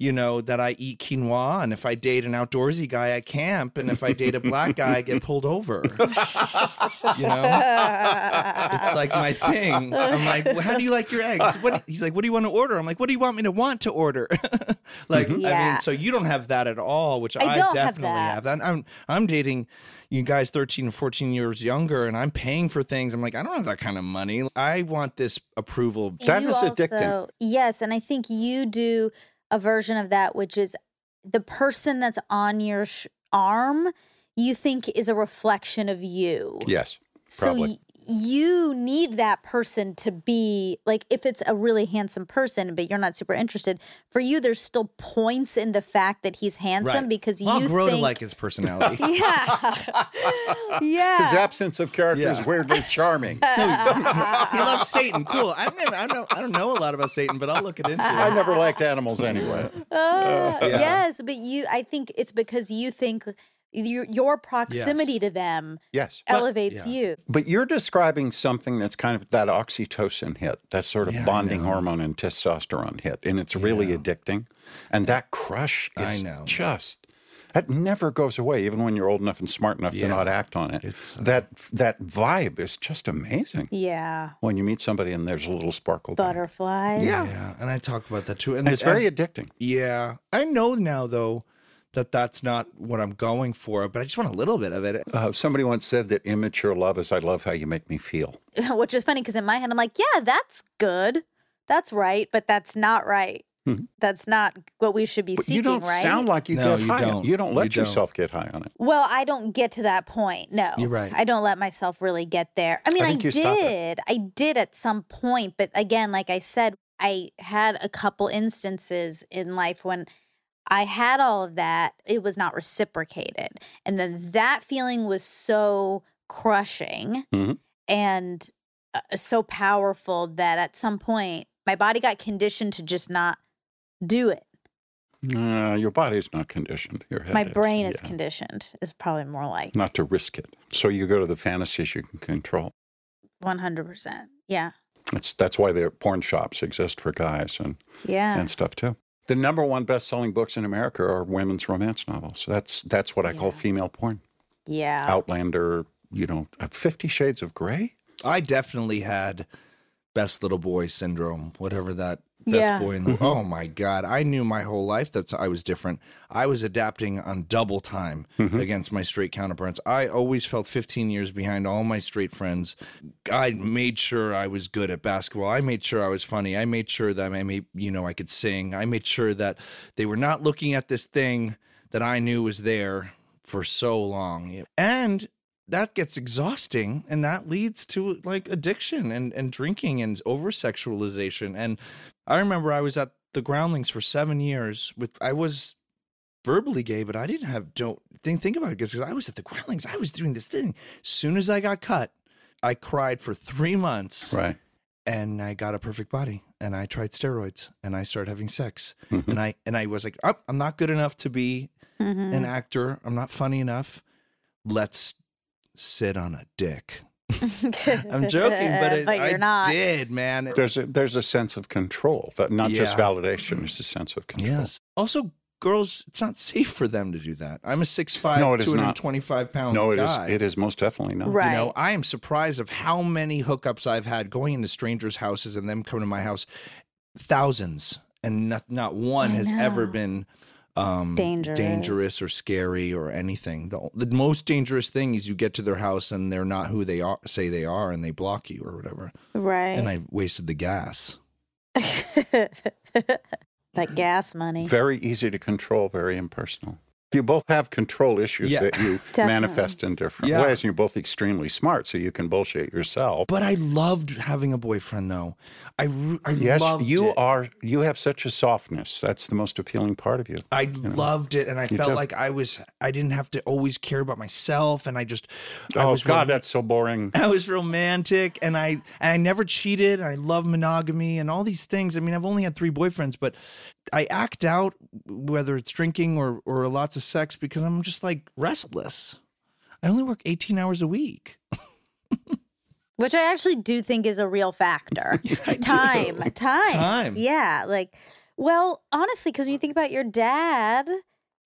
you 0.00 0.12
know, 0.12 0.40
that 0.40 0.58
I 0.58 0.74
eat 0.78 0.98
quinoa, 0.98 1.62
and 1.62 1.72
if 1.74 1.84
I 1.84 1.94
date 1.94 2.24
an 2.24 2.32
outdoorsy 2.32 2.88
guy, 2.88 3.14
I 3.14 3.20
camp, 3.20 3.76
and 3.76 3.90
if 3.90 4.02
I 4.02 4.14
date 4.14 4.34
a 4.34 4.40
black 4.40 4.74
guy, 4.76 4.96
I 4.96 5.02
get 5.02 5.22
pulled 5.22 5.44
over. 5.44 5.82
you 7.18 7.26
know, 7.26 7.60
it's 8.72 8.94
like 8.94 9.10
my 9.10 9.32
thing. 9.32 9.94
I'm 9.94 10.24
like, 10.24 10.46
well, 10.46 10.60
how 10.60 10.76
do 10.78 10.82
you 10.82 10.90
like 10.90 11.12
your 11.12 11.22
eggs? 11.22 11.56
What? 11.56 11.82
He's 11.86 12.02
like, 12.02 12.14
what 12.14 12.22
do 12.22 12.28
you 12.28 12.32
want 12.32 12.46
to 12.46 12.50
order? 12.50 12.78
I'm 12.78 12.86
like, 12.86 12.98
what 12.98 13.06
do 13.08 13.12
you 13.12 13.18
want 13.18 13.36
me 13.36 13.42
to 13.42 13.52
want 13.52 13.82
to 13.82 13.90
order? 13.90 14.26
like, 15.08 15.30
I 15.30 15.34
Yeah. 15.34 15.72
mean, 15.72 15.80
so 15.80 15.90
you 15.90 16.10
don't 16.10 16.24
have 16.24 16.48
that 16.48 16.66
at 16.66 16.78
all, 16.78 17.20
which 17.20 17.36
I 17.36 17.44
I, 17.44 17.56
don't 17.58 17.76
have 17.76 17.94
definitely 17.96 18.20
that. 18.20 18.34
have. 18.34 18.44
that. 18.44 18.64
I'm 18.64 18.84
I'm 19.08 19.26
dating 19.26 19.66
you 20.08 20.22
guys 20.22 20.50
13 20.50 20.86
and 20.86 20.94
14 20.94 21.32
years 21.32 21.62
younger, 21.62 22.06
and 22.06 22.16
I'm 22.16 22.30
paying 22.30 22.68
for 22.68 22.82
things. 22.82 23.12
I'm 23.14 23.20
like, 23.22 23.34
I 23.34 23.42
don't 23.42 23.54
have 23.54 23.66
that 23.66 23.78
kind 23.78 23.98
of 23.98 24.04
money. 24.04 24.48
I 24.56 24.82
want 24.82 25.16
this 25.16 25.38
approval. 25.56 26.16
That 26.26 26.42
You 26.42 26.48
is 26.50 26.56
addicting. 26.56 27.28
Yes, 27.38 27.82
and 27.82 27.92
I 27.92 28.00
think 28.00 28.30
you 28.30 28.64
do 28.66 29.10
a 29.50 29.58
version 29.58 29.96
of 29.96 30.10
that, 30.10 30.34
which 30.34 30.56
is 30.56 30.76
the 31.24 31.40
person 31.40 32.00
that's 32.00 32.18
on 32.28 32.60
your 32.60 32.84
sh- 32.86 33.06
arm. 33.32 33.88
You 34.36 34.54
think 34.54 34.88
is 34.94 35.08
a 35.08 35.14
reflection 35.14 35.88
of 35.88 36.02
you. 36.02 36.60
Yes, 36.66 36.98
So 37.28 37.46
probably. 37.46 37.80
Y- 38.06 38.14
you 38.30 38.74
need 38.74 39.16
that 39.16 39.42
person 39.42 39.94
to 39.96 40.10
be 40.12 40.78
like 40.86 41.04
if 41.10 41.24
it's 41.26 41.42
a 41.46 41.54
really 41.54 41.84
handsome 41.86 42.26
person, 42.26 42.74
but 42.74 42.88
you're 42.90 42.98
not 42.98 43.16
super 43.16 43.34
interested. 43.34 43.78
For 44.10 44.20
you, 44.20 44.40
there's 44.40 44.60
still 44.60 44.90
points 44.98 45.56
in 45.56 45.72
the 45.72 45.82
fact 45.82 46.22
that 46.22 46.36
he's 46.36 46.58
handsome 46.58 47.08
because 47.08 47.40
I'll 47.46 47.60
you 47.62 47.68
grow 47.68 47.86
think, 47.86 47.98
to 47.98 48.02
like 48.02 48.18
his 48.18 48.34
personality. 48.34 49.02
Yeah, 49.20 49.74
yeah. 50.80 51.24
His 51.28 51.34
absence 51.34 51.80
of 51.80 51.92
character 51.92 52.28
is 52.30 52.44
weirdly 52.44 52.82
charming. 52.88 53.36
he 53.56 54.58
loves 54.58 54.88
Satan. 54.88 55.24
Cool. 55.24 55.54
I 55.56 55.70
mean, 55.76 55.88
I 55.92 56.06
don't, 56.06 56.32
I 56.36 56.40
don't 56.40 56.52
know 56.52 56.72
a 56.72 56.78
lot 56.78 56.94
about 56.94 57.10
Satan, 57.10 57.38
but 57.38 57.50
I'll 57.50 57.62
look 57.62 57.80
it 57.80 57.88
into. 57.88 58.02
I 58.04 58.34
never 58.34 58.56
liked 58.56 58.80
animals 58.82 59.20
anyway. 59.20 59.70
Uh, 59.90 60.58
Yes, 60.62 61.20
but 61.24 61.34
you, 61.36 61.66
I 61.70 61.82
think 61.82 62.12
it's 62.16 62.32
because 62.32 62.70
you 62.70 62.90
think 62.90 63.24
your 63.72 64.04
your 64.04 64.36
proximity 64.38 65.18
to 65.20 65.30
them 65.30 65.78
Yes. 65.92 66.22
elevates 66.26 66.86
yeah. 66.86 66.92
you. 66.92 67.16
But 67.28 67.46
you're 67.46 67.66
describing 67.66 68.32
something 68.32 68.78
that's 68.78 68.96
kind 68.96 69.16
of 69.16 69.30
that 69.30 69.48
oxytocin 69.48 70.38
hit, 70.38 70.58
that 70.70 70.84
sort 70.84 71.08
of 71.08 71.14
Yeah, 71.14 71.24
bonding 71.24 71.64
hormone 71.64 72.00
and 72.00 72.16
testosterone 72.16 73.00
hit. 73.00 73.20
And 73.22 73.38
it's 73.38 73.54
really 73.56 73.90
Yeah. 73.90 73.96
addicting. 73.96 74.46
And 74.90 75.06
that 75.06 75.30
crush 75.30 75.90
I 75.96 76.12
is 76.14 76.24
know. 76.24 76.42
just 76.44 77.06
that 77.52 77.68
never 77.68 78.12
goes 78.12 78.38
away, 78.38 78.64
even 78.64 78.84
when 78.84 78.94
you're 78.94 79.08
old 79.08 79.20
enough 79.20 79.40
and 79.40 79.50
smart 79.50 79.76
enough 79.80 79.92
Yeah. 79.92 80.02
to 80.06 80.08
not 80.08 80.28
act 80.28 80.54
on 80.54 80.72
it. 80.72 80.84
It's, 80.84 81.18
uh, 81.18 81.22
that 81.22 81.56
that 81.72 82.00
vibe 82.00 82.60
is 82.60 82.76
just 82.76 83.08
amazing. 83.08 83.66
Yeah, 83.72 84.30
When 84.40 84.56
you 84.56 84.62
meet 84.62 84.80
somebody 84.80 85.10
and 85.12 85.26
there's 85.26 85.46
a 85.46 85.50
little 85.50 85.72
sparkle. 85.72 86.14
there. 86.14 86.26
butterflies. 86.26 87.04
Yeah. 87.04 87.24
Yeah, 87.24 87.54
and 87.60 87.68
I 87.68 87.78
talk 87.78 88.08
about 88.08 88.26
that 88.26 88.38
too. 88.38 88.52
And, 88.56 88.60
And 88.66 88.68
it's 88.72 88.82
very 88.82 89.04
and- 89.06 89.16
addicting. 89.16 89.48
yeah. 89.58 90.16
I 90.32 90.44
know 90.44 90.74
now 90.74 91.08
though 91.08 91.44
that 91.94 92.12
that's 92.12 92.42
not 92.42 92.68
what 92.78 93.00
I'm 93.00 93.12
going 93.12 93.52
for, 93.52 93.88
but 93.88 94.00
I 94.00 94.04
just 94.04 94.16
want 94.16 94.30
a 94.30 94.32
little 94.32 94.58
bit 94.58 94.72
of 94.72 94.84
it. 94.84 95.02
Uh, 95.12 95.32
somebody 95.32 95.64
once 95.64 95.84
said 95.84 96.08
that 96.08 96.24
immature 96.24 96.74
love 96.74 96.98
is 96.98 97.10
I 97.12 97.18
love 97.18 97.44
how 97.44 97.52
you 97.52 97.66
make 97.66 97.88
me 97.90 97.98
feel. 97.98 98.36
which 98.70 98.94
is 98.94 99.02
funny 99.04 99.20
because 99.22 99.36
in 99.36 99.44
my 99.44 99.56
head 99.56 99.70
I'm 99.70 99.76
like, 99.76 99.98
yeah, 99.98 100.20
that's 100.22 100.62
good, 100.78 101.22
that's 101.68 101.92
right, 101.92 102.28
but 102.32 102.46
that's 102.46 102.76
not 102.76 103.06
right. 103.06 103.44
That's 104.00 104.26
not 104.26 104.56
what 104.78 104.94
we 104.94 105.04
should 105.04 105.24
be. 105.24 105.36
But 105.36 105.44
seeking, 105.44 105.56
you 105.58 105.62
don't 105.62 105.82
right? 105.84 106.02
sound 106.02 106.26
like 106.28 106.48
you 106.48 106.56
No, 106.56 106.76
get 106.76 106.80
you 106.80 106.86
high. 106.92 107.04
on- 107.04 107.08
don't. 107.08 107.24
You 107.24 107.36
don't 107.36 107.54
let 107.54 107.64
You 107.66 107.70
don't. 107.70 107.82
yourself 107.82 108.12
get 108.12 108.30
high 108.32 108.50
on 108.52 108.62
it. 108.64 108.72
Well, 108.78 109.06
I 109.08 109.22
don't 109.22 109.52
get 109.52 109.70
to 109.72 109.82
that 109.84 110.06
point. 110.06 110.50
No, 110.50 110.72
You're 110.76 110.88
right. 110.88 111.12
I 111.14 111.22
don't 111.22 111.44
let 111.44 111.56
myself 111.56 112.02
really 112.02 112.24
get 112.24 112.56
there. 112.56 112.82
I 112.84 112.90
mean, 112.90 113.04
I, 113.04 113.08
think 113.08 113.22
you 113.22 113.30
stop 113.30 113.56
it. 113.58 113.60
did. 113.60 114.00
I 114.08 114.16
did 114.34 114.56
at 114.56 114.74
some 114.74 115.02
point, 115.04 115.54
but 115.56 115.70
again, 115.76 116.10
like 116.10 116.30
I 116.30 116.40
said, 116.40 116.74
I 116.98 117.28
had 117.38 117.78
a 117.80 117.88
couple 117.88 118.26
instances 118.26 119.22
in 119.30 119.54
life 119.54 119.84
when 119.84 120.06
I 120.70 120.84
had 120.84 121.18
all 121.20 121.42
of 121.44 121.56
that. 121.56 121.94
It 122.06 122.22
was 122.22 122.36
not 122.36 122.54
reciprocated, 122.54 123.58
and 123.84 123.98
then 123.98 124.30
that 124.30 124.62
feeling 124.62 125.04
was 125.06 125.22
so 125.24 126.02
crushing 126.28 127.24
Mhm. 127.32 127.58
and 127.88 128.48
uh, 128.94 129.00
so 129.16 129.42
powerful 129.42 130.26
that 130.26 130.58
at 130.58 130.76
some 130.76 130.98
point 130.98 131.46
my 131.66 131.74
body 131.76 132.00
got 132.00 132.18
conditioned 132.18 132.72
to 132.74 132.82
just 132.82 133.10
not 133.10 133.38
do 134.04 134.30
it. 134.30 134.44
Uh, 135.36 135.76
your 135.78 135.90
body's 135.90 136.32
not 136.32 136.48
conditioned. 136.48 137.04
Your 137.10 137.22
head 137.24 137.34
My 137.34 137.44
brain 137.44 137.84
is 137.84 138.00
yeah. 138.02 138.08
conditioned. 138.08 138.72
Is 138.80 138.92
probably 138.94 139.24
more 139.24 139.46
like 139.46 139.76
not 139.76 139.92
to 139.94 140.04
risk 140.04 140.38
it. 140.38 140.56
So 140.72 140.88
you 140.88 141.06
go 141.06 141.18
to 141.18 141.26
the 141.26 141.36
fantasies 141.36 141.94
you 141.94 142.02
can 142.02 142.18
control. 142.20 142.72
one 143.40 143.58
hundred 143.58 143.86
percent. 143.86 144.30
Yeah. 144.48 144.70
That's 145.12 145.32
that's 145.34 145.58
why 145.58 145.72
the 145.72 145.90
porn 145.90 146.20
shops 146.22 146.62
exist 146.62 147.00
for 147.00 147.12
guys 147.12 147.58
and, 147.60 147.76
Yeah. 148.06 148.38
and 148.38 148.48
stuff 148.48 148.74
too. 148.74 148.96
The 149.30 149.36
number 149.36 149.62
one 149.62 149.84
best 149.84 150.08
selling 150.08 150.32
books 150.32 150.56
in 150.56 150.64
America 150.64 151.04
are 151.04 151.22
women's 151.22 151.68
romance 151.68 152.08
novels. 152.08 152.44
That's 152.48 152.82
that's 152.82 153.14
what 153.14 153.26
I 153.26 153.32
call 153.32 153.52
female 153.52 153.88
porn. 153.88 154.22
yeah. 154.66 155.04
Outlander, 155.06 155.86
you 156.10 156.26
know, 156.26 156.48
uh, 156.58 156.66
Fifty 156.72 157.06
Shades 157.06 157.40
of 157.40 157.54
Grey. 157.54 157.94
I 158.24 158.40
definitely 158.40 159.02
had 159.02 159.46
best 160.14 160.42
little 160.42 160.58
boy 160.58 160.88
syndrome, 160.88 161.52
whatever 161.58 161.94
that 161.94 162.22
best 162.46 162.60
Yeah. 162.60 162.78
boy 162.78 162.92
in 162.92 163.04
the 163.04 163.18
Oh 163.20 163.42
my 163.42 163.66
god, 163.66 164.04
I 164.04 164.22
knew 164.22 164.44
my 164.44 164.62
whole 164.62 164.86
life 164.86 165.12
that 165.12 165.32
I 165.34 165.48
was 165.48 165.62
different. 165.62 166.00
I 166.30 166.46
was 166.46 166.62
adapting 166.62 167.20
on 167.20 167.46
double 167.48 167.80
time 167.80 168.26
mm-hmm. 168.38 168.58
against 168.58 168.92
my 168.92 169.02
straight 169.02 169.32
counterparts. 169.32 169.80
I 169.84 170.06
always 170.06 170.46
felt 170.46 170.66
15 170.66 171.10
years 171.10 171.32
behind 171.32 171.66
all 171.66 171.84
my 171.84 171.98
straight 171.98 172.32
friends. 172.32 172.76
I 173.30 173.50
made 173.50 173.98
sure 173.98 174.34
I 174.34 174.46
was 174.46 174.68
good 174.68 174.90
at 174.90 175.02
basketball. 175.02 175.48
I 175.48 175.60
made 175.60 175.84
sure 175.84 176.04
I 176.04 176.08
was 176.08 176.24
funny. 176.24 176.56
I 176.56 176.64
made 176.64 176.88
sure 176.90 177.12
that 177.12 177.32
I 177.32 177.42
made, 177.42 177.66
you 177.74 177.90
know, 177.90 178.06
I 178.06 178.12
could 178.12 178.28
sing. 178.28 178.74
I 178.74 178.84
made 178.84 179.06
sure 179.06 179.34
that 179.34 179.58
they 179.96 180.06
were 180.06 180.16
not 180.16 180.42
looking 180.42 180.74
at 180.74 180.88
this 180.88 181.04
thing 181.04 181.56
that 181.90 182.02
I 182.02 182.18
knew 182.18 182.42
was 182.42 182.62
there 182.62 183.12
for 183.42 183.64
so 183.64 184.00
long. 184.00 184.64
And 184.78 185.28
that 185.70 185.94
gets 185.94 186.16
exhausting 186.16 187.04
and 187.08 187.24
that 187.24 187.48
leads 187.48 187.84
to 187.86 188.20
like 188.24 188.48
addiction 188.48 189.10
and, 189.12 189.32
and 189.32 189.50
drinking 189.52 190.02
and 190.02 190.20
over 190.26 190.50
sexualization. 190.50 191.56
And 191.56 191.78
I 192.26 192.38
remember 192.38 192.72
I 192.72 192.80
was 192.80 192.96
at 192.96 193.12
the 193.32 193.42
groundlings 193.42 193.88
for 193.90 194.00
seven 194.00 194.40
years 194.40 194.92
with 194.96 195.16
I 195.20 195.32
was 195.32 195.76
verbally 196.44 196.82
gay, 196.82 197.02
but 197.02 197.16
I 197.16 197.26
didn't 197.26 197.48
have 197.48 197.74
don't 197.74 198.00
think 198.22 198.42
think 198.42 198.56
about 198.56 198.68
it 198.72 198.78
because 198.78 198.98
I 199.00 199.12
was 199.12 199.28
at 199.28 199.36
the 199.36 199.42
groundlings. 199.42 199.86
I 199.86 199.96
was 199.96 200.10
doing 200.10 200.34
this 200.34 200.46
thing. 200.46 200.74
Soon 201.02 201.36
as 201.36 201.48
I 201.50 201.60
got 201.60 201.80
cut, 201.80 202.12
I 202.62 202.74
cried 202.74 203.20
for 203.20 203.32
three 203.34 203.76
months 203.76 204.32
Right. 204.34 204.56
and 205.06 205.40
I 205.40 205.54
got 205.54 205.74
a 205.74 205.78
perfect 205.78 206.10
body 206.10 206.42
and 206.60 206.74
I 206.76 206.86
tried 206.86 207.12
steroids 207.12 207.70
and 207.82 207.94
I 207.96 208.02
started 208.02 208.30
having 208.30 208.48
sex 208.48 208.94
Mm-hmm. 209.10 209.30
and 209.30 209.40
I 209.40 209.54
and 209.64 209.76
I 209.76 209.86
was 209.86 210.04
like, 210.04 210.18
oh, 210.24 210.34
I'm 210.48 210.58
not 210.58 210.76
good 210.76 210.90
enough 210.90 211.16
to 211.18 211.30
be 211.30 211.70
Mhm. 212.00 212.34
an 212.34 212.44
actor. 212.46 212.98
I'm 213.04 213.14
not 213.14 213.30
funny 213.30 213.60
enough. 213.60 214.02
Let's 214.64 215.14
sit 215.80 216.16
on 216.16 216.34
a 216.34 216.44
dick. 216.56 217.02
I'm 217.40 218.28
joking, 218.28 218.68
but, 218.80 218.92
it, 218.92 219.06
but 219.06 219.16
you're 219.16 219.34
I 219.34 219.36
not. 219.36 219.70
did, 219.70 220.10
man. 220.10 220.52
There's 220.56 220.76
a 220.76 220.84
there's 220.84 221.14
a 221.14 221.22
sense 221.22 221.56
of 221.56 221.68
control, 221.68 222.32
that 222.36 222.50
not 222.50 222.70
just 222.70 222.96
validation. 222.96 223.58
There's 223.58 223.78
a 223.78 223.84
sense 223.84 224.16
of 224.16 224.26
control. 224.26 224.50
yes. 224.58 224.80
Also, 224.96 225.30
girls, 225.60 226.04
it's 226.08 226.20
not 226.20 226.36
safe 226.36 226.72
for 226.72 226.88
them 226.88 227.12
to 227.12 227.18
do 227.18 227.34
that. 227.36 227.60
I'm 227.62 227.82
a 227.82 227.84
6'5", 227.84 228.40
No, 228.40 228.54
it 228.54 228.60
is 228.62 228.66
not. 228.74 228.96
225 228.96 229.52
pound 229.52 229.74
No, 229.74 229.92
it 229.92 230.00
is. 230.00 230.06
guy. 230.06 230.28
It 230.28 230.42
is 230.42 230.56
most 230.56 230.78
definitely 230.78 231.14
not. 231.14 231.32
Right. 231.32 231.52
You 231.52 231.56
know, 231.56 231.72
I 231.76 231.92
am 231.92 232.02
surprised 232.02 232.58
of 232.60 232.70
how 232.70 233.02
many 233.02 233.44
hookups 233.44 233.86
I've 233.86 234.06
had 234.06 234.28
going 234.28 234.54
into 234.54 234.66
strangers' 234.68 235.16
houses 235.16 235.54
and 235.54 235.68
them 235.68 235.84
coming 235.84 236.02
to 236.02 236.06
my 236.06 236.22
house. 236.22 236.46
Thousands, 237.16 237.98
and 238.22 238.48
not 238.48 238.70
not 238.70 238.94
one 238.94 239.32
I 239.32 239.34
has 239.36 239.52
ever 239.52 239.86
been 239.86 240.26
um, 240.80 241.14
Dangerous. 241.14 241.58
dangerous 241.58 242.22
or 242.22 242.28
scary 242.28 242.92
or 242.92 243.10
anything. 243.10 243.68
The, 243.68 243.88
the 243.94 244.14
most 244.14 244.46
dangerous 244.46 244.90
thing 244.90 245.14
is 245.14 245.28
you 245.28 245.34
get 245.34 245.54
to 245.54 245.62
their 245.62 245.76
house 245.76 246.10
and 246.10 246.32
they're 246.32 246.44
not 246.44 246.68
who 246.68 246.84
they 246.84 247.00
are, 247.00 247.18
say 247.26 247.48
they 247.48 247.64
are, 247.64 247.92
and 247.92 248.04
they 248.04 248.10
block 248.10 248.50
you 248.50 248.62
or 248.64 248.76
whatever. 248.76 249.12
right. 249.34 249.78
And 249.78 249.88
I 249.88 250.00
wasted 250.10 250.46
the 250.46 250.54
gas. 250.54 251.18
that 251.74 252.50
gas 253.94 254.34
money. 254.34 254.66
Very 254.66 254.98
easy 254.98 255.30
to 255.30 255.38
control. 255.38 255.88
Very 255.88 256.16
impersonal. 256.16 256.78
You 257.12 257.24
both 257.24 257.44
have 257.48 257.70
control 257.70 258.20
issues 258.20 258.52
Yeah. 258.52 258.60
that 258.60 258.78
you 258.78 259.00
manifest 259.16 259.82
in 259.82 259.96
different 259.96 260.30
Yeah. 260.30 260.42
ways, 260.42 260.58
and 260.60 260.64
you're 260.64 260.72
both 260.72 260.96
extremely 260.96 261.48
smart, 261.48 261.88
so 261.88 261.98
you 261.98 262.12
can 262.12 262.28
bullshit 262.28 262.72
yourself. 262.72 263.26
But 263.26 263.42
I 263.42 263.54
loved 263.54 264.10
having 264.10 264.52
a 264.52 264.58
boyfriend, 264.58 265.10
though. 265.10 265.34
I, 265.76 265.88
I 266.24 266.30
yes, 266.32 266.60
loved 266.60 266.84
you 266.86 267.08
it. 267.08 267.14
are. 267.18 267.48
You 267.62 267.80
have 267.80 267.98
such 267.98 268.24
a 268.26 268.30
softness. 268.30 269.00
That's 269.00 269.26
the 269.26 269.34
most 269.34 269.58
appealing 269.58 269.96
part 269.96 270.20
of 270.20 270.28
you. 270.28 270.38
I 270.52 270.64
loved 270.74 271.34
it, 271.34 271.48
and 271.48 271.58
I 271.58 271.66
You 271.68 271.76
felt 271.78 271.94
like 271.94 272.12
I 272.12 272.30
was. 272.30 272.60
I 272.80 272.90
didn't 272.92 273.10
have 273.12 273.28
to 273.32 273.40
always 273.40 273.76
care 273.76 274.00
about 274.00 274.18
myself, 274.18 274.86
and 274.86 274.96
I 274.96 275.02
just. 275.04 275.26
I 275.76 275.82
Oh 275.82 275.90
was 275.92 276.04
God, 276.04 276.18
rom- 276.18 276.28
that's 276.28 276.46
so 276.46 276.62
boring. 276.62 277.10
I 277.14 277.26
was 277.26 277.48
romantic, 277.48 278.38
and 278.42 278.56
I 278.56 278.68
and 279.00 279.12
I 279.12 279.16
never 279.16 279.42
cheated. 279.42 280.00
I 280.00 280.14
love 280.14 280.46
monogamy 280.46 281.18
and 281.18 281.28
all 281.30 281.42
these 281.42 281.64
things. 281.64 281.96
I 281.96 282.00
mean, 282.00 282.14
I've 282.14 282.26
only 282.26 282.42
had 282.44 282.54
three 282.54 282.70
boyfriends, 282.70 283.16
but 283.18 283.34
I 283.92 284.04
act 284.10 284.44
out 284.44 284.74
whether 285.06 285.56
it's 285.56 285.70
drinking 285.72 286.18
or 286.18 286.40
or 286.44 286.68
lots 286.68 286.94
of 286.96 286.99
sex 287.00 287.36
because 287.36 287.62
I'm 287.62 287.82
just 287.82 288.02
like 288.02 288.30
restless. 288.36 289.20
I 289.82 289.88
only 289.88 290.02
work 290.02 290.20
18 290.24 290.58
hours 290.58 290.82
a 290.82 290.86
week. 290.86 291.38
Which 292.96 293.14
I 293.14 293.32
actually 293.32 293.56
do 293.56 293.80
think 293.80 294.04
is 294.04 294.18
a 294.18 294.28
real 294.28 294.52
factor. 294.52 295.22
I 295.46 295.54
time, 295.56 296.16
do. 296.20 296.30
time, 296.30 296.72
Time. 296.72 297.14
Yeah, 297.16 297.64
like, 297.66 297.94
well, 298.36 298.82
honestly, 298.92 299.32
because 299.32 299.46
when 299.46 299.52
you 299.54 299.58
think 299.58 299.70
about 299.72 299.90
your 299.90 300.04
dad, 300.04 300.86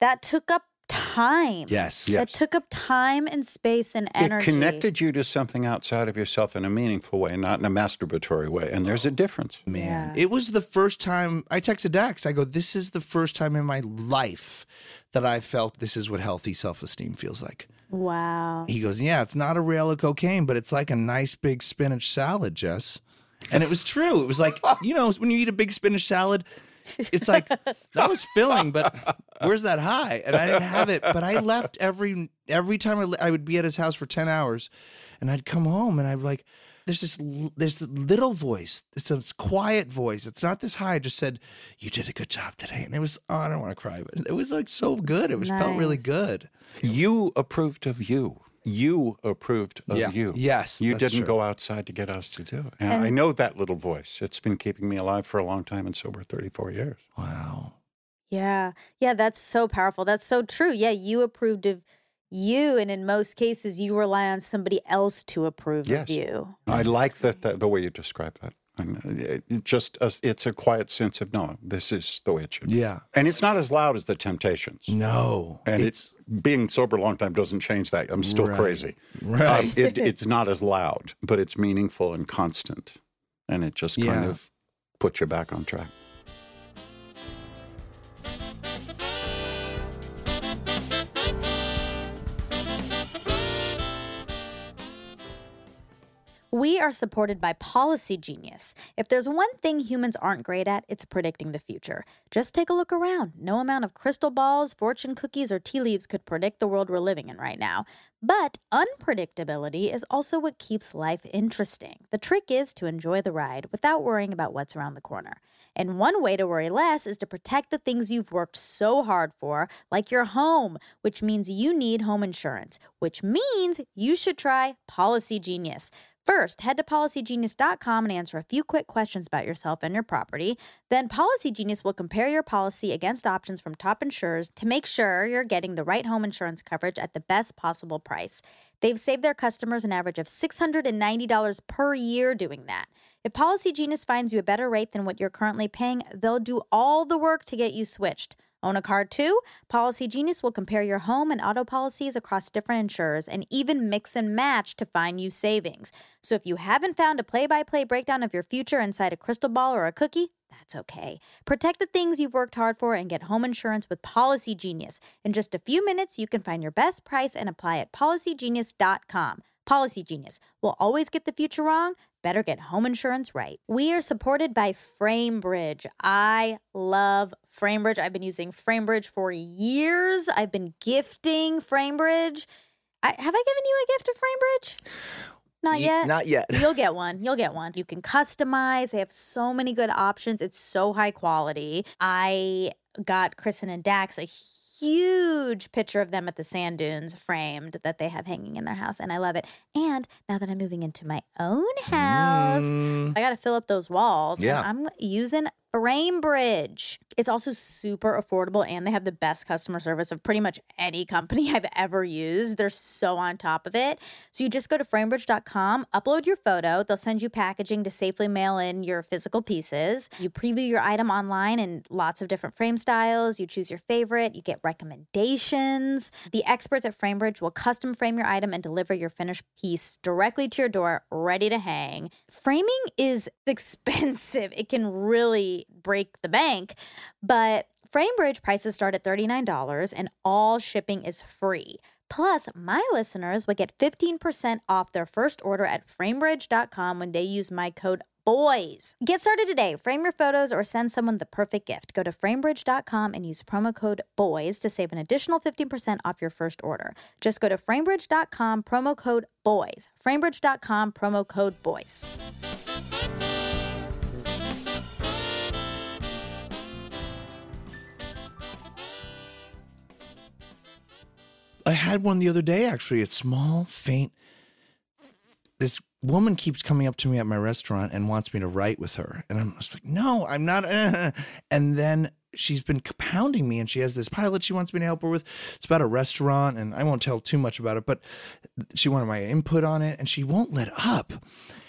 that 0.01 0.21
took 0.21 0.51
up 0.51 0.63
time. 0.89 1.67
Yes. 1.69 2.07
That 2.07 2.13
Yes. 2.13 2.33
took 2.33 2.57
up 2.57 2.65
time 2.71 3.29
and 3.29 3.47
space 3.47 3.95
and 3.95 4.09
energy. 4.17 4.43
It 4.43 4.53
connected 4.53 5.01
you 5.01 5.13
to 5.13 5.23
something 5.23 5.65
outside 5.65 6.09
of 6.09 6.17
yourself 6.17 6.57
in 6.57 6.65
a 6.65 6.71
meaningful 6.71 7.21
way, 7.21 7.37
not 7.37 7.61
in 7.61 7.65
a 7.65 7.71
masturbatory 7.71 8.49
way. 8.49 8.69
And 8.73 8.85
there's 8.85 9.07
a 9.07 9.11
difference. 9.13 9.59
Man, 9.65 10.09
Yeah. 10.15 10.23
it 10.23 10.31
was 10.31 10.51
the 10.51 10.61
first 10.61 11.01
time 11.01 11.45
I 11.53 11.61
texted 11.61 11.93
Dax. 11.93 12.27
I 12.27 12.33
go, 12.33 12.43
"This 12.45 12.75
is 12.75 12.91
the 12.91 13.01
first 13.01 13.37
time 13.37 13.55
in 13.55 13.65
my 13.65 13.79
life 13.81 14.67
that 15.15 15.25
I 15.25 15.41
felt 15.41 15.79
this 15.79 15.97
is 15.97 16.11
what 16.11 16.21
healthy 16.21 16.53
self-esteem 16.53 17.15
feels 17.15 17.43
like." 17.43 17.67
Wow. 17.91 18.67
He 18.69 18.81
goes, 18.81 19.01
"Yeah, 19.01 19.23
it's 19.23 19.35
not 19.35 19.57
a 19.57 19.61
rail 19.61 19.91
of 19.91 19.99
cocaine, 19.99 20.45
but 20.45 20.57
it's 20.57 20.73
like 20.73 20.91
a 20.91 20.97
nice 20.97 21.35
big 21.35 21.63
spinach 21.63 22.11
salad, 22.11 22.55
Jess." 22.55 23.01
And 23.51 23.63
it 23.63 23.69
was 23.69 23.85
true. 23.85 24.23
It 24.23 24.27
was 24.27 24.41
like, 24.41 24.59
you 24.83 24.95
know, 24.95 25.11
when 25.13 25.31
you 25.31 25.39
eat 25.39 25.49
a 25.49 25.53
big 25.53 25.71
spinach 25.71 26.05
salad, 26.05 26.45
it's 26.99 27.29
like 27.29 27.49
that 27.95 28.09
was 28.09 28.27
filling, 28.35 28.71
but 28.71 29.19
where's 29.43 29.63
that 29.63 29.79
high? 29.79 30.23
And 30.25 30.37
I 30.37 30.47
didn't 30.47 30.63
have 30.63 30.89
it. 30.89 31.03
But 31.03 31.25
I 31.25 31.41
left 31.41 31.77
every 31.81 32.31
every 32.49 32.79
time 32.79 32.99
I, 32.99 33.27
I 33.27 33.31
would 33.31 33.45
be 33.45 33.59
at 33.59 33.65
his 33.65 33.77
house 33.77 33.95
for 33.95 34.07
ten 34.07 34.29
hours, 34.29 34.71
and 35.21 35.31
I'd 35.31 35.47
come 35.47 35.65
home 35.65 35.99
and 35.99 36.07
I'd 36.07 36.19
be 36.19 36.25
like, 36.25 36.45
"There's 36.87 37.01
this 37.01 37.19
there's 37.57 37.77
the 37.77 37.87
little 37.87 38.33
voice. 38.33 38.83
It's 38.97 39.11
a 39.11 39.21
quiet 39.35 39.93
voice. 39.93 40.27
It's 40.27 40.43
not 40.43 40.61
this 40.61 40.77
high. 40.77 40.97
It 40.97 41.05
just 41.05 41.17
said 41.17 41.39
you 41.79 41.91
did 41.91 42.09
a 42.09 42.13
good 42.13 42.31
job 42.31 42.57
today." 42.57 42.83
And 42.85 42.95
it 42.95 42.99
was 43.01 43.19
oh, 43.29 43.37
I 43.37 43.49
don't 43.49 43.61
want 43.61 43.71
to 43.73 43.81
cry, 43.81 44.03
but 44.03 44.27
it 44.27 44.33
was 44.35 44.53
like 44.53 44.69
so 44.69 44.97
good. 44.97 45.31
It 45.31 45.39
was 45.39 45.49
felt 45.49 45.77
really 45.77 45.97
good. 45.97 46.49
You 46.83 47.33
approved 47.37 47.87
of 47.87 48.09
you. 48.09 48.41
You 48.67 49.19
approved 49.23 49.83
of 49.91 49.99
Yeah. 49.99 50.11
you. 50.11 50.33
Yes, 50.35 50.81
You 50.81 50.93
that's 50.93 51.11
didn't 51.13 51.27
true. 51.27 51.37
go 51.37 51.43
outside 51.43 51.85
to 51.87 51.93
get 51.93 52.09
us 52.09 52.31
to 52.31 52.43
do 52.43 52.61
it. 52.69 52.75
And, 52.81 52.95
I 53.05 53.11
know 53.11 53.31
that 53.31 53.59
little 53.59 53.77
voice. 53.77 54.21
It's 54.23 54.41
been 54.41 54.57
keeping 54.57 54.89
me 54.89 54.97
alive 54.97 55.27
for 55.27 55.39
a 55.39 55.45
long 55.45 55.65
time 55.65 55.85
and 55.85 55.95
sober 55.95 56.23
34 56.23 56.71
years. 56.71 56.99
Wow. 57.19 57.75
Yeah. 58.31 58.73
Yeah, 59.01 59.13
that's 59.13 59.39
so 59.39 59.69
powerful. 59.69 60.07
That's 60.07 60.25
so 60.25 60.43
true. 60.43 60.73
Yeah, 60.73 60.91
you 60.91 61.21
approved 61.21 61.67
of 61.67 61.83
you, 62.35 62.77
and 62.77 62.91
in 62.91 63.07
most 63.07 63.37
cases, 63.37 63.81
you 63.81 63.97
rely 63.99 64.29
on 64.29 64.41
somebody 64.41 64.81
else 64.87 65.23
to 65.25 65.47
approve 65.47 65.89
Yes. 65.89 66.03
of 66.11 66.17
you. 66.17 66.57
I 66.67 66.83
like 66.83 67.19
that, 67.19 67.43
that 67.43 67.61
the 67.61 67.69
way 67.69 67.81
you 67.83 67.91
describe 67.91 68.39
that. 68.43 68.55
And 68.77 69.21
it, 69.21 69.45
it 69.49 69.65
just 69.65 69.97
a, 70.01 70.13
it's 70.23 70.47
a 70.47 70.53
quiet 70.53 70.91
sense 70.91 71.21
of 71.21 71.33
no, 71.33 71.57
this 71.63 71.93
is 71.93 72.21
the 72.25 72.33
way 72.33 72.43
it 72.43 72.53
should 72.55 72.69
be. 72.69 72.75
Yeah. 72.75 73.01
And 73.15 73.29
it's 73.29 73.41
not 73.41 73.57
as 73.57 73.71
loud 73.71 73.95
as 73.95 74.07
the 74.07 74.17
Temptations. 74.17 74.89
No. 74.89 75.61
And 75.65 75.81
it's 75.81 76.13
it's 76.27 76.41
being 76.43 76.69
sober 76.69 76.97
a 76.97 77.01
long 77.01 77.17
time 77.17 77.35
doesn't 77.35 77.61
change 77.61 77.93
that. 77.93 78.11
I'm 78.11 78.25
still 78.25 78.47
Right. 78.47 78.59
crazy. 78.59 78.97
right. 79.23 79.61
Um, 79.67 79.73
it, 79.77 79.97
it's 80.11 80.27
not 80.27 80.49
as 80.49 80.61
loud, 80.61 81.15
but 81.23 81.39
it's 81.39 81.57
meaningful 81.57 82.15
and 82.15 82.27
constant, 82.27 82.95
and 83.49 83.63
it 83.63 83.77
just 83.77 83.97
kind 83.97 84.25
Yeah. 84.25 84.31
of 84.31 84.51
puts 84.99 85.21
you 85.21 85.27
back 85.29 85.53
on 85.53 85.65
track. 85.65 85.89
We 96.55 96.79
are 96.79 96.93
supported 96.93 97.41
by 97.41 97.55
Policy 97.55 98.17
Genius. 98.17 98.77
If 98.97 99.09
there's 99.09 99.29
one 99.29 99.53
thing 99.57 99.81
humans 99.81 100.15
aren't 100.15 100.45
great 100.45 100.69
at, 100.69 100.85
it's 100.89 101.05
predicting 101.05 101.51
the 101.51 101.59
future. 101.59 102.05
Just 102.31 102.55
take 102.55 102.71
a 102.71 102.75
look 102.75 102.93
around. 102.93 103.33
No 103.37 103.59
amount 103.59 103.85
of 103.85 103.93
crystal 103.93 104.31
balls, 104.31 104.73
fortune 104.73 105.17
cookies, 105.17 105.51
or 105.51 105.59
tea 105.59 105.81
leaves 105.81 106.07
could 106.07 106.25
predict 106.25 106.61
the 106.61 106.69
world 106.69 106.91
we're 106.91 107.01
living 107.01 107.29
in 107.29 107.39
right 107.39 107.59
now. 107.59 107.87
But 108.23 108.59
unpredictability 108.73 109.93
is 109.93 110.05
also 110.09 110.39
what 110.39 110.61
keeps 110.61 110.95
life 110.95 111.27
interesting. 111.33 112.05
The 112.13 112.19
trick 112.19 112.45
is 112.49 112.73
to 112.75 112.87
enjoy 112.87 113.21
the 113.21 113.33
ride 113.33 113.67
without 113.73 114.05
worrying 114.05 114.33
about 114.33 114.55
what's 114.55 114.77
around 114.77 114.95
the 114.95 115.01
corner. 115.01 115.39
And 115.75 115.99
one 115.99 116.23
way 116.23 116.37
to 116.37 116.47
worry 116.47 116.71
less 116.71 117.05
is 117.05 117.17
to 117.19 117.27
protect 117.27 117.73
the 117.73 117.79
things 117.79 118.13
you've 118.13 118.31
worked 118.31 118.57
so 118.57 119.03
hard 119.03 119.35
for, 119.35 119.69
like 119.91 120.13
your 120.13 120.25
home, 120.25 120.79
which 121.03 121.21
means 121.21 121.51
you 121.51 121.77
need 121.77 122.03
home 122.03 122.23
insurance, 122.23 122.79
which 123.01 123.25
means 123.25 123.81
you 123.97 124.15
should 124.15 124.39
try 124.39 124.77
Policy 124.87 125.41
Genius. 125.41 125.91
First, 126.25 126.63
head 126.63 126.79
to 126.79 126.83
policygenius.com 126.83 128.05
and 128.07 128.13
answer 128.13 128.39
a 128.39 128.43
few 128.43 128.65
quick 128.65 128.87
questions 128.87 129.27
about 129.27 129.45
yourself 129.45 129.81
and 129.83 129.93
your 129.93 130.03
property. 130.03 130.57
Then, 130.89 131.07
Policy 131.07 131.51
Genius 131.51 131.85
will 131.85 131.93
compare 131.93 132.29
your 132.29 132.43
policy 132.43 132.93
against 132.93 133.27
options 133.27 133.61
from 133.61 133.75
top 133.75 134.03
insurers 134.03 134.49
to 134.57 134.67
make 134.67 134.87
sure 134.87 135.27
you're 135.27 135.45
getting 135.45 135.75
the 135.75 135.85
right 135.85 136.07
home 136.07 136.25
insurance 136.25 136.63
coverage 136.63 136.99
at 136.99 137.13
the 137.13 137.21
best 137.21 137.57
possible 137.57 137.99
price. 137.99 138.41
They've 138.81 138.99
saved 138.99 139.23
their 139.23 139.35
customers 139.35 139.85
an 139.85 139.93
average 139.93 140.19
of 140.19 140.27
$690 140.27 141.61
per 141.67 141.95
year 141.95 142.35
doing 142.35 142.65
that. 142.67 142.87
If 143.23 143.35
Policy 143.35 143.71
Genius 143.73 144.05
finds 144.05 144.33
you 144.33 144.39
a 144.39 144.43
better 144.43 144.71
rate 144.71 144.93
than 144.93 145.05
what 145.05 145.21
you're 145.21 145.29
currently 145.29 145.69
paying, 145.69 146.03
they'll 146.15 146.41
do 146.41 146.63
all 146.73 147.05
the 147.05 147.19
work 147.19 147.45
to 147.47 147.57
get 147.57 147.75
you 147.75 147.85
switched. 147.85 148.35
Own 148.65 148.77
a 148.77 148.83
car 148.83 149.05
too? 149.05 149.41
Policy 149.69 150.09
Genius 150.09 150.43
will 150.43 150.51
compare 150.51 150.83
your 150.83 151.01
home 151.01 151.31
and 151.31 151.41
auto 151.41 151.65
policies 151.65 152.17
across 152.17 152.49
different 152.49 152.81
insurers 152.81 153.29
and 153.29 153.47
even 153.51 153.91
mix 153.91 154.17
and 154.17 154.35
match 154.35 154.75
to 154.77 154.87
find 154.87 155.21
you 155.21 155.31
savings. 155.31 155.93
So 156.23 156.35
if 156.35 156.47
you 156.47 156.57
haven't 156.57 156.97
found 156.97 157.21
a 157.21 157.25
play 157.25 157.47
by 157.47 157.63
play 157.63 157.85
breakdown 157.85 158.23
of 158.23 158.33
your 158.33 158.43
future 158.43 158.81
inside 158.81 159.13
a 159.13 159.19
crystal 159.19 159.51
ball 159.51 159.75
or 159.75 159.87
a 159.87 159.93
cookie, 159.93 160.33
that's 160.51 160.75
okay. 160.75 161.21
Protect 161.45 161.79
the 161.79 161.87
things 161.87 162.19
you've 162.19 162.33
worked 162.33 162.55
hard 162.55 162.79
for 162.79 162.95
and 162.95 163.11
get 163.11 163.25
home 163.25 163.45
insurance 163.45 163.91
with 163.91 164.01
Policy 164.01 164.55
Genius. 164.55 164.99
In 165.25 165.35
just 165.35 165.55
a 165.55 165.59
few 165.59 165.85
minutes, 165.85 166.19
you 166.19 166.27
can 166.27 166.41
find 166.41 166.63
your 166.63 166.73
best 166.73 167.05
price 167.05 167.37
and 167.37 167.51
apply 167.51 167.79
at 167.79 167.93
policygenius.com. 167.93 169.43
Policy 169.67 170.03
Genius 170.03 170.39
will 170.63 170.77
always 170.79 171.11
get 171.11 171.27
the 171.27 171.33
future 171.33 171.63
wrong. 171.63 171.95
Better 172.25 172.43
get 172.43 172.59
home 172.59 172.87
insurance 172.87 173.35
right. 173.35 173.61
We 173.69 173.93
are 173.93 174.01
supported 174.01 174.55
by 174.55 174.73
FrameBridge. 174.73 175.85
I 176.03 176.57
love 176.73 177.35
FrameBridge. 177.61 177.99
I've 177.99 178.15
been 178.15 178.23
using 178.23 178.51
FrameBridge 178.51 179.07
for 179.07 179.31
years. 179.31 180.31
I've 180.35 180.51
been 180.51 180.73
gifting 180.83 181.61
FrameBridge. 181.61 182.47
I, 183.03 183.09
have 183.09 183.35
I 183.35 183.43
given 183.47 183.65
you 183.67 183.85
a 183.85 183.93
gift 183.93 184.09
of 184.09 184.15
FrameBridge? 184.17 184.89
Not 185.63 185.81
Ye- 185.81 185.85
yet. 185.85 186.07
not 186.07 186.27
yet. 186.27 186.47
You'll 186.59 186.73
get 186.73 186.95
one. 187.05 187.21
You'll 187.23 187.37
get 187.37 187.53
one. 187.53 187.73
You 187.75 187.85
can 187.85 188.01
customize. 188.01 188.93
They 188.93 189.01
have 189.01 189.13
so 189.13 189.53
many 189.53 189.75
good 189.75 189.91
options. 189.91 190.41
It's 190.41 190.59
so 190.59 190.95
high 190.95 191.11
quality. 191.11 191.85
I 192.01 192.73
got 193.05 193.37
Kristen 193.37 193.69
and 193.69 193.85
Dax 193.85 194.19
a 194.19 194.27
huge 194.81 195.73
picture 195.73 196.01
of 196.01 196.11
them 196.11 196.29
at 196.29 196.37
the 196.37 196.45
sand 196.45 196.79
dunes 196.79 197.15
framed 197.15 197.77
that 197.83 197.99
they 197.99 198.09
have 198.09 198.27
hanging 198.27 198.57
in 198.57 198.65
their 198.65 198.75
house 198.75 199.01
and 199.01 199.13
I 199.13 199.19
love 199.19 199.37
it. 199.37 199.47
And 199.75 200.07
now 200.29 200.39
that 200.39 200.49
I'm 200.49 200.59
moving 200.59 200.83
into 200.83 201.07
my 201.07 201.21
own 201.39 201.65
house, 201.85 202.63
mm. 202.63 203.17
I 203.17 203.21
got 203.21 203.31
to 203.31 203.37
fill 203.37 203.55
up 203.55 203.69
those 203.69 203.89
walls. 203.89 204.43
Yeah. 204.43 204.61
I'm 204.61 204.89
using 204.99 205.47
FrameBridge. 205.75 206.99
It's 207.17 207.29
also 207.29 207.51
super 207.53 208.21
affordable 208.21 208.65
and 208.67 208.87
they 208.87 208.93
have 208.93 209.05
the 209.05 209.13
best 209.13 209.47
customer 209.47 209.81
service 209.81 210.13
of 210.13 210.23
pretty 210.23 210.39
much 210.39 210.61
any 210.79 211.05
company 211.05 211.51
I've 211.55 211.67
ever 211.75 212.05
used. 212.05 212.59
They're 212.59 212.71
so 212.71 213.17
on 213.17 213.39
top 213.39 213.67
of 213.67 213.75
it. 213.75 214.01
So 214.31 214.45
you 214.45 214.51
just 214.51 214.69
go 214.69 214.79
to 214.79 214.85
framebridge.com, 214.85 215.87
upload 215.93 216.27
your 216.27 216.37
photo. 216.37 216.85
They'll 216.85 216.97
send 216.97 217.23
you 217.23 217.29
packaging 217.29 217.83
to 217.85 217.91
safely 217.91 218.29
mail 218.29 218.57
in 218.57 218.85
your 218.85 219.03
physical 219.03 219.43
pieces. 219.43 220.09
You 220.21 220.31
preview 220.31 220.69
your 220.69 220.81
item 220.81 221.11
online 221.11 221.59
in 221.59 221.83
lots 221.91 222.23
of 222.23 222.29
different 222.29 222.55
frame 222.55 222.77
styles. 222.77 223.41
You 223.41 223.47
choose 223.49 223.69
your 223.69 223.81
favorite. 223.81 224.37
You 224.37 224.43
get 224.43 224.61
recommendations. 224.63 226.13
The 226.31 226.45
experts 226.45 226.85
at 226.85 226.97
Framebridge 226.97 227.41
will 227.41 227.51
custom 227.51 227.95
frame 227.95 228.17
your 228.17 228.29
item 228.29 228.53
and 228.53 228.63
deliver 228.63 228.95
your 228.95 229.11
finished 229.11 229.43
piece 229.61 229.99
directly 230.03 230.49
to 230.51 230.63
your 230.63 230.69
door, 230.69 231.03
ready 231.11 231.49
to 231.49 231.59
hang. 231.59 232.11
Framing 232.31 232.69
is 232.97 233.29
expensive. 233.47 234.53
It 234.57 234.69
can 234.69 234.87
really 234.87 235.64
break 235.69 236.21
the 236.23 236.29
bank, 236.29 236.75
but 237.23 237.67
Framebridge 237.95 238.43
prices 238.43 238.75
start 238.75 238.95
at 238.97 239.05
$39 239.05 239.95
and 239.97 240.11
all 240.25 240.59
shipping 240.59 241.03
is 241.05 241.23
free. 241.23 241.77
Plus, 242.11 242.49
my 242.55 242.83
listeners 242.93 243.47
will 243.47 243.55
get 243.55 243.77
15% 243.79 244.59
off 244.69 244.93
their 244.93 245.07
first 245.07 245.41
order 245.45 245.65
at 245.65 245.85
framebridge.com 245.87 246.99
when 246.99 247.13
they 247.13 247.23
use 247.23 247.53
my 247.53 247.71
code 247.71 248.03
boys. 248.25 248.97
Get 249.05 249.21
started 249.21 249.47
today. 249.47 249.77
Frame 249.77 250.03
your 250.03 250.13
photos 250.13 250.51
or 250.51 250.65
send 250.65 250.91
someone 250.91 251.19
the 251.19 251.27
perfect 251.27 251.69
gift. 251.69 251.95
Go 251.95 252.03
to 252.03 252.11
framebridge.com 252.11 253.15
and 253.15 253.25
use 253.25 253.43
promo 253.43 253.73
code 253.75 254.01
BOYS 254.17 254.59
to 254.61 254.71
save 254.71 254.91
an 254.91 254.99
additional 254.99 255.39
15% 255.39 255.99
off 256.05 256.21
your 256.21 256.31
first 256.31 256.61
order. 256.65 256.95
Just 257.21 257.41
go 257.41 257.49
to 257.49 257.57
framebridge.com, 257.57 258.65
promo 258.65 258.97
code 258.97 259.27
BOYS. 259.45 259.89
Framebridge.com, 260.05 260.93
promo 260.93 261.27
code 261.27 261.63
BOYS. 261.63 262.05
I 271.67 271.73
had 271.73 272.03
one 272.03 272.19
the 272.19 272.29
other 272.29 272.43
day, 272.43 272.67
actually, 272.67 273.01
a 273.01 273.07
small, 273.07 273.65
faint. 273.65 274.13
This 275.59 275.81
woman 276.03 276.37
keeps 276.37 276.63
coming 276.63 276.87
up 276.87 276.97
to 276.97 277.09
me 277.09 277.19
at 277.19 277.27
my 277.27 277.37
restaurant 277.37 277.93
and 277.93 278.09
wants 278.09 278.35
me 278.35 278.41
to 278.41 278.49
write 278.49 278.79
with 278.79 278.97
her. 278.97 279.25
And 279.29 279.41
I'm 279.41 279.55
just 279.55 279.75
like, 279.75 279.85
no, 279.85 280.27
I'm 280.27 280.45
not. 280.45 280.65
And 281.51 281.79
then 281.79 282.11
she's 282.35 282.63
been 282.63 282.81
pounding 282.99 283.49
me 283.49 283.61
and 283.61 283.71
she 283.71 283.81
has 283.81 283.95
this 283.95 284.09
pilot 284.09 284.43
she 284.43 284.53
wants 284.53 284.75
me 284.75 284.81
to 284.81 284.87
help 284.87 285.03
her 285.03 285.09
with. 285.09 285.25
It's 285.55 285.67
about 285.67 285.81
a 285.81 285.87
restaurant 285.87 286.59
and 286.59 286.75
I 286.75 286.83
won't 286.83 287.01
tell 287.01 287.21
too 287.21 287.39
much 287.39 287.59
about 287.61 287.77
it, 287.77 287.87
but 287.87 288.01
she 288.75 288.89
wanted 288.89 289.07
my 289.07 289.25
input 289.25 289.65
on 289.65 289.83
it 289.83 289.99
and 289.99 290.09
she 290.09 290.25
won't 290.25 290.53
let 290.53 290.69
up 290.77 291.13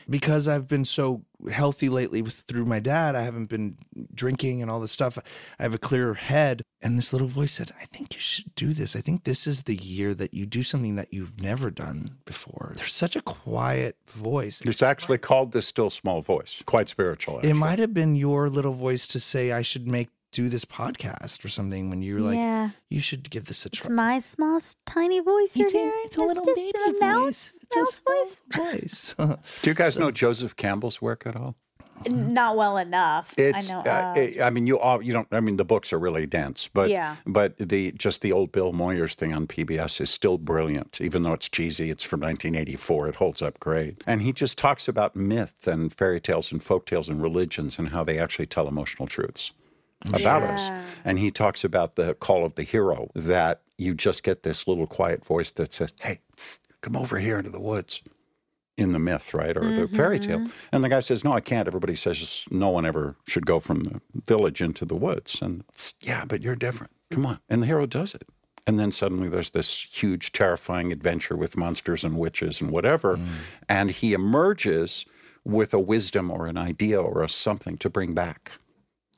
because 0.10 0.47
I've 0.47 0.68
been 0.68 0.86
so 0.86 1.24
healthy 1.51 1.89
lately 1.89 2.22
with 2.22 2.34
through 2.34 2.66
my 2.66 2.80
dad. 2.80 3.16
I 3.16 3.22
haven't 3.22 3.47
been 3.47 3.78
drinking 4.14 4.62
and 4.62 4.72
all 4.72 4.80
this 4.80 4.91
stuff. 4.91 5.18
I 5.60 5.64
have 5.64 5.74
a 5.74 5.80
clearer 5.80 6.14
head. 6.14 6.64
And 6.82 6.97
this 6.97 7.12
little 7.12 7.28
voice 7.28 7.53
said, 7.53 7.72
I 7.82 7.86
think 7.86 8.14
you 8.14 8.20
should 8.20 8.53
do 8.56 8.72
this. 8.72 8.95
I 8.95 9.01
think 9.01 9.24
this 9.24 9.47
is 9.47 9.64
the 9.64 9.76
year 9.76 10.14
that 10.14 10.34
you 10.34 10.45
do 10.45 10.64
something 10.64 10.95
that 10.95 11.14
you've 11.14 11.41
never 11.41 11.72
done 11.72 12.18
before. 12.26 12.74
There's 12.76 12.93
such 12.93 13.16
a 13.16 13.22
quiet 13.22 13.97
voice. 14.08 14.62
It's 14.62 14.84
actually 14.84 15.18
called 15.18 15.51
the 15.51 15.62
still 15.62 15.89
small 15.89 16.22
voice. 16.22 16.62
Quite 16.66 16.89
spiritual. 16.89 17.38
Actually. 17.38 17.49
It 17.49 17.56
might 17.56 17.80
have 17.80 17.93
been 17.93 18.16
your 18.16 18.49
little 18.49 18.74
voice 18.74 19.08
to 19.08 19.20
say 19.20 19.51
I 19.51 19.62
should 19.62 19.88
make 19.88 20.10
do 20.36 20.49
this 20.49 20.65
podcast 20.65 21.45
or 21.45 21.49
something 21.49 21.89
when 21.89 22.01
you're 22.01 22.19
like, 22.19 22.36
Yeah. 22.38 22.69
you 22.89 22.99
should 22.99 23.29
give 23.29 23.45
this 23.45 23.65
a 23.65 23.69
try. 23.69 23.79
It's 23.79 23.89
my 23.89 24.19
small, 24.19 24.59
tiny 24.86 25.19
voice 25.21 25.55
you're 25.55 25.67
It's 25.67 25.75
a- 25.75 25.77
hearing. 25.77 26.01
it's 26.05 26.17
a 26.17 26.21
little 26.21 26.43
just 26.45 26.55
baby 26.57 26.97
a 26.97 26.99
mouse, 26.99 27.23
voice. 27.23 27.59
It's 27.63 27.75
a 27.75 27.86
small 27.86 28.25
voice. 28.25 29.13
voice. 29.17 29.59
Do 29.61 29.69
you 29.69 29.73
guys 29.75 29.97
know 29.97 30.11
Joseph 30.11 30.55
Campbell's 30.55 31.01
work 31.01 31.25
at 31.25 31.36
all? 31.36 31.55
Not 32.09 32.57
well 32.57 32.75
enough. 32.77 33.33
It's. 33.38 33.71
I 33.71 33.73
know. 33.73 33.79
uh, 33.79 33.83
uh, 33.89 34.13
I- 34.17 34.38
I 34.43 34.49
mean, 34.49 34.67
you 34.67 34.77
all. 34.77 35.01
You 35.01 35.13
don't. 35.13 35.27
I 35.31 35.39
mean, 35.39 35.55
the 35.55 35.63
books 35.63 35.93
are 35.93 35.97
really 35.97 36.27
dense, 36.27 36.67
but 36.67 36.89
Yeah. 36.89 37.15
But 37.25 37.57
the 37.57 37.93
just 37.93 38.21
the 38.21 38.33
old 38.33 38.51
Bill 38.51 38.73
Moyers 38.73 39.15
thing 39.15 39.33
on 39.33 39.47
PBS 39.47 40.01
is 40.01 40.09
still 40.09 40.38
brilliant, 40.38 40.99
even 40.99 41.21
though 41.23 41.31
it's 41.31 41.47
cheesy. 41.47 41.89
It's 41.89 42.03
from 42.03 42.19
1984. 42.19 43.07
It 43.07 43.15
holds 43.15 43.41
up 43.41 43.61
great, 43.61 44.03
and 44.05 44.21
he 44.21 44.33
just 44.33 44.57
talks 44.57 44.89
about 44.89 45.15
myth 45.15 45.65
and 45.67 45.91
fairy 45.93 46.19
tales 46.19 46.51
and 46.51 46.61
folk 46.61 46.86
tales 46.86 47.07
and 47.07 47.21
religions 47.21 47.79
and 47.79 47.89
how 47.89 48.03
they 48.03 48.19
actually 48.19 48.47
tell 48.47 48.67
emotional 48.67 49.07
truths 49.07 49.53
about 50.14 50.43
us. 50.43 50.70
And 51.03 51.20
he 51.20 51.32
talks 51.32 51.64
about 51.64 51.95
the 51.95 52.14
call 52.16 52.45
of 52.45 52.56
the 52.56 52.64
hero 52.64 53.10
that 53.16 53.62
you 53.78 53.93
just 53.93 54.24
get 54.24 54.43
this 54.43 54.68
little 54.68 54.88
quiet 54.88 55.26
voice 55.26 55.51
that 55.53 55.74
says, 55.74 55.93
"Hey, 55.99 56.20
tss, 56.36 56.60
come 56.82 56.95
over 56.95 57.20
here 57.20 57.38
into 57.38 57.51
the 57.51 57.62
woods." 57.62 58.01
In 58.78 58.91
the 58.91 58.99
myth, 58.99 59.34
right, 59.34 59.56
or 59.56 59.72
the 59.72 59.84
mm-hmm. 59.84 59.95
fairy 59.95 60.20
tale, 60.20 60.47
and 60.74 60.84
the 60.84 60.89
guy 60.89 60.99
says, 60.99 61.24
"No, 61.24 61.32
I 61.32 61.39
can't." 61.39 61.66
Everybody 61.66 61.95
says 61.95 62.45
no 62.51 62.70
one 62.70 62.86
ever 62.86 63.16
should 63.26 63.45
go 63.45 63.62
from 63.62 63.84
the 63.84 64.01
village 64.26 64.60
into 64.60 64.84
the 64.84 64.97
woods, 64.97 65.41
and 65.41 65.64
yeah, 66.01 66.26
but 66.26 66.41
you're 66.41 66.58
different. 66.58 66.91
Come 67.10 67.26
on, 67.26 67.39
and 67.47 67.62
the 67.62 67.68
hero 67.68 67.86
does 67.86 68.14
it, 68.14 68.28
and 68.68 68.78
then 68.78 68.91
suddenly 68.91 69.30
there's 69.30 69.51
this 69.51 69.84
huge, 69.89 70.34
terrifying 70.34 70.91
adventure 70.91 71.38
with 71.38 71.56
monsters 71.56 72.03
and 72.03 72.18
witches 72.18 72.60
and 72.60 72.70
whatever, 72.70 73.16
mm. 73.16 73.26
and 73.70 73.91
he 73.91 74.12
emerges 74.12 75.06
with 75.45 75.74
a 75.74 75.80
wisdom 75.80 76.30
or 76.30 76.45
an 76.45 76.58
idea 76.58 77.01
or 77.01 77.24
a 77.24 77.30
something 77.30 77.78
to 77.78 77.89
bring 77.89 78.14
back 78.14 78.51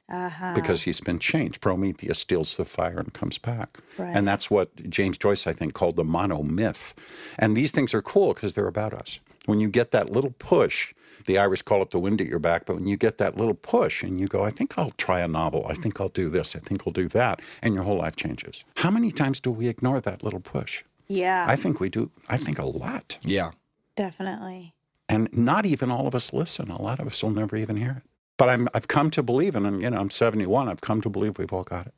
uh-huh. 0.09 0.53
because 0.53 0.83
he's 0.83 1.01
been 1.01 1.19
changed. 1.19 1.61
Prometheus 1.61 2.19
steals 2.19 2.57
the 2.57 2.65
fire 2.65 2.99
and 2.99 3.13
comes 3.13 3.37
back. 3.37 3.79
Right. 3.97 4.15
And 4.15 4.27
that's 4.27 4.49
what 4.49 4.89
James 4.89 5.17
Joyce, 5.17 5.47
I 5.47 5.53
think, 5.53 5.73
called 5.73 5.95
the 5.95 6.03
monomyth. 6.03 6.93
And 7.37 7.55
these 7.55 7.71
things 7.71 7.93
are 7.93 8.01
cool 8.01 8.33
because 8.33 8.55
they're 8.55 8.67
about 8.67 8.93
us. 8.93 9.19
When 9.45 9.59
you 9.59 9.69
get 9.69 9.91
that 9.91 10.11
little 10.11 10.33
push, 10.39 10.93
the 11.25 11.37
Irish 11.37 11.61
call 11.61 11.81
it 11.81 11.91
the 11.91 11.99
wind 11.99 12.21
at 12.21 12.27
your 12.27 12.39
back, 12.39 12.65
but 12.65 12.75
when 12.75 12.87
you 12.87 12.97
get 12.97 13.17
that 13.17 13.37
little 13.37 13.53
push 13.53 14.03
and 14.03 14.19
you 14.19 14.27
go, 14.27 14.43
I 14.43 14.49
think 14.49 14.77
I'll 14.77 14.91
try 14.91 15.19
a 15.21 15.27
novel, 15.27 15.65
I 15.67 15.73
think 15.73 15.99
I'll 16.01 16.09
do 16.09 16.29
this, 16.29 16.55
I 16.55 16.59
think 16.59 16.83
I'll 16.85 16.93
do 16.93 17.07
that, 17.09 17.41
and 17.61 17.73
your 17.73 17.83
whole 17.83 17.97
life 17.97 18.15
changes. 18.15 18.63
How 18.77 18.91
many 18.91 19.11
times 19.11 19.39
do 19.39 19.51
we 19.51 19.67
ignore 19.67 19.99
that 20.01 20.23
little 20.23 20.39
push? 20.39 20.83
yeah, 21.09 21.45
I 21.47 21.55
think 21.55 21.79
we 21.79 21.89
do, 21.89 22.11
I 22.27 22.37
think 22.37 22.59
a 22.59 22.65
lot. 22.65 23.17
yeah. 23.21 23.51
definitely. 23.95 24.73
And 25.09 25.29
not 25.31 25.65
even 25.65 25.89
all 25.89 26.05
of 26.05 26.15
us 26.15 26.33
listen. 26.33 26.69
A 26.69 26.81
lot 26.81 26.99
of 26.99 27.07
us 27.07 27.23
will 27.23 27.29
never 27.29 27.55
even 27.55 27.77
hear 27.77 28.03
it. 28.03 28.09
But 28.37 28.49
I'm, 28.49 28.67
I've 28.73 28.87
come 28.87 29.09
to 29.11 29.23
believe, 29.23 29.55
and 29.55 29.65
I'm, 29.67 29.81
you 29.81 29.89
know, 29.89 29.97
I'm 29.97 30.11
71. 30.11 30.69
I've 30.69 30.81
come 30.81 31.01
to 31.01 31.09
believe 31.09 31.37
we've 31.39 31.53
all 31.53 31.63
got 31.63 31.87
it. 31.87 31.93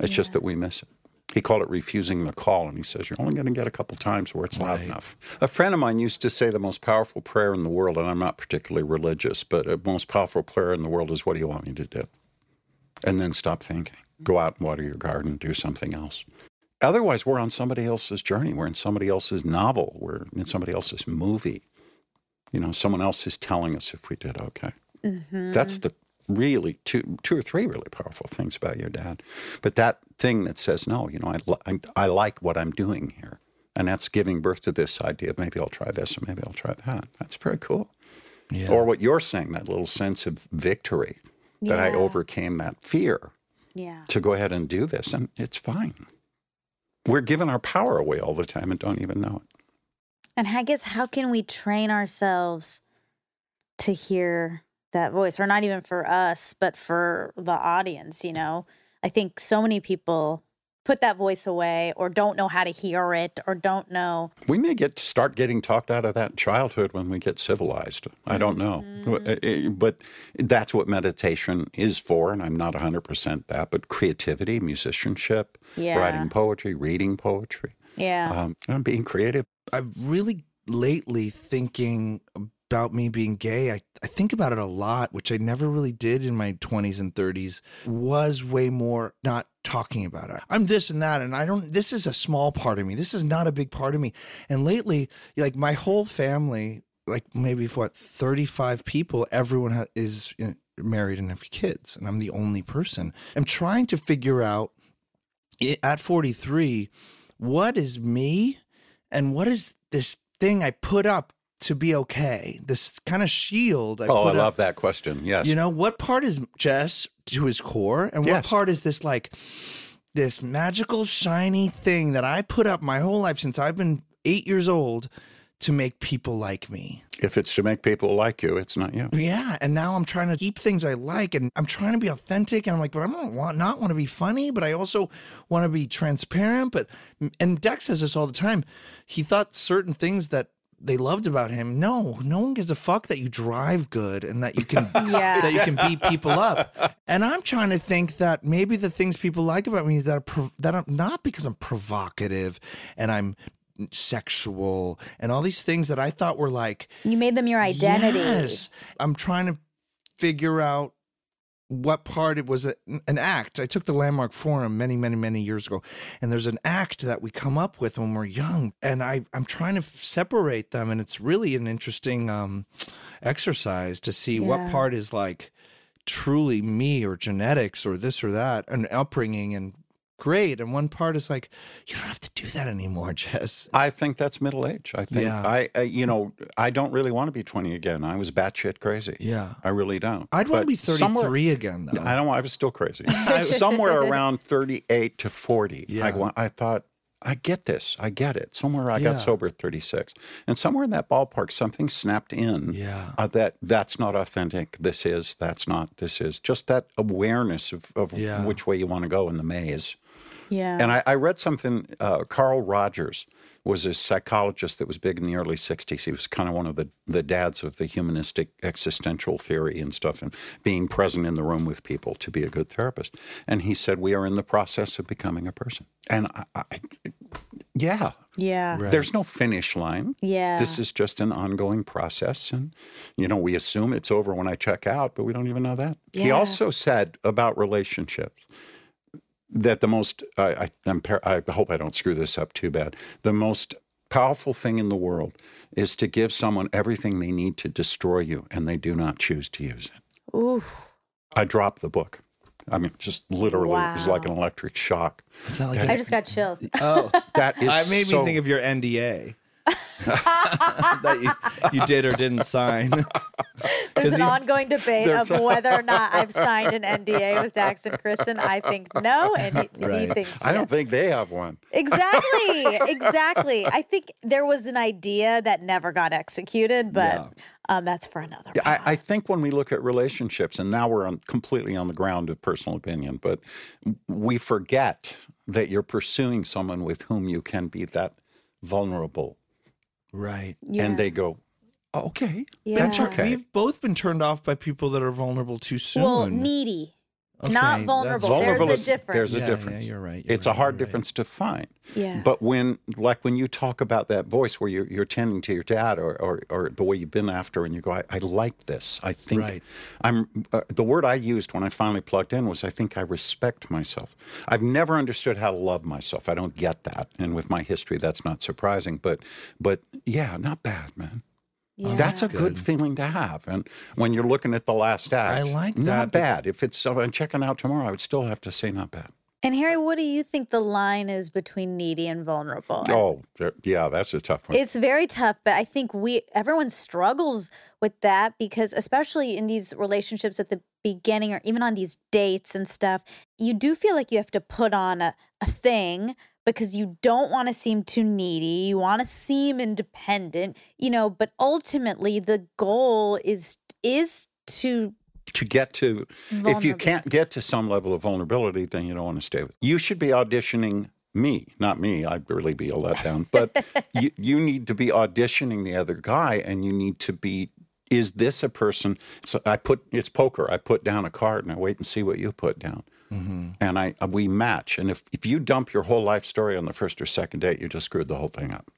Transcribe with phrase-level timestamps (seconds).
[0.00, 0.88] It's just that we miss it.
[1.34, 3.70] He called it refusing the call, and he says you're only going to get a
[3.70, 4.86] couple times where it's loud Right.
[4.88, 5.16] enough.
[5.42, 8.06] A friend of mine used to say the most powerful prayer in the world, and
[8.06, 11.40] I'm not particularly religious, but the most powerful prayer in the world is, "What do
[11.40, 12.04] you want me to do?"
[13.04, 13.96] And then stop thinking.
[14.22, 15.36] Go out and water your garden.
[15.36, 16.24] Do something else.
[16.80, 18.52] Otherwise, we're on somebody else's journey.
[18.54, 19.96] We're in somebody else's novel.
[20.00, 21.62] We're in somebody else's movie.
[22.52, 24.72] You know, someone else is telling us if we did okay.
[25.32, 25.92] That's the
[26.28, 29.22] really two, two or three really powerful things about your dad.
[29.62, 31.56] But that thing that says, no, you know, I, li-
[31.96, 33.40] I, I like what I'm doing here.
[33.74, 36.52] And that's giving birth to this idea of maybe I'll try this or maybe I'll
[36.52, 37.06] try that.
[37.18, 37.90] That's very cool.
[38.50, 38.70] Yeah.
[38.70, 41.18] Or what you're saying, that little sense of victory
[41.62, 43.30] that I overcame that fear
[43.74, 44.02] Yeah.
[44.08, 45.12] to go ahead and do this.
[45.12, 46.06] And it's fine.
[47.06, 49.60] We're giving our power away all the time and don't even know it.
[50.36, 52.80] And I guess how can we train ourselves
[53.78, 58.24] to hear that voice, or not even for us, but for the audience?
[58.24, 58.66] You know,
[59.02, 60.42] I think so many people
[60.84, 64.30] put that voice away, or don't know how to hear it, or don't know.
[64.48, 68.06] We may get start getting talked out of that childhood when we get civilized.
[68.26, 69.96] I don't know, Uh, uh, but
[70.36, 72.32] that's what meditation is for.
[72.32, 75.98] And I'm not 100 percent that, but creativity, musicianship, Yeah.
[75.98, 78.30] writing poetry, reading poetry, Yeah.
[78.30, 79.44] um, and being creative.
[79.70, 82.22] I've really lately thinking
[82.68, 83.70] about me being gay.
[83.70, 87.00] I, I think about it a lot, which I never really did in my 20s
[87.00, 90.40] and 30s, was way more not talking about it.
[90.50, 92.94] I'm this and that, and I don't, this is a small part of me.
[92.94, 94.12] This is not a big part of me.
[94.48, 100.46] And lately, like my whole family, like maybe what, 35 people, everyone ha- is you
[100.48, 103.14] know, married and have kids, and I'm the only person.
[103.34, 104.72] I'm trying to figure out
[105.82, 106.88] at 43
[107.38, 108.58] what is me
[109.10, 112.60] and what is this thing I put up to be okay?
[112.64, 114.00] This kind of shield.
[114.00, 114.56] I oh, I love up.
[114.56, 115.20] that question.
[115.24, 118.46] Yes, You know, what part is Jess to his core, and what Yes.
[118.46, 119.32] part is this like
[120.14, 124.46] this magical, shiny thing that I put up my whole life since I've been eight
[124.46, 125.08] years old
[125.60, 127.04] to make people like me?
[127.20, 129.08] if it's to make people like you, it's not you.
[129.12, 132.08] Yeah, and now I'm trying to keep things I like, and I'm trying to be
[132.08, 134.72] authentic, and I'm like, but I don't want not want to be funny, but I
[134.72, 135.10] also
[135.48, 136.72] want to be transparent.
[136.72, 136.88] But
[137.40, 138.64] and Dax says this all the time.
[139.04, 140.50] He thought certain things that
[140.80, 141.80] they loved about him.
[141.80, 145.40] No, no one gives a fuck that you drive good and that you can Yeah.
[145.40, 146.94] that you can beat people up.
[147.08, 150.16] And I'm trying to think that maybe the things people like about me is that
[150.16, 152.60] are prov- that I'm not because I'm provocative
[152.96, 153.34] and I'm
[153.90, 158.18] sexual and all these things that I thought were like You made them your identity.
[158.18, 158.70] Yes.
[158.98, 159.56] I'm trying to
[160.16, 160.94] figure out
[161.68, 162.74] what part it was a,
[163.06, 163.60] an act.
[163.60, 165.82] I took the Landmark Forum many, many, many years ago,
[166.20, 169.44] and there's an act that we come up with when we're young, and I I'm
[169.44, 172.66] trying to f- separate them, and it's really an interesting um,
[173.22, 175.52] exercise to see what part is like
[176.06, 179.74] truly me or genetics or this or that, and upbringing and
[180.18, 181.48] great, and one part is like
[181.86, 183.68] you don't have to do that anymore, Jess.
[183.72, 184.92] I think that's middle age.
[184.94, 185.40] I think Yeah.
[185.46, 188.04] I, I, you know, I don't really want to be 20 again.
[188.04, 189.16] I was batshit crazy.
[189.20, 189.54] Yeah.
[189.64, 190.28] I really don't.
[190.32, 192.02] I'd want to But be somewhere- 33 again, though.
[192.02, 192.26] I don't.
[192.26, 193.04] want- I was still crazy.
[193.42, 195.76] Somewhere around 38 to 40.
[195.80, 196.16] I, Yeah.
[196.16, 196.84] wa- I thought,
[197.20, 197.96] I get this.
[197.98, 198.54] I get it.
[198.54, 199.10] Somewhere I Yeah.
[199.12, 200.14] got sober at 36,
[200.46, 202.72] and somewhere in that ballpark, something snapped in.
[202.72, 203.10] Yeah.
[203.18, 204.76] Uh, that that's not authentic.
[204.78, 205.34] This is.
[205.34, 205.96] That's not.
[205.96, 206.38] This is.
[206.38, 208.44] Just that awareness of, of Yeah.
[208.44, 209.96] which way you want to go in the maze.
[210.48, 210.78] Yeah.
[210.80, 211.86] And I, I read something.
[212.00, 213.26] Uh, Carl Rogers
[213.64, 216.04] was a psychologist that was big in the early '60s.
[216.04, 219.92] He was kind of one of the the dads of the humanistic existential theory and
[219.92, 223.14] stuff, and being present in the room with people to be a good therapist.
[223.46, 226.64] And he said, "We are in the process of becoming a person." And I, I
[227.74, 228.76] yeah, yeah.
[228.76, 230.16] there's no finish line.
[230.20, 230.56] Yeah.
[230.58, 232.50] This is just an ongoing process.
[232.50, 232.74] And,
[233.16, 235.76] you know, we assume it's over when I check out, but we don't even know
[235.76, 235.96] that.
[236.12, 238.44] He also said about relationships
[239.50, 242.70] that the most, I, I, I'm, par- I hope I don't screw this up too
[242.70, 243.74] bad, the most
[244.10, 245.34] powerful thing in the world
[245.76, 249.48] is to give someone everything they need to destroy you and they do not choose
[249.50, 250.36] to use it.
[250.36, 250.90] Oof.
[251.36, 252.20] I dropped the book.
[252.70, 255.22] I mean, just literally, it was like an electric shock.
[255.48, 256.62] Is that like I just got chills.
[256.80, 259.34] Oh, That is I made so- me think of your NDA
[260.06, 261.30] that you,
[261.80, 262.90] you did or didn't sign.
[263.94, 267.98] There's an ongoing debate of whether or not I've signed an NDA with Dax and
[267.98, 268.38] Kristen.
[268.38, 271.58] I think no, and he, he thinks I don't think they have one.
[271.72, 273.66] Exactly, exactly.
[273.66, 277.28] I think there was an idea that never got executed, but Yeah.
[277.68, 278.52] um, that's for another.
[278.54, 278.62] Yeah.
[278.64, 281.94] I, I think when we look at relationships, and now we're on, completely on the
[281.94, 283.40] ground of personal opinion, but
[284.06, 285.16] we forget
[285.48, 288.14] that you're pursuing someone with whom you can be that
[288.62, 289.37] vulnerable.
[290.12, 290.56] Right.
[290.62, 290.84] yeah.
[290.84, 291.38] And they go,
[291.94, 292.78] "Oh, okay, Yeah.
[292.78, 293.30] that's okay.
[293.30, 296.02] We've both been turned off by people that are vulnerable too soon.
[296.02, 296.94] well, needy,
[297.44, 298.28] Okay, not vulnerable.
[298.28, 299.16] Vulnerable There's is- a difference.
[299.16, 299.82] there's a Yeah, difference.
[299.84, 300.24] Yeah, you're right.
[300.26, 300.86] you're it's a hard you're right.
[300.86, 301.68] difference to find.
[301.94, 302.20] yeah.
[302.24, 305.62] But when, like, when you talk about that voice where you're, you're tending to your
[305.62, 308.64] dad or, or, or the way you've been after, and you go, I, I like
[308.64, 308.98] this.
[309.04, 309.62] I think Right.
[310.02, 313.02] I'm, uh, the word I used when I finally plugged in was, I think I
[313.02, 314.16] respect myself.
[314.48, 316.28] I've never understood how to love myself.
[316.28, 317.08] I don't get that.
[317.20, 318.96] And with my history, that's not surprising.
[318.96, 319.20] But,
[319.60, 321.22] but yeah, not bad, man.
[321.78, 321.94] Yeah.
[321.94, 322.58] That's a good.
[322.58, 323.46] feeling to have.
[323.46, 326.46] And when you're looking at the last act, I like that Not bad.
[326.46, 329.12] If it's uh, I'm checking out tomorrow, I would still have to say not bad.
[329.40, 332.84] And Harry, what do you think the line is between needy and vulnerable?
[332.88, 333.22] Oh,
[333.62, 334.58] yeah, that's a tough one.
[334.58, 339.72] It's very tough, but I think we everyone struggles with that because especially in these
[339.78, 343.02] relationships at the beginning or even on these dates and stuff,
[343.38, 346.16] you do feel like you have to put on a, a thing
[346.54, 348.68] because you don't want to seem too needy.
[348.68, 354.94] You want to seem independent, you know, but ultimately the goal is is to
[355.34, 359.04] to get to if you can't get to some level of vulnerability then you don't
[359.04, 362.72] want to stay with you should be auditioning me not me i'd really be a
[362.72, 367.12] letdown but you, you need to be auditioning the other guy and you need to
[367.12, 367.50] be
[367.90, 371.52] is this a person so i put it's poker i put down a card and
[371.52, 372.82] i wait and see what you put down
[373.12, 373.50] Mm-hmm.
[373.60, 376.64] and i uh, we match and if, if you dump your whole life story on
[376.66, 378.70] the first or second date you just screwed the whole thing up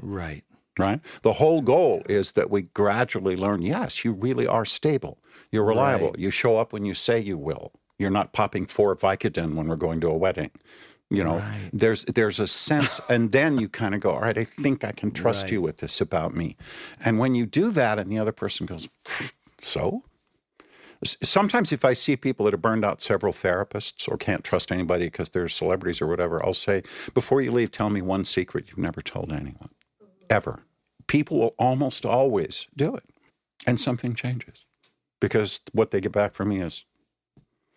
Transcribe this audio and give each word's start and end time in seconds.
Right. 0.00 0.42
right? 0.78 1.00
The 1.22 1.34
whole 1.34 1.62
goal 1.62 2.02
is 2.08 2.32
that 2.32 2.50
we 2.50 2.62
gradually 2.62 3.36
learn 3.36 3.62
yes, 3.62 4.04
you 4.04 4.12
really 4.12 4.46
are 4.46 4.64
stable. 4.64 5.18
You're 5.52 5.64
reliable. 5.64 6.08
Right. 6.10 6.18
You 6.18 6.30
show 6.30 6.56
up 6.56 6.72
when 6.72 6.84
you 6.84 6.94
say 6.94 7.20
you 7.20 7.38
will. 7.38 7.70
You're 7.98 8.10
not 8.10 8.32
popping 8.32 8.66
four 8.66 8.96
Vicodin 8.96 9.54
when 9.54 9.68
we're 9.68 9.76
going 9.76 10.00
to 10.00 10.08
a 10.08 10.16
wedding. 10.16 10.50
You 11.10 11.22
know, 11.22 11.36
Right. 11.38 11.70
there's 11.72 12.04
there's 12.06 12.40
a 12.40 12.48
sense, 12.48 13.00
and 13.08 13.30
then 13.30 13.58
you 13.58 13.68
kind 13.68 13.94
of 13.94 14.00
go, 14.00 14.10
all 14.10 14.20
right, 14.22 14.36
I 14.36 14.42
think 14.44 14.82
I 14.82 14.90
can 14.90 15.12
trust 15.12 15.42
Right. 15.44 15.52
you 15.52 15.62
with 15.62 15.76
this 15.76 16.00
about 16.00 16.34
me. 16.34 16.56
And 17.04 17.20
when 17.20 17.36
you 17.36 17.46
do 17.46 17.70
that, 17.70 17.98
and 18.00 18.10
the 18.10 18.18
other 18.18 18.32
person 18.32 18.66
goes, 18.66 18.88
so. 19.60 20.02
S- 21.04 21.16
Sometimes, 21.22 21.70
if 21.72 21.84
I 21.84 21.92
see 21.92 22.16
people 22.16 22.44
that 22.44 22.52
have 22.54 22.62
burned 22.62 22.84
out 22.84 23.02
several 23.02 23.32
therapists 23.32 24.08
or 24.08 24.16
can't 24.16 24.42
trust 24.44 24.72
anybody 24.72 25.06
because 25.06 25.30
they're 25.30 25.48
celebrities 25.48 26.00
or 26.00 26.06
whatever, 26.06 26.44
I'll 26.44 26.54
say, 26.54 26.82
before 27.12 27.40
you 27.42 27.50
leave, 27.52 27.70
tell 27.70 27.90
me 27.90 28.00
one 28.02 28.24
secret 28.24 28.66
you've 28.68 28.78
never 28.78 29.00
told 29.02 29.32
anyone 29.32 29.68
ever. 30.30 30.60
People 31.06 31.38
will 31.38 31.54
almost 31.58 32.06
always 32.06 32.66
do 32.76 32.94
it, 32.96 33.04
and 33.66 33.78
something 33.78 34.14
changes 34.14 34.64
because 35.20 35.60
what 35.72 35.90
they 35.90 36.00
get 36.00 36.12
back 36.12 36.34
from 36.34 36.48
me 36.48 36.60
is, 36.60 36.84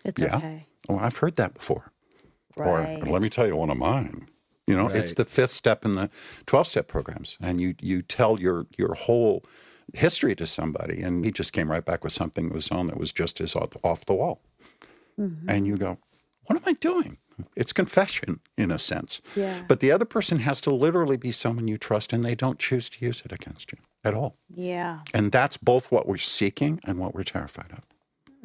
it's 0.05 0.21
Yeah. 0.21 0.38
okay. 0.38 0.67
"Oh, 0.88 0.97
I've 0.97 1.17
heard 1.17 1.36
that 1.36 1.53
before," 1.53 1.91
Right. 2.55 2.97
or 3.03 3.07
"Let 3.07 3.21
me 3.21 3.30
tell 3.30 3.45
you 3.45 3.57
one 3.57 3.69
of 3.69 3.78
mine." 3.78 4.30
You 4.65 4.75
know, 4.75 4.88
it's 4.88 5.13
the 5.13 5.25
fifth 5.25 5.51
step 5.51 5.84
in 5.86 5.95
the 5.95 6.09
twelve-step 6.45 6.88
programs, 6.88 7.38
and 7.41 7.59
you 7.59 7.75
you 7.82 8.01
tell 8.01 8.39
your 8.39 8.67
your 8.78 8.93
whole 8.95 9.43
history 9.93 10.35
to 10.35 10.45
somebody, 10.45 11.01
and 11.01 11.23
he 11.25 11.31
just 11.31 11.53
came 11.53 11.69
right 11.71 11.85
back 11.85 12.03
with 12.03 12.13
something 12.13 12.47
of 12.47 12.53
his 12.53 12.69
own 12.71 12.88
that 12.88 12.97
was 12.97 13.11
just 13.11 13.39
as 13.41 13.55
off, 13.55 13.75
off 13.83 14.05
the 14.05 14.13
wall, 14.13 14.41
Mm-hmm. 15.19 15.49
and 15.49 15.65
you 15.65 15.77
go, 15.77 15.97
what 16.45 16.55
am 16.57 16.63
I 16.67 16.73
doing? 16.73 17.17
It's 17.55 17.73
confession 17.73 18.39
in 18.55 18.69
a 18.71 18.77
sense. 18.77 19.19
Yeah. 19.35 19.63
But 19.67 19.79
the 19.79 19.91
other 19.91 20.05
person 20.05 20.39
has 20.39 20.61
to 20.61 20.71
literally 20.71 21.17
be 21.17 21.31
someone 21.31 21.67
you 21.67 21.77
trust 21.79 22.13
and 22.13 22.23
they 22.23 22.35
don't 22.35 22.59
choose 22.59 22.88
to 22.89 23.03
use 23.05 23.21
it 23.25 23.31
against 23.31 23.71
you 23.71 23.79
at 24.03 24.13
all. 24.13 24.35
Yeah. 24.53 24.99
And 25.13 25.31
that's 25.31 25.57
both 25.57 25.91
what 25.91 26.07
we're 26.07 26.17
seeking 26.17 26.79
and 26.83 26.99
what 26.99 27.15
we're 27.15 27.23
terrified 27.23 27.71
of. 27.71 27.79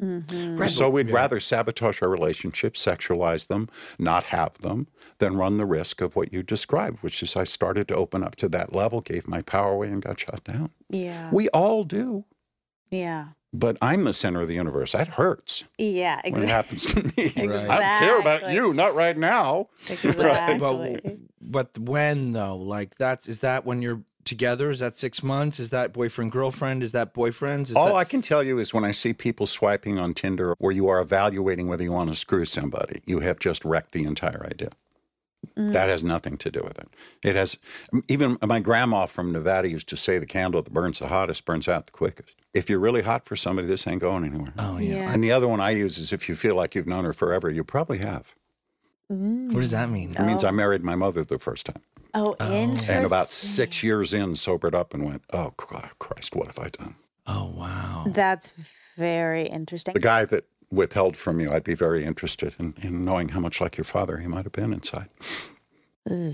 Mm-hmm. 0.01 0.65
So 0.67 0.89
we'd 0.89 1.11
rather 1.11 1.39
sabotage 1.39 2.01
our 2.01 2.09
relationships, 2.09 2.83
sexualize 2.85 3.47
them, 3.47 3.69
not 3.99 4.23
have 4.25 4.57
them, 4.59 4.87
than 5.19 5.37
run 5.37 5.57
the 5.57 5.65
risk 5.65 6.01
of 6.01 6.15
what 6.15 6.33
you 6.33 6.43
described, 6.43 6.99
which 7.01 7.21
is 7.23 7.35
I 7.35 7.43
started 7.45 7.87
to 7.89 7.95
open 7.95 8.23
up 8.23 8.35
to 8.37 8.49
that 8.49 8.73
level, 8.73 9.01
gave 9.01 9.27
my 9.27 9.41
power 9.41 9.73
away, 9.73 9.87
and 9.89 10.01
got 10.01 10.19
shut 10.19 10.43
down. 10.43 10.71
Yeah. 10.89 11.29
We 11.31 11.47
all 11.49 11.83
do, 11.83 12.25
Yeah. 12.89 13.27
but 13.53 13.77
I'm 13.81 14.03
the 14.03 14.13
center 14.13 14.41
of 14.41 14.47
the 14.47 14.55
universe. 14.55 14.91
That 14.93 15.09
hurts 15.09 15.63
Yeah. 15.77 16.21
when 16.27 16.43
it 16.43 16.49
happens 16.49 16.85
to 16.87 17.03
me. 17.03 17.11
I 17.37 17.41
don't 17.45 17.67
care 18.07 18.19
about 18.19 18.51
you, 18.51 18.73
not 18.73 18.95
right 18.95 19.17
now. 19.17 19.67
Exactly. 19.89 20.99
But, 21.03 21.17
but 21.41 21.77
when 21.79 22.31
though? 22.33 22.57
Like 22.57 22.95
that's 22.97 23.27
is 23.29 23.39
that 23.39 23.65
when 23.65 23.81
you're 23.81 24.01
together? 24.25 24.69
Is 24.69 24.79
that 24.79 24.97
six 24.97 25.23
months? 25.23 25.59
Is 25.59 25.69
that 25.71 25.93
boyfriend 25.93 26.31
girlfriend? 26.31 26.83
Is 26.83 26.91
that 26.91 27.13
boyfriends? 27.13 27.71
Is 27.71 27.75
All 27.75 27.87
that, 27.87 27.95
I 27.95 28.03
can 28.03 28.21
tell 28.21 28.43
you 28.43 28.59
is 28.59 28.73
when 28.73 28.85
I 28.85 28.91
see 28.91 29.13
people 29.13 29.47
swiping 29.47 29.99
on 29.99 30.13
Tinder 30.13 30.55
where 30.59 30.71
you 30.71 30.87
are 30.87 30.99
evaluating 30.99 31.67
whether 31.67 31.83
you 31.83 31.91
want 31.91 32.09
to 32.09 32.15
screw 32.15 32.45
somebody, 32.45 33.01
you 33.05 33.19
have 33.19 33.39
just 33.39 33.63
wrecked 33.65 33.91
the 33.91 34.03
entire 34.03 34.45
idea. 34.45 34.69
Mm. 35.57 35.73
That 35.73 35.89
has 35.89 36.03
nothing 36.03 36.37
to 36.37 36.49
do 36.49 36.61
with 36.63 36.79
it. 36.79 36.87
It 37.21 37.35
has, 37.35 37.57
even 38.07 38.37
my 38.41 38.59
grandma 38.59 39.05
from 39.05 39.31
Nevada 39.31 39.69
used 39.69 39.89
to 39.89 39.97
say 39.97 40.17
the 40.17 40.25
candle 40.25 40.61
that 40.61 40.73
burns 40.73 40.99
the 40.99 41.07
hottest 41.07 41.45
burns 41.45 41.67
out 41.67 41.85
the 41.87 41.91
quickest. 41.91 42.35
If 42.53 42.69
you're 42.69 42.79
really 42.79 43.01
hot 43.01 43.25
for 43.25 43.35
somebody, 43.35 43.67
this 43.67 43.85
ain't 43.87 44.01
going 44.01 44.23
anywhere. 44.23 44.53
oh 44.57 44.77
yeah. 44.77 44.95
Yeah. 44.95 45.13
And 45.13 45.23
the 45.23 45.31
other 45.31 45.47
one 45.47 45.59
I 45.59 45.71
use 45.71 45.97
is 45.97 46.13
if 46.13 46.29
you 46.29 46.35
feel 46.35 46.55
like 46.55 46.75
you've 46.75 46.87
known 46.87 47.03
her 47.03 47.13
forever, 47.13 47.49
you 47.49 47.63
probably 47.63 47.97
have. 47.97 48.35
Mm. 49.11 49.53
What 49.53 49.59
does 49.59 49.71
that 49.71 49.89
mean? 49.89 50.11
It 50.11 50.21
means 50.21 50.43
I 50.43 50.51
married 50.51 50.83
my 50.83 50.95
mother 50.95 51.23
the 51.23 51.39
first 51.39 51.65
time. 51.65 51.81
Oh, 52.13 52.35
interesting. 52.39 52.95
And 52.95 53.05
about 53.05 53.27
six 53.27 53.83
years 53.83 54.13
in, 54.13 54.35
sobered 54.35 54.75
up 54.75 54.93
and 54.93 55.03
went, 55.03 55.23
oh, 55.33 55.51
Christ, 55.57 56.35
what 56.35 56.47
have 56.47 56.59
I 56.59 56.69
done? 56.69 56.95
Oh 57.25 57.53
wow. 57.55 58.05
That's 58.07 58.53
very 58.97 59.47
interesting. 59.47 59.93
the 59.93 59.99
guy 59.99 60.25
that 60.25 60.45
withheld 60.71 61.15
from 61.15 61.39
you, 61.39 61.51
I'd 61.51 61.63
be 61.63 61.75
very 61.75 62.03
interested 62.05 62.55
in, 62.59 62.73
in 62.81 63.05
knowing 63.05 63.29
how 63.29 63.39
much 63.39 63.61
like 63.61 63.77
your 63.77 63.85
father 63.85 64.17
he 64.17 64.27
might 64.27 64.43
have 64.43 64.51
been 64.51 64.73
inside. 64.73 65.09
Ugh. 66.09 66.33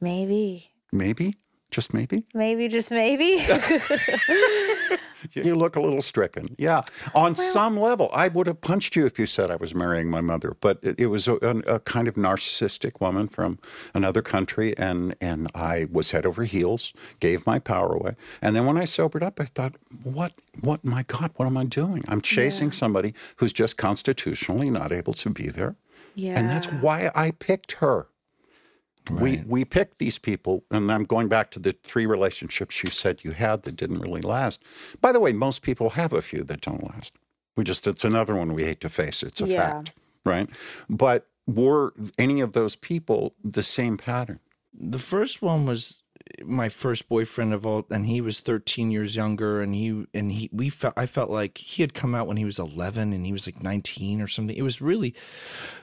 Maybe. 0.00 0.70
Maybe, 0.92 1.36
just 1.70 1.94
maybe. 1.94 2.24
Maybe, 2.34 2.68
just 2.68 2.90
maybe. 2.90 3.44
You 5.34 5.54
look 5.54 5.76
a 5.76 5.80
little 5.80 6.02
stricken. 6.02 6.54
Yeah. 6.58 6.82
On 7.14 7.34
some 7.34 7.78
level, 7.78 8.10
I 8.14 8.28
would 8.28 8.46
have 8.46 8.60
punched 8.60 8.96
you 8.96 9.06
if 9.06 9.18
you 9.18 9.26
said 9.26 9.50
I 9.50 9.56
was 9.56 9.74
marrying 9.74 10.10
my 10.10 10.20
mother, 10.20 10.56
but 10.60 10.78
it, 10.82 11.00
it 11.00 11.06
was 11.06 11.26
a, 11.26 11.34
a 11.34 11.80
kind 11.80 12.06
of 12.08 12.14
narcissistic 12.14 13.00
woman 13.00 13.28
from 13.28 13.58
another 13.94 14.22
country, 14.22 14.76
and, 14.78 15.14
and 15.20 15.50
I 15.54 15.86
was 15.90 16.10
head 16.12 16.26
over 16.26 16.44
heels, 16.44 16.92
gave 17.20 17.46
my 17.46 17.58
power 17.58 17.92
away. 17.94 18.14
And 18.40 18.54
then 18.54 18.66
when 18.66 18.78
I 18.78 18.84
sobered 18.84 19.22
up, 19.22 19.40
I 19.40 19.46
thought, 19.46 19.74
what, 20.02 20.32
what, 20.60 20.84
my 20.84 21.02
God, 21.04 21.30
what 21.36 21.46
am 21.46 21.56
I 21.56 21.64
doing? 21.64 22.04
I'm 22.08 22.20
chasing 22.20 22.70
somebody 22.72 23.14
who's 23.36 23.52
just 23.52 23.76
constitutionally 23.76 24.70
not 24.70 24.92
able 24.92 25.14
to 25.14 25.30
be 25.30 25.48
there. 25.48 25.76
yeah. 26.14 26.38
And 26.38 26.48
that's 26.48 26.66
why 26.66 27.10
I 27.14 27.32
picked 27.32 27.72
her. 27.72 28.06
We 29.10 29.42
we 29.46 29.64
picked 29.64 29.98
these 29.98 30.18
people, 30.18 30.64
and 30.70 30.90
I'm 30.90 31.04
going 31.04 31.28
back 31.28 31.50
to 31.52 31.58
the 31.58 31.74
three 31.82 32.06
relationships 32.06 32.82
you 32.84 32.90
said 32.90 33.24
you 33.24 33.32
had 33.32 33.62
that 33.64 33.76
didn't 33.76 34.00
really 34.00 34.20
last. 34.22 34.62
By 35.00 35.12
the 35.12 35.20
way, 35.20 35.32
most 35.32 35.62
people 35.62 35.90
have 35.90 36.12
a 36.12 36.22
few 36.22 36.44
that 36.44 36.60
don't 36.60 36.84
last. 36.84 37.14
We 37.56 37.64
just 37.64 37.86
it's 37.86 38.04
another 38.04 38.34
one 38.36 38.54
we 38.54 38.64
hate 38.64 38.80
to 38.80 38.88
face. 38.88 39.22
It's 39.22 39.40
a 39.40 39.46
Yeah. 39.46 39.56
fact, 39.56 39.92
right? 40.24 40.48
But 40.88 41.26
were 41.46 41.92
any 42.18 42.40
of 42.40 42.52
those 42.52 42.76
people 42.76 43.34
the 43.42 43.62
same 43.64 43.96
pattern? 43.96 44.38
The 44.72 44.98
first 44.98 45.42
one 45.42 45.66
was 45.66 46.02
my 46.44 46.68
first 46.68 47.08
boyfriend 47.08 47.52
of 47.52 47.66
all, 47.66 47.84
and 47.90 48.06
he 48.06 48.20
was 48.20 48.40
13 48.40 48.90
years 48.90 49.16
younger, 49.16 49.60
and 49.60 49.74
he 49.74 50.06
and 50.14 50.30
he 50.32 50.48
we 50.52 50.70
felt 50.70 50.94
I 50.96 51.06
felt 51.06 51.30
like 51.30 51.58
he 51.58 51.82
had 51.82 51.92
come 51.92 52.14
out 52.14 52.26
when 52.28 52.36
he 52.36 52.44
was 52.44 52.58
11, 52.58 53.12
and 53.12 53.26
he 53.26 53.32
was 53.32 53.46
like 53.46 53.62
19 53.62 54.20
or 54.20 54.28
something. 54.28 54.56
It 54.56 54.62
was 54.62 54.80
really 54.80 55.14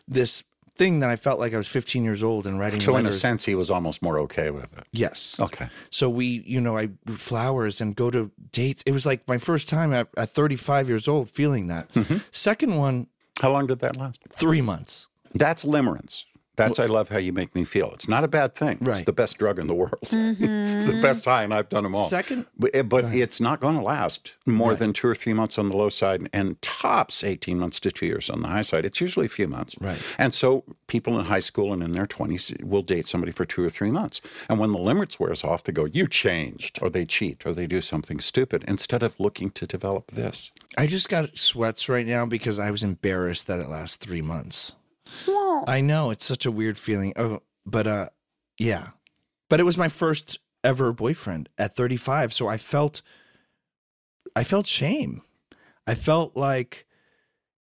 this 0.08 0.44
thing 0.80 1.00
that 1.02 1.10
I 1.10 1.18
felt 1.18 1.40
like 1.40 1.54
I 1.54 1.58
was 1.58 1.68
15 1.68 2.04
years 2.06 2.24
old 2.24 2.48
and 2.48 2.60
writing 2.60 2.80
So 2.80 2.96
in 2.96 3.06
a 3.06 3.12
sense, 3.12 3.44
he 3.46 3.54
was 3.54 3.70
almost 3.70 4.02
more 4.02 4.18
okay 4.26 4.50
with 4.50 4.72
it. 4.78 4.86
yes. 4.92 5.38
Okay. 5.40 5.68
So 5.90 6.10
we, 6.10 6.26
you 6.48 6.62
know, 6.62 6.78
I 6.78 6.90
flowers 7.08 7.82
and 7.82 7.96
go 7.96 8.10
to 8.10 8.32
dates. 8.52 8.82
It 8.88 8.94
was 8.94 9.06
like 9.06 9.28
my 9.28 9.38
first 9.38 9.68
time 9.68 9.92
at, 9.94 10.08
at 10.16 10.30
35 10.30 10.88
years 10.88 11.08
old 11.08 11.30
feeling 11.30 11.68
that. 11.68 11.92
Mm-hmm. 11.94 12.18
Second 12.32 12.78
one, 12.78 13.08
How 13.42 13.52
long 13.52 13.68
did 13.68 13.80
that 13.80 13.98
last? 13.98 14.20
three 14.32 14.62
months. 14.62 15.08
That's 15.36 15.64
limerence. 15.64 16.24
That's 16.60 16.80
I 16.80 16.86
love 16.86 17.10
how 17.10 17.18
you 17.18 17.34
make 17.34 17.56
me 17.56 17.64
feel. 17.64 17.92
It's 17.94 18.08
not 18.08 18.24
a 18.24 18.28
bad 18.28 18.54
thing. 18.56 18.78
It's 18.82 19.04
the 19.04 19.14
best 19.14 19.38
drug 19.38 19.58
in 19.60 19.68
the 19.68 19.74
world. 19.74 19.98
it's 20.04 20.86
the 20.86 21.00
best 21.02 21.26
high, 21.26 21.44
and 21.44 21.54
I've 21.54 21.70
done 21.70 21.84
them 21.84 21.96
all. 21.96 22.08
Second- 22.08 22.46
but, 22.58 22.72
eh, 22.76 22.82
but 22.82 23.06
it's 23.06 23.40
not 23.42 23.60
going 23.60 23.76
to 23.78 23.82
last 23.82 24.34
more 24.46 24.76
than 24.76 24.94
two 24.94 25.08
or 25.08 25.16
three 25.16 25.34
months 25.34 25.58
on 25.58 25.70
the 25.70 25.78
low 25.78 25.90
side, 25.90 26.30
and 26.34 26.62
tops 26.62 27.24
eighteen 27.24 27.60
months 27.60 27.80
to 27.82 27.92
two 27.92 28.06
years 28.06 28.30
on 28.30 28.42
the 28.42 28.48
high 28.48 28.62
side. 28.62 28.86
It's 28.86 29.00
usually 29.02 29.26
a 29.26 29.30
few 29.30 29.48
months. 29.48 29.76
Right. 29.80 30.02
And 30.18 30.34
so 30.34 30.64
people 30.88 31.18
in 31.20 31.26
high 31.26 31.40
school 31.40 31.72
and 31.74 31.82
in 31.82 31.92
their 31.94 32.08
twenties 32.08 32.54
will 32.62 32.82
date 32.84 33.08
somebody 33.08 33.32
for 33.32 33.46
two 33.46 33.64
or 33.64 33.70
three 33.70 33.92
months, 33.92 34.22
and 34.50 34.60
when 34.60 34.72
the 34.72 34.80
limerence 34.80 35.20
wears 35.20 35.44
off, 35.44 35.64
they 35.64 35.72
go, 35.72 35.86
"You 35.86 36.08
changed," 36.08 36.80
or 36.82 36.90
they 36.90 37.06
cheat, 37.06 37.46
or 37.46 37.54
they 37.54 37.68
do 37.68 37.82
something 37.82 38.20
stupid, 38.20 38.64
instead 38.68 39.04
of 39.04 39.20
looking 39.20 39.50
to 39.52 39.66
develop 39.66 40.12
this. 40.12 40.52
I 40.78 40.86
just 40.88 41.10
got 41.10 41.38
sweats 41.38 41.90
right 41.90 42.06
now 42.06 42.26
because 42.26 42.60
I 42.60 42.70
was 42.72 42.84
embarrassed 42.84 43.48
that 43.48 43.60
it 43.60 43.70
lasts 43.70 43.96
three 43.98 44.22
months. 44.22 44.74
Well, 45.28 45.64
I 45.68 45.82
know 45.82 46.10
it's 46.12 46.26
such 46.26 46.46
a 46.46 46.52
weird 46.52 46.78
feeling. 46.78 47.14
Oh, 47.16 47.42
but 47.66 47.88
uh, 47.88 48.10
yeah, 48.58 48.90
but 49.50 49.60
it 49.60 49.64
was 49.64 49.78
my 49.78 49.90
first 49.90 50.40
ever 50.64 50.92
boyfriend 50.94 51.50
at 51.58 51.76
35, 51.76 52.34
so 52.34 52.48
I 52.48 52.58
felt, 52.58 53.02
I 54.36 54.44
felt 54.44 54.68
shame. 54.68 55.22
I 55.88 55.96
felt 55.96 56.36
like, 56.36 56.86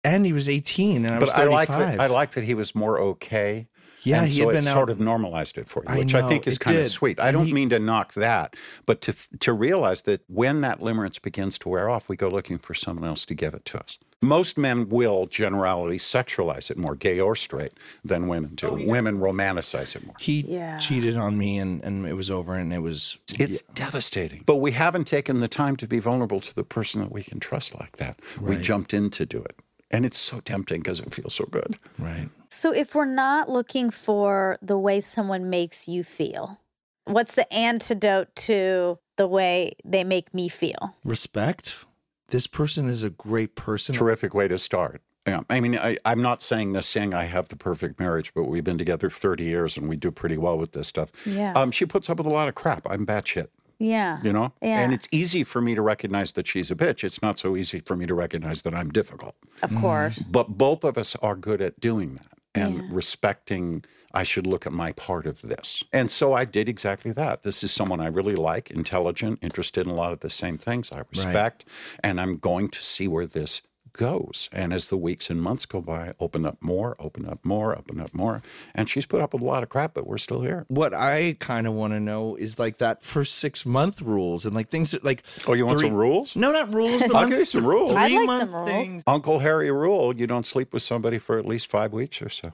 and 0.05 0.27
he 0.27 0.33
was 0.33 0.49
18, 0.49 1.05
and 1.05 1.15
I 1.15 1.19
was 1.19 1.31
but 1.31 1.39
I 1.39 1.45
35. 1.45 1.51
like 1.51 1.69
that. 1.69 2.01
I 2.01 2.07
like 2.07 2.31
that 2.33 2.45
he 2.45 2.55
was 2.55 2.75
more 2.75 2.99
okay. 3.01 3.69
Yeah, 4.03 4.21
and 4.21 4.29
he 4.29 4.39
so 4.41 4.47
had 4.49 4.57
it 4.57 4.65
been 4.65 4.73
sort 4.73 4.91
of 4.91 5.01
normalized 5.01 5.59
it 5.59 5.67
for 5.67 5.83
you, 5.89 5.99
which 5.99 6.15
I 6.15 6.21
know, 6.21 6.29
think 6.29 6.47
is 6.47 6.55
it 6.57 6.61
kind 6.61 6.77
of 6.79 6.87
sweet. 6.87 7.19
I 7.19 7.29
And 7.29 7.37
don't 7.37 7.47
he- 7.47 7.53
mean 7.53 7.69
to 7.71 7.79
knock 7.81 8.15
that, 8.15 8.55
but 8.87 9.01
to 9.03 9.15
to 9.41 9.53
realize 9.53 10.03
that 10.03 10.23
when 10.29 10.61
that 10.61 10.79
limerence 10.81 11.21
begins 11.21 11.59
to 11.61 11.69
wear 11.69 11.89
off, 11.91 12.09
we 12.09 12.17
go 12.17 12.29
looking 12.29 12.59
for 12.59 12.75
someone 12.75 13.09
else 13.09 13.27
to 13.27 13.35
give 13.35 13.55
it 13.55 13.65
to 13.67 13.79
us. 13.81 13.99
Most 14.21 14.59
men 14.59 14.89
will, 14.89 15.27
generality, 15.27 15.97
sexualize 15.99 16.71
it 16.73 16.77
more, 16.77 16.97
gay 16.97 17.21
or 17.21 17.37
straight, 17.37 17.73
than 18.05 18.27
women 18.27 18.57
do. 18.57 18.67
Oh, 18.67 18.75
women 18.85 19.19
romanticize 19.19 19.95
it 19.95 20.05
more. 20.05 20.17
he 20.19 20.41
Yeah. 20.41 20.79
cheated 20.79 21.17
on 21.17 21.39
me, 21.39 21.59
and 21.59 21.83
and 21.85 22.05
it 22.05 22.15
was 22.15 22.31
over, 22.31 22.55
and 22.55 22.73
it 22.73 22.81
was 22.81 23.19
It's 23.39 23.63
devastating. 23.63 24.43
But 24.45 24.57
we 24.57 24.73
haven't 24.73 25.07
taken 25.07 25.39
the 25.41 25.49
time 25.49 25.77
to 25.77 25.87
be 25.87 26.01
vulnerable 26.01 26.41
to 26.41 26.55
the 26.55 26.65
person 26.65 27.01
that 27.01 27.13
we 27.13 27.23
can 27.23 27.39
trust 27.39 27.79
like 27.79 27.97
that. 27.99 28.19
We 28.41 28.57
jumped 28.57 28.93
in 28.93 29.11
to 29.11 29.25
do 29.25 29.39
it. 29.43 29.57
And 29.91 30.05
it's 30.05 30.19
so 30.19 30.41
tempting 30.41 30.81
because 30.83 31.01
it 31.01 31.15
feels 31.15 31.35
so 31.35 31.45
good. 31.47 31.79
right. 31.99 32.29
so 32.51 32.75
if 32.75 32.95
we're 32.95 33.05
not 33.07 33.49
looking 33.49 33.89
for 33.91 34.59
the 34.61 34.79
way 34.79 35.01
someone 35.01 35.49
makes 35.49 35.89
you 35.89 36.03
feel, 36.05 36.61
what's 37.05 37.33
the 37.35 37.51
antidote 37.53 38.35
to 38.37 38.99
the 39.17 39.27
way 39.27 39.77
they 39.85 40.05
make 40.05 40.35
me 40.35 40.49
feel? 40.49 40.95
Respect. 41.05 41.87
This 42.29 42.47
person 42.47 42.89
is 42.89 43.03
a 43.03 43.11
great 43.11 43.55
person. 43.55 43.95
terrific 43.95 44.35
way 44.35 44.49
to 44.49 44.59
start. 44.59 45.03
Yeah. 45.27 45.41
I 45.51 45.61
mean, 45.61 45.77
I, 45.79 45.99
I'm 46.07 46.23
not 46.23 46.43
saying 46.43 46.73
this 46.73 46.87
saying 46.87 47.13
I 47.13 47.25
have 47.25 47.49
the 47.49 47.57
perfect 47.57 48.01
marriage, 48.01 48.33
but 48.35 48.45
we've 48.45 48.65
been 48.65 48.79
together 48.79 49.11
30 49.11 49.45
years 49.45 49.77
and 49.77 49.89
we 49.89 49.97
do 49.97 50.11
pretty 50.11 50.39
well 50.39 50.57
with 50.57 50.73
this 50.73 50.89
stuff. 50.89 51.11
Yeah. 51.27 51.53
Um, 51.53 51.71
she 51.71 51.85
puts 51.85 52.09
up 52.09 52.17
with 52.19 52.27
a 52.27 52.31
lot 52.31 52.49
of 52.49 52.55
crap. 52.55 52.87
I'm 52.89 53.05
batshit, 53.05 53.49
Yeah. 53.79 54.21
you 54.23 54.33
know? 54.33 54.53
Yeah. 54.63 54.81
And 54.81 54.95
it's 54.95 55.07
easy 55.13 55.45
for 55.45 55.61
me 55.61 55.75
to 55.75 55.83
recognize 55.83 56.33
that 56.33 56.47
she's 56.47 56.71
a 56.71 56.75
bitch. 56.75 57.05
It's 57.05 57.21
not 57.21 57.39
so 57.39 57.57
easy 57.57 57.81
for 57.81 57.95
me 57.95 58.07
to 58.07 58.15
recognize 58.15 58.63
that 58.63 58.75
I'm 58.75 58.89
difficult. 58.89 59.35
Of 59.63 59.75
course. 59.77 60.19
But 60.21 60.57
both 60.57 60.83
of 60.83 60.97
us 60.97 61.15
are 61.17 61.37
good 61.37 61.61
at 61.61 61.79
doing 61.79 62.15
that 62.15 62.38
and 62.55 62.77
Yeah. 62.77 62.83
respecting, 62.91 63.85
I 64.13 64.23
should 64.25 64.47
look 64.47 64.67
at 64.67 64.73
my 64.73 64.93
part 64.93 65.27
of 65.27 65.43
this. 65.43 65.85
And 65.93 66.11
so 66.11 66.33
I 66.33 66.45
did 66.45 66.69
exactly 66.69 67.13
that. 67.13 67.43
This 67.43 67.63
is 67.63 67.71
someone 67.71 68.01
I 68.01 68.07
really 68.07 68.35
like, 68.37 68.71
intelligent, 68.71 69.39
interested 69.43 69.87
in 69.87 69.93
a 69.93 69.95
lot 69.95 70.13
of 70.13 70.21
the 70.21 70.31
same 70.31 70.59
things 70.59 70.91
I 70.91 71.03
respect. 71.11 71.65
And 72.03 72.21
I'm 72.21 72.39
going 72.39 72.69
to 72.71 72.83
see 72.83 73.07
where 73.07 73.27
this 73.27 73.61
goes. 73.99 74.49
And 74.53 74.73
as 74.73 74.89
the 74.89 74.97
weeks 74.97 75.29
and 75.29 75.43
months 75.43 75.67
go 75.67 75.83
by, 75.83 76.15
open 76.19 76.47
up 76.47 76.57
more, 76.63 76.97
open 76.99 77.27
up 77.27 77.45
more, 77.45 77.77
open 77.77 78.01
up 78.01 78.15
more. 78.15 78.41
And 78.75 78.89
she's 78.89 79.05
put 79.05 79.21
up 79.21 79.35
with 79.35 79.43
a 79.43 79.45
lot 79.45 79.63
of 79.63 79.69
crap, 79.69 79.93
but 79.93 80.07
we're 80.07 80.17
still 80.17 80.41
here. 80.41 80.65
What 80.69 80.95
I 80.95 81.37
kind 81.39 81.67
of 81.67 81.75
want 81.75 81.93
to 81.93 82.01
know 82.01 82.37
is 82.37 82.59
like 82.59 82.79
that 82.79 83.03
first 83.03 83.35
six 83.35 83.67
month 83.67 84.01
rules 84.01 84.47
and 84.47 84.55
like 84.57 84.71
things 84.71 84.93
that 84.93 85.05
like. 85.05 85.23
Oh, 85.47 85.53
you 85.53 85.67
want 85.67 85.79
three- 85.81 85.89
some 85.89 85.97
rules? 85.97 86.35
No, 86.35 86.51
not 86.53 86.73
rules. 86.73 87.03
But 87.03 87.15
I'll 87.15 87.29
give 87.29 87.41
you 87.41 87.45
some 87.45 87.67
rules. 87.67 87.93
I'd 87.93 88.13
like 88.13 88.41
some 88.41 88.55
rules. 88.55 88.71
things. 88.71 89.03
Uncle 89.07 89.41
Harry 89.41 89.71
rule 89.71 90.17
you 90.17 90.27
don't 90.27 90.47
sleep 90.47 90.73
with 90.73 90.83
somebody 90.83 91.19
for 91.19 91.37
at 91.37 91.45
least 91.45 91.71
five 91.71 91.93
weeks 91.93 92.23
or 92.23 92.31
so. 92.31 92.53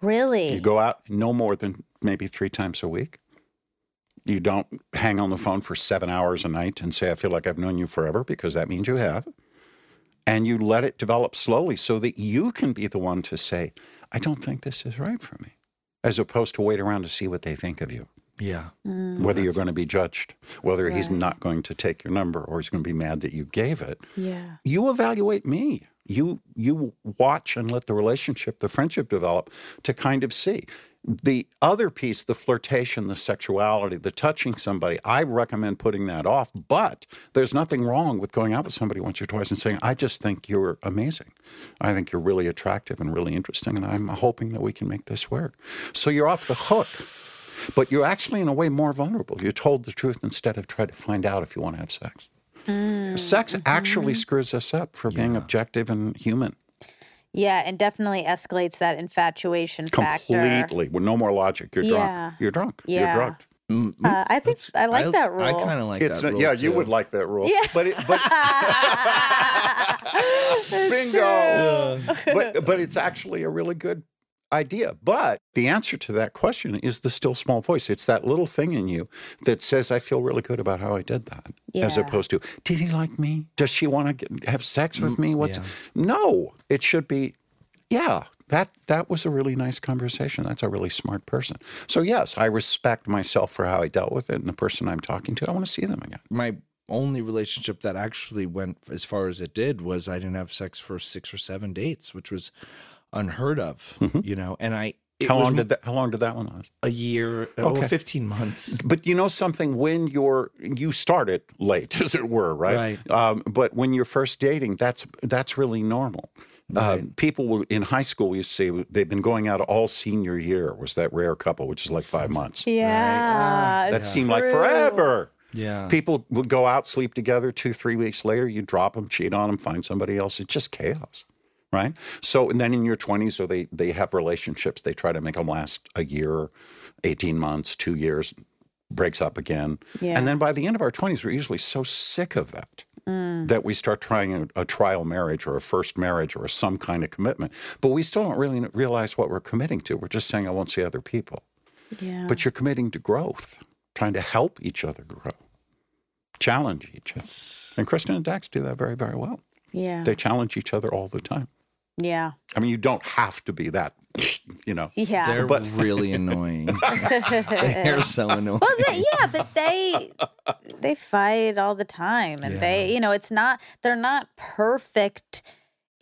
Really? 0.00 0.54
You 0.54 0.60
go 0.60 0.80
out 0.80 1.08
no 1.08 1.32
more 1.32 1.54
than 1.54 1.84
maybe 2.00 2.26
three 2.26 2.50
times 2.50 2.82
a 2.82 2.88
week. 2.88 3.18
You 4.24 4.40
don't 4.40 4.66
hang 4.94 5.20
on 5.20 5.30
the 5.30 5.36
phone 5.36 5.60
for 5.60 5.74
seven 5.74 6.08
hours 6.08 6.44
a 6.44 6.48
night 6.48 6.80
and 6.80 6.94
say, 6.94 7.10
I 7.10 7.14
feel 7.14 7.30
like 7.30 7.46
I've 7.46 7.58
known 7.58 7.76
you 7.78 7.86
forever, 7.86 8.24
because 8.24 8.54
that 8.54 8.68
means 8.68 8.86
you 8.86 8.96
have. 8.96 9.26
And 10.26 10.46
you 10.46 10.58
let 10.58 10.84
it 10.84 10.98
develop 10.98 11.34
slowly 11.34 11.76
so 11.76 11.98
that 11.98 12.18
you 12.18 12.52
can 12.52 12.72
be 12.72 12.86
the 12.86 12.98
one 12.98 13.22
to 13.22 13.36
say, 13.36 13.72
I 14.12 14.18
don't 14.18 14.44
think 14.44 14.62
this 14.62 14.84
is 14.84 14.98
right 14.98 15.20
for 15.20 15.36
me, 15.42 15.54
as 16.04 16.18
opposed 16.18 16.54
to 16.56 16.62
wait 16.62 16.80
around 16.80 17.02
to 17.02 17.08
see 17.08 17.28
what 17.28 17.42
they 17.42 17.56
think 17.56 17.80
of 17.80 17.90
you. 17.90 18.08
Yeah. 18.38 18.70
Mm. 18.86 19.20
Whether 19.20 19.40
you're 19.40 19.52
going 19.52 19.68
to 19.68 19.72
be 19.72 19.86
judged, 19.86 20.34
whether 20.62 20.90
he's 20.90 21.10
not 21.10 21.38
going 21.38 21.62
to 21.64 21.74
take 21.74 22.02
your 22.02 22.12
number 22.12 22.42
or 22.42 22.58
he's 22.58 22.68
going 22.68 22.82
to 22.82 22.88
be 22.88 22.94
mad 22.94 23.20
that 23.20 23.32
you 23.32 23.44
gave 23.44 23.80
it. 23.80 24.00
Yeah. 24.16 24.56
You 24.64 24.90
evaluate 24.90 25.46
me. 25.46 25.86
You 26.06 26.40
you 26.54 26.92
watch 27.18 27.56
and 27.56 27.70
let 27.70 27.86
the 27.86 27.94
relationship, 27.94 28.58
the 28.58 28.68
friendship 28.68 29.08
develop 29.08 29.50
to 29.84 29.94
kind 29.94 30.24
of 30.24 30.32
see. 30.32 30.64
The 31.04 31.48
other 31.60 31.90
piece, 31.90 32.22
the 32.22 32.34
flirtation, 32.34 33.08
the 33.08 33.16
sexuality, 33.16 33.96
the 33.96 34.12
touching 34.12 34.54
somebody, 34.54 34.98
I 35.04 35.24
recommend 35.24 35.80
putting 35.80 36.06
that 36.06 36.26
off. 36.26 36.52
But 36.54 37.06
there's 37.32 37.52
nothing 37.52 37.82
wrong 37.82 38.20
with 38.20 38.30
going 38.30 38.52
out 38.52 38.64
with 38.64 38.74
somebody 38.74 39.00
once 39.00 39.20
or 39.20 39.26
twice 39.26 39.50
and 39.50 39.58
saying, 39.58 39.80
I 39.82 39.94
just 39.94 40.22
think 40.22 40.48
you're 40.48 40.78
amazing. 40.84 41.32
I 41.80 41.92
think 41.92 42.12
you're 42.12 42.20
really 42.20 42.46
attractive 42.46 43.00
and 43.00 43.12
really 43.12 43.34
interesting, 43.34 43.76
and 43.76 43.84
I'm 43.84 44.06
hoping 44.08 44.50
that 44.50 44.62
we 44.62 44.72
can 44.72 44.86
make 44.86 45.06
this 45.06 45.28
work. 45.28 45.54
So 45.92 46.08
you're 46.08 46.28
off 46.28 46.46
the 46.46 46.54
hook. 46.54 46.86
But 47.76 47.92
you're 47.92 48.04
actually, 48.04 48.40
in 48.40 48.48
a 48.48 48.52
way, 48.52 48.68
more 48.68 48.92
vulnerable. 48.92 49.38
You're 49.40 49.52
told 49.52 49.84
the 49.84 49.92
truth 49.92 50.18
instead 50.22 50.58
of 50.58 50.66
trying 50.66 50.88
to 50.88 50.94
find 50.94 51.24
out 51.24 51.42
if 51.42 51.54
you 51.54 51.62
want 51.62 51.76
to 51.76 51.80
have 51.80 51.92
sex. 51.92 52.28
Sex 53.16 53.56
actually 53.66 54.14
screws 54.14 54.54
us 54.54 54.72
up 54.74 54.96
for 54.96 55.10
being 55.10 55.36
objective 55.36 55.90
and 55.90 56.16
human. 56.16 56.54
Yeah, 57.34 57.62
and 57.64 57.78
definitely 57.78 58.24
escalates 58.24 58.78
that 58.78 58.98
infatuation 58.98 59.88
factor. 59.88 60.34
Completely. 60.38 60.88
With 60.90 61.02
no 61.02 61.16
more 61.16 61.32
logic. 61.32 61.74
You're 61.74 61.84
Yeah. 61.84 61.96
drunk. 62.28 62.34
You're 62.40 62.50
drunk. 62.50 62.82
You're 62.86 63.00
Yeah. 63.02 63.14
drugged. 63.14 63.46
Mm, 63.70 63.94
Uh, 64.04 64.24
I 64.26 64.38
think 64.40 64.58
I 64.74 64.84
like 64.86 65.12
that 65.12 65.32
rule. 65.32 65.46
I 65.46 65.52
kind 65.64 65.80
of 65.80 65.86
like 65.88 66.02
It's 66.02 66.20
that. 66.20 66.26
not- 66.26 66.32
rule 66.34 66.42
yeah, 66.42 66.52
you 66.52 66.72
would 66.72 66.88
like 66.88 67.10
that 67.12 67.26
rule. 67.26 67.48
Yeah. 67.48 67.60
But 67.72 67.86
it, 67.86 67.96
but 68.06 68.20
bingo. 70.90 72.00
but 72.34 72.64
but 72.66 72.80
it's 72.80 72.96
actually 72.96 73.42
a 73.44 73.48
really 73.48 73.74
good 73.74 74.02
idea. 74.52 74.96
But 75.02 75.38
the 75.54 75.68
answer 75.68 75.96
to 75.96 76.12
that 76.12 76.32
question 76.32 76.76
is 76.76 77.00
the 77.00 77.10
still 77.10 77.34
small 77.34 77.60
voice. 77.60 77.90
It's 77.90 78.06
that 78.06 78.24
little 78.24 78.46
thing 78.46 78.72
in 78.72 78.88
you 78.88 79.08
that 79.44 79.62
says, 79.62 79.90
"I 79.90 79.98
feel 79.98 80.22
really 80.22 80.42
good 80.42 80.60
about 80.60 80.80
how 80.80 80.94
I 80.94 81.02
did 81.02 81.26
that," 81.26 81.52
as 81.74 81.96
opposed 81.96 82.30
to, 82.30 82.40
"Did 82.64 82.80
he 82.80 82.88
like 82.88 83.18
me? 83.18 83.46
Does 83.56 83.70
she 83.70 83.86
want 83.86 84.18
to 84.18 84.50
have 84.50 84.64
sex 84.64 84.98
mm, 84.98 85.04
with 85.04 85.18
me? 85.18 85.34
What's 85.34 85.58
yeah. 85.58 85.64
no?" 85.94 86.54
It 86.68 86.82
should 86.82 87.08
be, 87.08 87.34
yeah. 87.90 88.24
That 88.48 88.68
that 88.86 89.08
was 89.08 89.24
a 89.24 89.30
really 89.30 89.56
nice 89.56 89.78
conversation. 89.78 90.44
That's 90.44 90.62
a 90.62 90.68
really 90.68 90.90
smart 90.90 91.24
person. 91.24 91.56
So 91.86 92.02
yes, 92.02 92.36
I 92.36 92.44
respect 92.46 93.08
myself 93.08 93.50
for 93.50 93.64
how 93.64 93.80
I 93.80 93.88
dealt 93.88 94.12
with 94.12 94.28
it, 94.28 94.36
and 94.36 94.46
the 94.46 94.52
person 94.52 94.88
I'm 94.88 95.00
talking 95.00 95.34
to, 95.36 95.48
I 95.48 95.52
want 95.52 95.64
to 95.64 95.72
see 95.72 95.86
them 95.86 96.02
again. 96.02 96.20
My 96.28 96.56
only 96.88 97.22
relationship 97.22 97.80
that 97.80 97.96
actually 97.96 98.46
went 98.46 98.76
as 98.90 99.04
far 99.04 99.28
as 99.28 99.40
it 99.40 99.54
did 99.54 99.80
was 99.80 100.08
I 100.08 100.18
didn't 100.18 100.34
have 100.34 100.52
sex 100.52 100.78
for 100.78 100.98
six 100.98 101.32
or 101.32 101.38
seven 101.38 101.72
dates, 101.72 102.14
which 102.14 102.30
was 102.30 102.52
unheard 103.12 103.58
of. 103.60 103.98
You 104.22 104.36
know, 104.36 104.56
and 104.60 104.74
I. 104.74 104.86
it 104.86 104.96
Mm-hmm. 105.22 105.28
How 105.28 105.36
was 105.36 105.44
long 105.44 105.54
did 105.56 105.68
that? 105.68 105.80
How 105.84 105.92
long 105.92 106.10
did 106.10 106.18
that 106.20 106.34
one 106.34 106.46
last? 106.46 106.72
a 106.82 106.88
year? 106.90 107.48
Oh, 107.58 107.76
Okay. 107.76 107.86
15 107.86 108.26
months. 108.26 108.76
But 108.84 109.06
you 109.06 109.14
know 109.14 109.28
something 109.28 109.76
when 109.76 110.08
you're 110.08 110.50
you 110.60 110.90
started 110.90 111.42
late, 111.60 112.00
as 112.04 112.14
it 112.16 112.28
were, 112.28 112.52
right? 112.54 112.76
Right. 112.76 113.10
Um, 113.10 113.42
but 113.46 113.72
when 113.74 113.92
you're 113.94 114.04
first 114.04 114.40
dating, 114.40 114.76
that's 114.76 115.06
that's 115.22 115.56
really 115.56 115.82
normal. 115.82 116.30
Uh, 116.74 117.00
people 117.16 117.46
will- 117.48 117.64
in 117.68 117.82
high 117.82 118.02
school 118.02 118.30
we 118.30 118.38
used 118.38 118.50
to 118.50 118.54
say 118.56 118.84
they've 118.90 119.08
been 119.08 119.20
going 119.20 119.46
out 119.46 119.60
all 119.60 119.86
senior 119.86 120.38
year. 120.38 120.72
Was 120.74 120.94
that 120.94 121.12
rare 121.12 121.36
couple, 121.36 121.68
which 121.68 121.84
is 121.84 121.90
like 121.92 122.02
five 122.04 122.30
months? 122.30 122.64
yeah, 122.66 123.90
That 123.90 124.00
it's 124.00 124.08
seemed 124.08 124.30
like 124.30 124.44
forever. 124.46 125.30
Yeah. 125.54 125.86
People 125.88 126.24
would 126.30 126.48
go 126.48 126.66
out, 126.66 126.88
sleep 126.88 127.12
together. 127.14 127.52
Two, 127.52 127.74
three 127.74 127.94
weeks 127.94 128.24
later, 128.24 128.48
you 128.48 128.62
drop 128.62 128.94
them, 128.94 129.06
cheat 129.06 129.34
on 129.34 129.50
them, 129.50 129.58
find 129.58 129.84
somebody 129.84 130.16
else. 130.16 130.40
It's 130.40 130.52
just 130.52 130.70
chaos, 130.70 131.24
right? 131.72 131.94
So, 132.20 132.50
and 132.50 132.60
then 132.60 132.74
in 132.74 132.84
your 132.84 132.96
twenties, 132.96 133.36
so 133.36 133.46
they 133.46 133.68
they 133.72 133.92
have 133.92 134.12
relationships. 134.14 134.82
They 134.82 134.94
try 134.94 135.12
to 135.12 135.20
make 135.20 135.34
them 135.36 135.46
last 135.48 135.88
a 135.96 136.04
year, 136.04 136.48
eighteen 137.04 137.38
months, 137.38 137.74
two 137.76 137.94
years, 137.94 138.34
breaks 138.90 139.20
up 139.22 139.38
again, 139.38 139.78
Yeah. 140.00 140.18
and 140.18 140.28
then 140.28 140.38
by 140.38 140.52
the 140.52 140.66
end 140.66 140.76
of 140.76 140.82
our 140.82 140.90
twenties, 140.90 141.24
we're 141.24 141.30
usually 141.32 141.58
so 141.58 141.82
sick 141.82 142.36
of 142.36 142.52
that 142.52 142.84
mm. 143.06 143.48
that 143.48 143.64
we 143.64 143.72
start 143.74 144.00
trying 144.00 144.34
a, 144.34 144.48
a 144.60 144.64
trial 144.64 145.04
marriage 145.04 145.46
or 145.46 145.56
a 145.56 145.60
first 145.62 145.96
marriage 145.96 146.36
or 146.36 146.46
some 146.48 146.76
kind 146.78 147.02
of 147.02 147.10
commitment. 147.10 147.52
But 147.80 147.88
we 147.88 148.02
still 148.02 148.22
don't 148.22 148.38
really 148.38 148.60
realize 148.74 149.16
what 149.16 149.30
we're 149.30 149.40
committing 149.40 149.80
to. 149.82 149.96
We're 149.96 150.08
just 150.08 150.28
saying, 150.28 150.46
"I 150.46 150.50
won't 150.50 150.70
see 150.70 150.82
other 150.84 151.00
people." 151.00 151.42
Yeah. 152.00 152.26
But 152.28 152.44
you're 152.44 152.52
committing 152.52 152.90
to 152.92 152.98
growth, 152.98 153.62
trying 153.94 154.12
to 154.14 154.20
help 154.22 154.58
each 154.62 154.82
other 154.84 155.04
grow, 155.04 155.32
challenge 156.38 156.90
each 156.94 157.12
other. 157.16 157.26
And 157.78 157.86
Kristen 157.86 158.14
and 158.14 158.24
Dax 158.24 158.48
do 158.48 158.60
that 158.62 158.76
very, 158.78 158.96
very 158.96 159.14
well. 159.14 159.40
yeah. 159.72 160.02
They 160.04 160.14
challenge 160.14 160.56
each 160.56 160.72
other 160.74 160.88
all 160.92 161.08
the 161.08 161.20
time. 161.20 161.48
Yeah. 161.98 162.32
I 162.56 162.60
mean, 162.60 162.70
you 162.70 162.76
don't 162.76 163.02
have 163.04 163.42
to 163.44 163.52
be 163.52 163.68
that, 163.70 163.94
you 164.66 164.74
know. 164.74 164.90
Yeah. 164.94 165.26
They're 165.26 165.46
But- 165.46 165.62
really 165.72 166.12
annoying. 166.20 166.66
They're 167.28 168.00
so 168.00 168.28
annoying. 168.28 168.60
Well, 168.60 168.76
they, 168.88 169.04
yeah, 169.12 169.26
but 169.26 169.54
they 169.54 170.12
they 170.80 170.94
fight 170.94 171.58
all 171.58 171.74
the 171.74 171.84
time, 171.84 172.42
and 172.42 172.60
they, 172.60 172.92
you 172.92 173.00
know, 173.00 173.12
it's 173.12 173.30
not 173.30 173.60
they're 173.82 173.96
not 173.96 174.28
perfect 174.36 175.42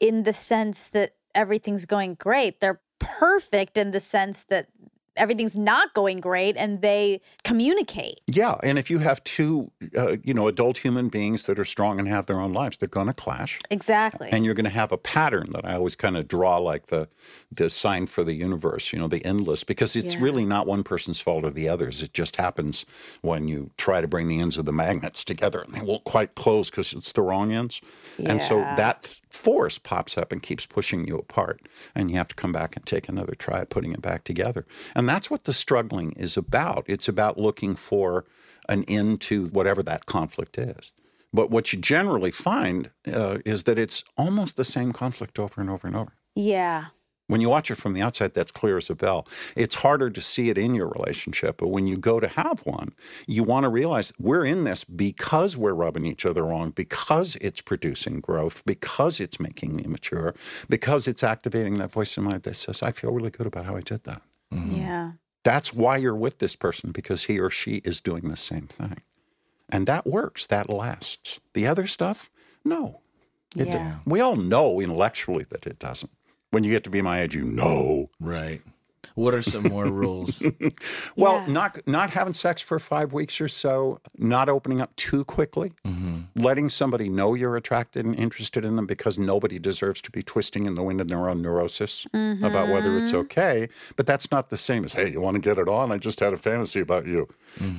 in 0.01 0.23
the 0.25 0.33
sense 0.33 0.87
that 0.89 1.15
everything's 1.35 1.85
going 1.85 2.15
great. 2.15 2.61
They're 2.61 2.81
perfect 2.99 3.77
in 3.77 3.91
the 3.93 4.01
sense 4.01 4.45
that 4.45 4.69
everything's 5.17 5.57
not 5.57 5.93
going 5.95 6.21
great, 6.21 6.57
and 6.57 6.83
they 6.83 7.21
communicate. 7.45 8.21
Yeah, 8.27 8.55
and 8.63 8.79
if 8.79 8.91
you 8.91 8.99
have 9.01 9.23
two, 9.25 9.71
uh, 9.97 10.17
you 10.25 10.33
know, 10.33 10.49
adult 10.49 10.79
human 10.79 11.09
beings 11.09 11.45
that 11.45 11.59
are 11.59 11.65
strong 11.65 11.99
and 11.99 12.09
have 12.09 12.27
their 12.27 12.41
own 12.41 12.53
lives, 12.53 12.79
they're 12.79 12.89
going 12.89 13.09
to 13.09 13.13
clash. 13.13 13.59
Exactly. 13.71 14.29
and 14.33 14.45
you're 14.45 14.55
going 14.55 14.65
to 14.65 14.71
have 14.71 14.93
a 14.93 14.99
pattern 14.99 15.51
that 15.53 15.65
I 15.65 15.75
always 15.75 15.95
kind 15.97 16.17
of 16.17 16.29
draw 16.29 16.59
like 16.59 16.87
the 16.87 17.09
the 17.53 17.69
sign 17.69 18.07
for 18.07 18.23
the 18.25 18.35
universe, 18.35 18.93
you 18.93 18.99
know, 18.99 19.09
the 19.09 19.25
endless, 19.25 19.65
because 19.65 19.97
it's 19.97 20.15
Yeah. 20.15 20.23
really 20.23 20.45
not 20.45 20.67
one 20.67 20.83
person's 20.85 21.21
fault 21.21 21.45
or 21.45 21.51
the 21.51 21.69
other's. 21.69 22.01
It 22.03 22.13
just 22.13 22.37
happens 22.37 22.85
when 23.23 23.49
you 23.49 23.71
try 23.77 24.01
to 24.01 24.09
bring 24.09 24.29
the 24.29 24.41
ends 24.41 24.57
of 24.57 24.65
the 24.67 24.73
magnets 24.73 25.25
together 25.25 25.61
and 25.61 25.75
they 25.75 25.81
won't 25.81 26.05
quite 26.05 26.35
close 26.37 26.71
because 26.71 26.93
it's 26.93 27.13
the 27.13 27.23
wrong 27.23 27.53
ends. 27.53 27.81
Yeah. 28.19 28.31
And 28.33 28.43
so 28.43 28.57
that 28.77 29.19
force 29.31 29.79
pops 29.79 30.19
up 30.19 30.33
and 30.33 30.43
keeps 30.43 30.67
pushing 30.67 31.07
you 31.07 31.17
apart. 31.17 31.61
And 31.95 32.11
you 32.11 32.17
have 32.17 32.29
to 32.29 32.35
come 32.35 32.53
back 32.53 32.77
and 32.77 32.85
take 32.85 33.09
another 33.09 33.35
try 33.35 33.61
at 33.61 33.71
putting 33.71 33.93
it 33.93 34.03
back 34.03 34.25
together. 34.25 34.67
And 34.95 35.09
that's 35.09 35.31
what 35.31 35.45
the 35.45 35.53
struggling 35.53 36.13
is 36.13 36.37
about. 36.37 36.85
It's 36.87 37.09
about 37.09 37.39
looking 37.39 37.75
for 37.75 38.25
an 38.69 38.85
end 38.85 39.21
to 39.23 39.47
whatever 39.47 39.83
that 39.85 40.07
conflict 40.07 40.59
is. 40.59 40.93
But 41.33 41.51
what 41.51 41.73
you 41.73 41.79
generally 41.79 42.31
find 42.31 42.91
uh, 43.07 43.39
is 43.45 43.65
that 43.65 43.79
it's 43.79 44.03
almost 44.17 44.57
the 44.57 44.65
same 44.65 44.93
conflict 44.93 45.39
over 45.39 45.61
and 45.61 45.71
over 45.71 45.87
and 45.87 45.97
over. 45.97 46.13
yeah. 46.35 46.87
When 47.31 47.41
you 47.41 47.49
watch 47.49 47.71
it 47.71 47.77
from 47.77 47.93
the 47.93 48.03
outside, 48.03 48.35
that's 48.35 48.51
clear 48.51 48.77
as 48.77 48.91
a 48.91 48.97
bell. 48.97 49.25
It's 49.57 49.77
harder 49.77 50.11
to 50.11 50.21
see 50.21 50.51
it 50.51 50.59
in 50.59 50.75
your 50.75 50.89
relationship, 50.89 51.59
but 51.59 51.69
when 51.69 51.87
you 51.87 51.97
go 51.97 52.19
to 52.19 52.27
have 52.27 52.67
one, 52.67 52.93
you 53.29 53.45
want 53.45 53.63
to 53.63 53.69
realize 53.69 54.13
we're 54.19 54.45
in 54.45 54.65
this 54.65 54.83
because 54.83 55.57
we're 55.57 55.75
rubbing 55.75 56.05
each 56.05 56.27
other 56.27 56.43
wrong, 56.45 56.71
because 56.71 57.37
it's 57.37 57.61
producing 57.61 58.19
growth, 58.19 58.65
because 58.67 59.21
it's 59.21 59.39
making 59.39 59.77
me 59.77 59.85
mature, 59.87 60.35
because 60.69 61.07
it's 61.07 61.23
activating 61.23 61.79
that 61.79 61.93
voice 61.93 62.17
in 62.17 62.25
my 62.25 62.33
head 62.33 62.43
that 62.43 62.57
says, 62.57 62.83
I 62.83 62.91
feel 62.91 63.13
really 63.13 63.31
good 63.31 63.47
about 63.47 63.65
how 63.65 63.77
I 63.77 63.81
did 63.83 64.03
that. 64.05 64.23
Mm-hmm. 64.53 64.75
Yeah. 64.75 65.13
That's 65.45 65.73
why 65.73 65.99
you're 65.99 66.17
with 66.17 66.39
this 66.39 66.57
person 66.57 66.91
because 66.91 67.25
he 67.25 67.39
or 67.39 67.49
she 67.49 67.77
is 67.85 68.01
doing 68.01 68.29
the 68.29 68.37
same 68.37 68.67
thing. 68.67 68.97
And 69.69 69.87
that 69.87 70.05
works, 70.05 70.49
that 70.49 70.69
lasts. 70.69 71.39
The 71.55 71.69
other 71.69 71.87
stuff, 71.87 72.29
no. 72.65 73.03
It, 73.57 73.69
Yeah. 73.69 73.99
We 74.05 74.21
all 74.21 74.37
know 74.37 74.81
intellectually 74.81 75.45
that 75.51 75.65
it 75.65 75.79
doesn't. 75.79 76.11
When 76.51 76.65
you 76.65 76.73
get 76.73 76.85
to 76.85 76.91
be 76.91 77.01
my 77.03 77.21
age, 77.21 77.35
you 77.35 77.45
know. 77.45 78.07
Right. 78.19 78.61
What 79.15 79.35
are 79.35 79.43
some 79.43 79.65
more 79.65 79.87
rules? 80.03 80.43
Well, 81.17 81.43
Yeah. 81.47 81.53
not 81.53 81.87
not 81.87 82.11
having 82.11 82.33
sex 82.33 82.61
for 82.63 82.79
five 82.79 83.13
weeks 83.13 83.41
or 83.41 83.49
so, 83.49 84.01
not 84.19 84.49
opening 84.49 84.81
up 84.81 84.95
too 84.97 85.25
quickly, 85.25 85.73
Mm-hmm. 85.85 86.21
letting 86.43 86.71
somebody 86.71 87.09
know 87.09 87.35
you're 87.35 87.57
attracted 87.57 88.05
and 88.07 88.15
interested 88.19 88.65
in 88.65 88.77
them 88.77 88.87
because 88.87 89.19
nobody 89.19 89.59
deserves 89.59 90.01
to 90.03 90.11
be 90.11 90.23
twisting 90.23 90.67
in 90.67 90.75
the 90.75 90.83
wind 90.83 91.01
of 91.01 91.09
their 91.09 91.29
own 91.29 91.43
neurosis 91.43 92.07
about 92.15 92.69
whether 92.69 92.99
it's 92.99 93.13
okay. 93.15 93.69
But 93.97 94.07
that's 94.07 94.31
not 94.31 94.51
the 94.51 94.57
same 94.57 94.85
as, 94.85 94.93
hey, 94.93 95.09
you 95.11 95.21
want 95.21 95.35
to 95.37 95.41
get 95.41 95.59
it 95.59 95.69
on? 95.69 95.93
I 95.93 95.99
just 95.99 96.21
had 96.21 96.33
a 96.33 96.37
fantasy 96.39 96.81
about 96.81 97.07
you. 97.07 97.29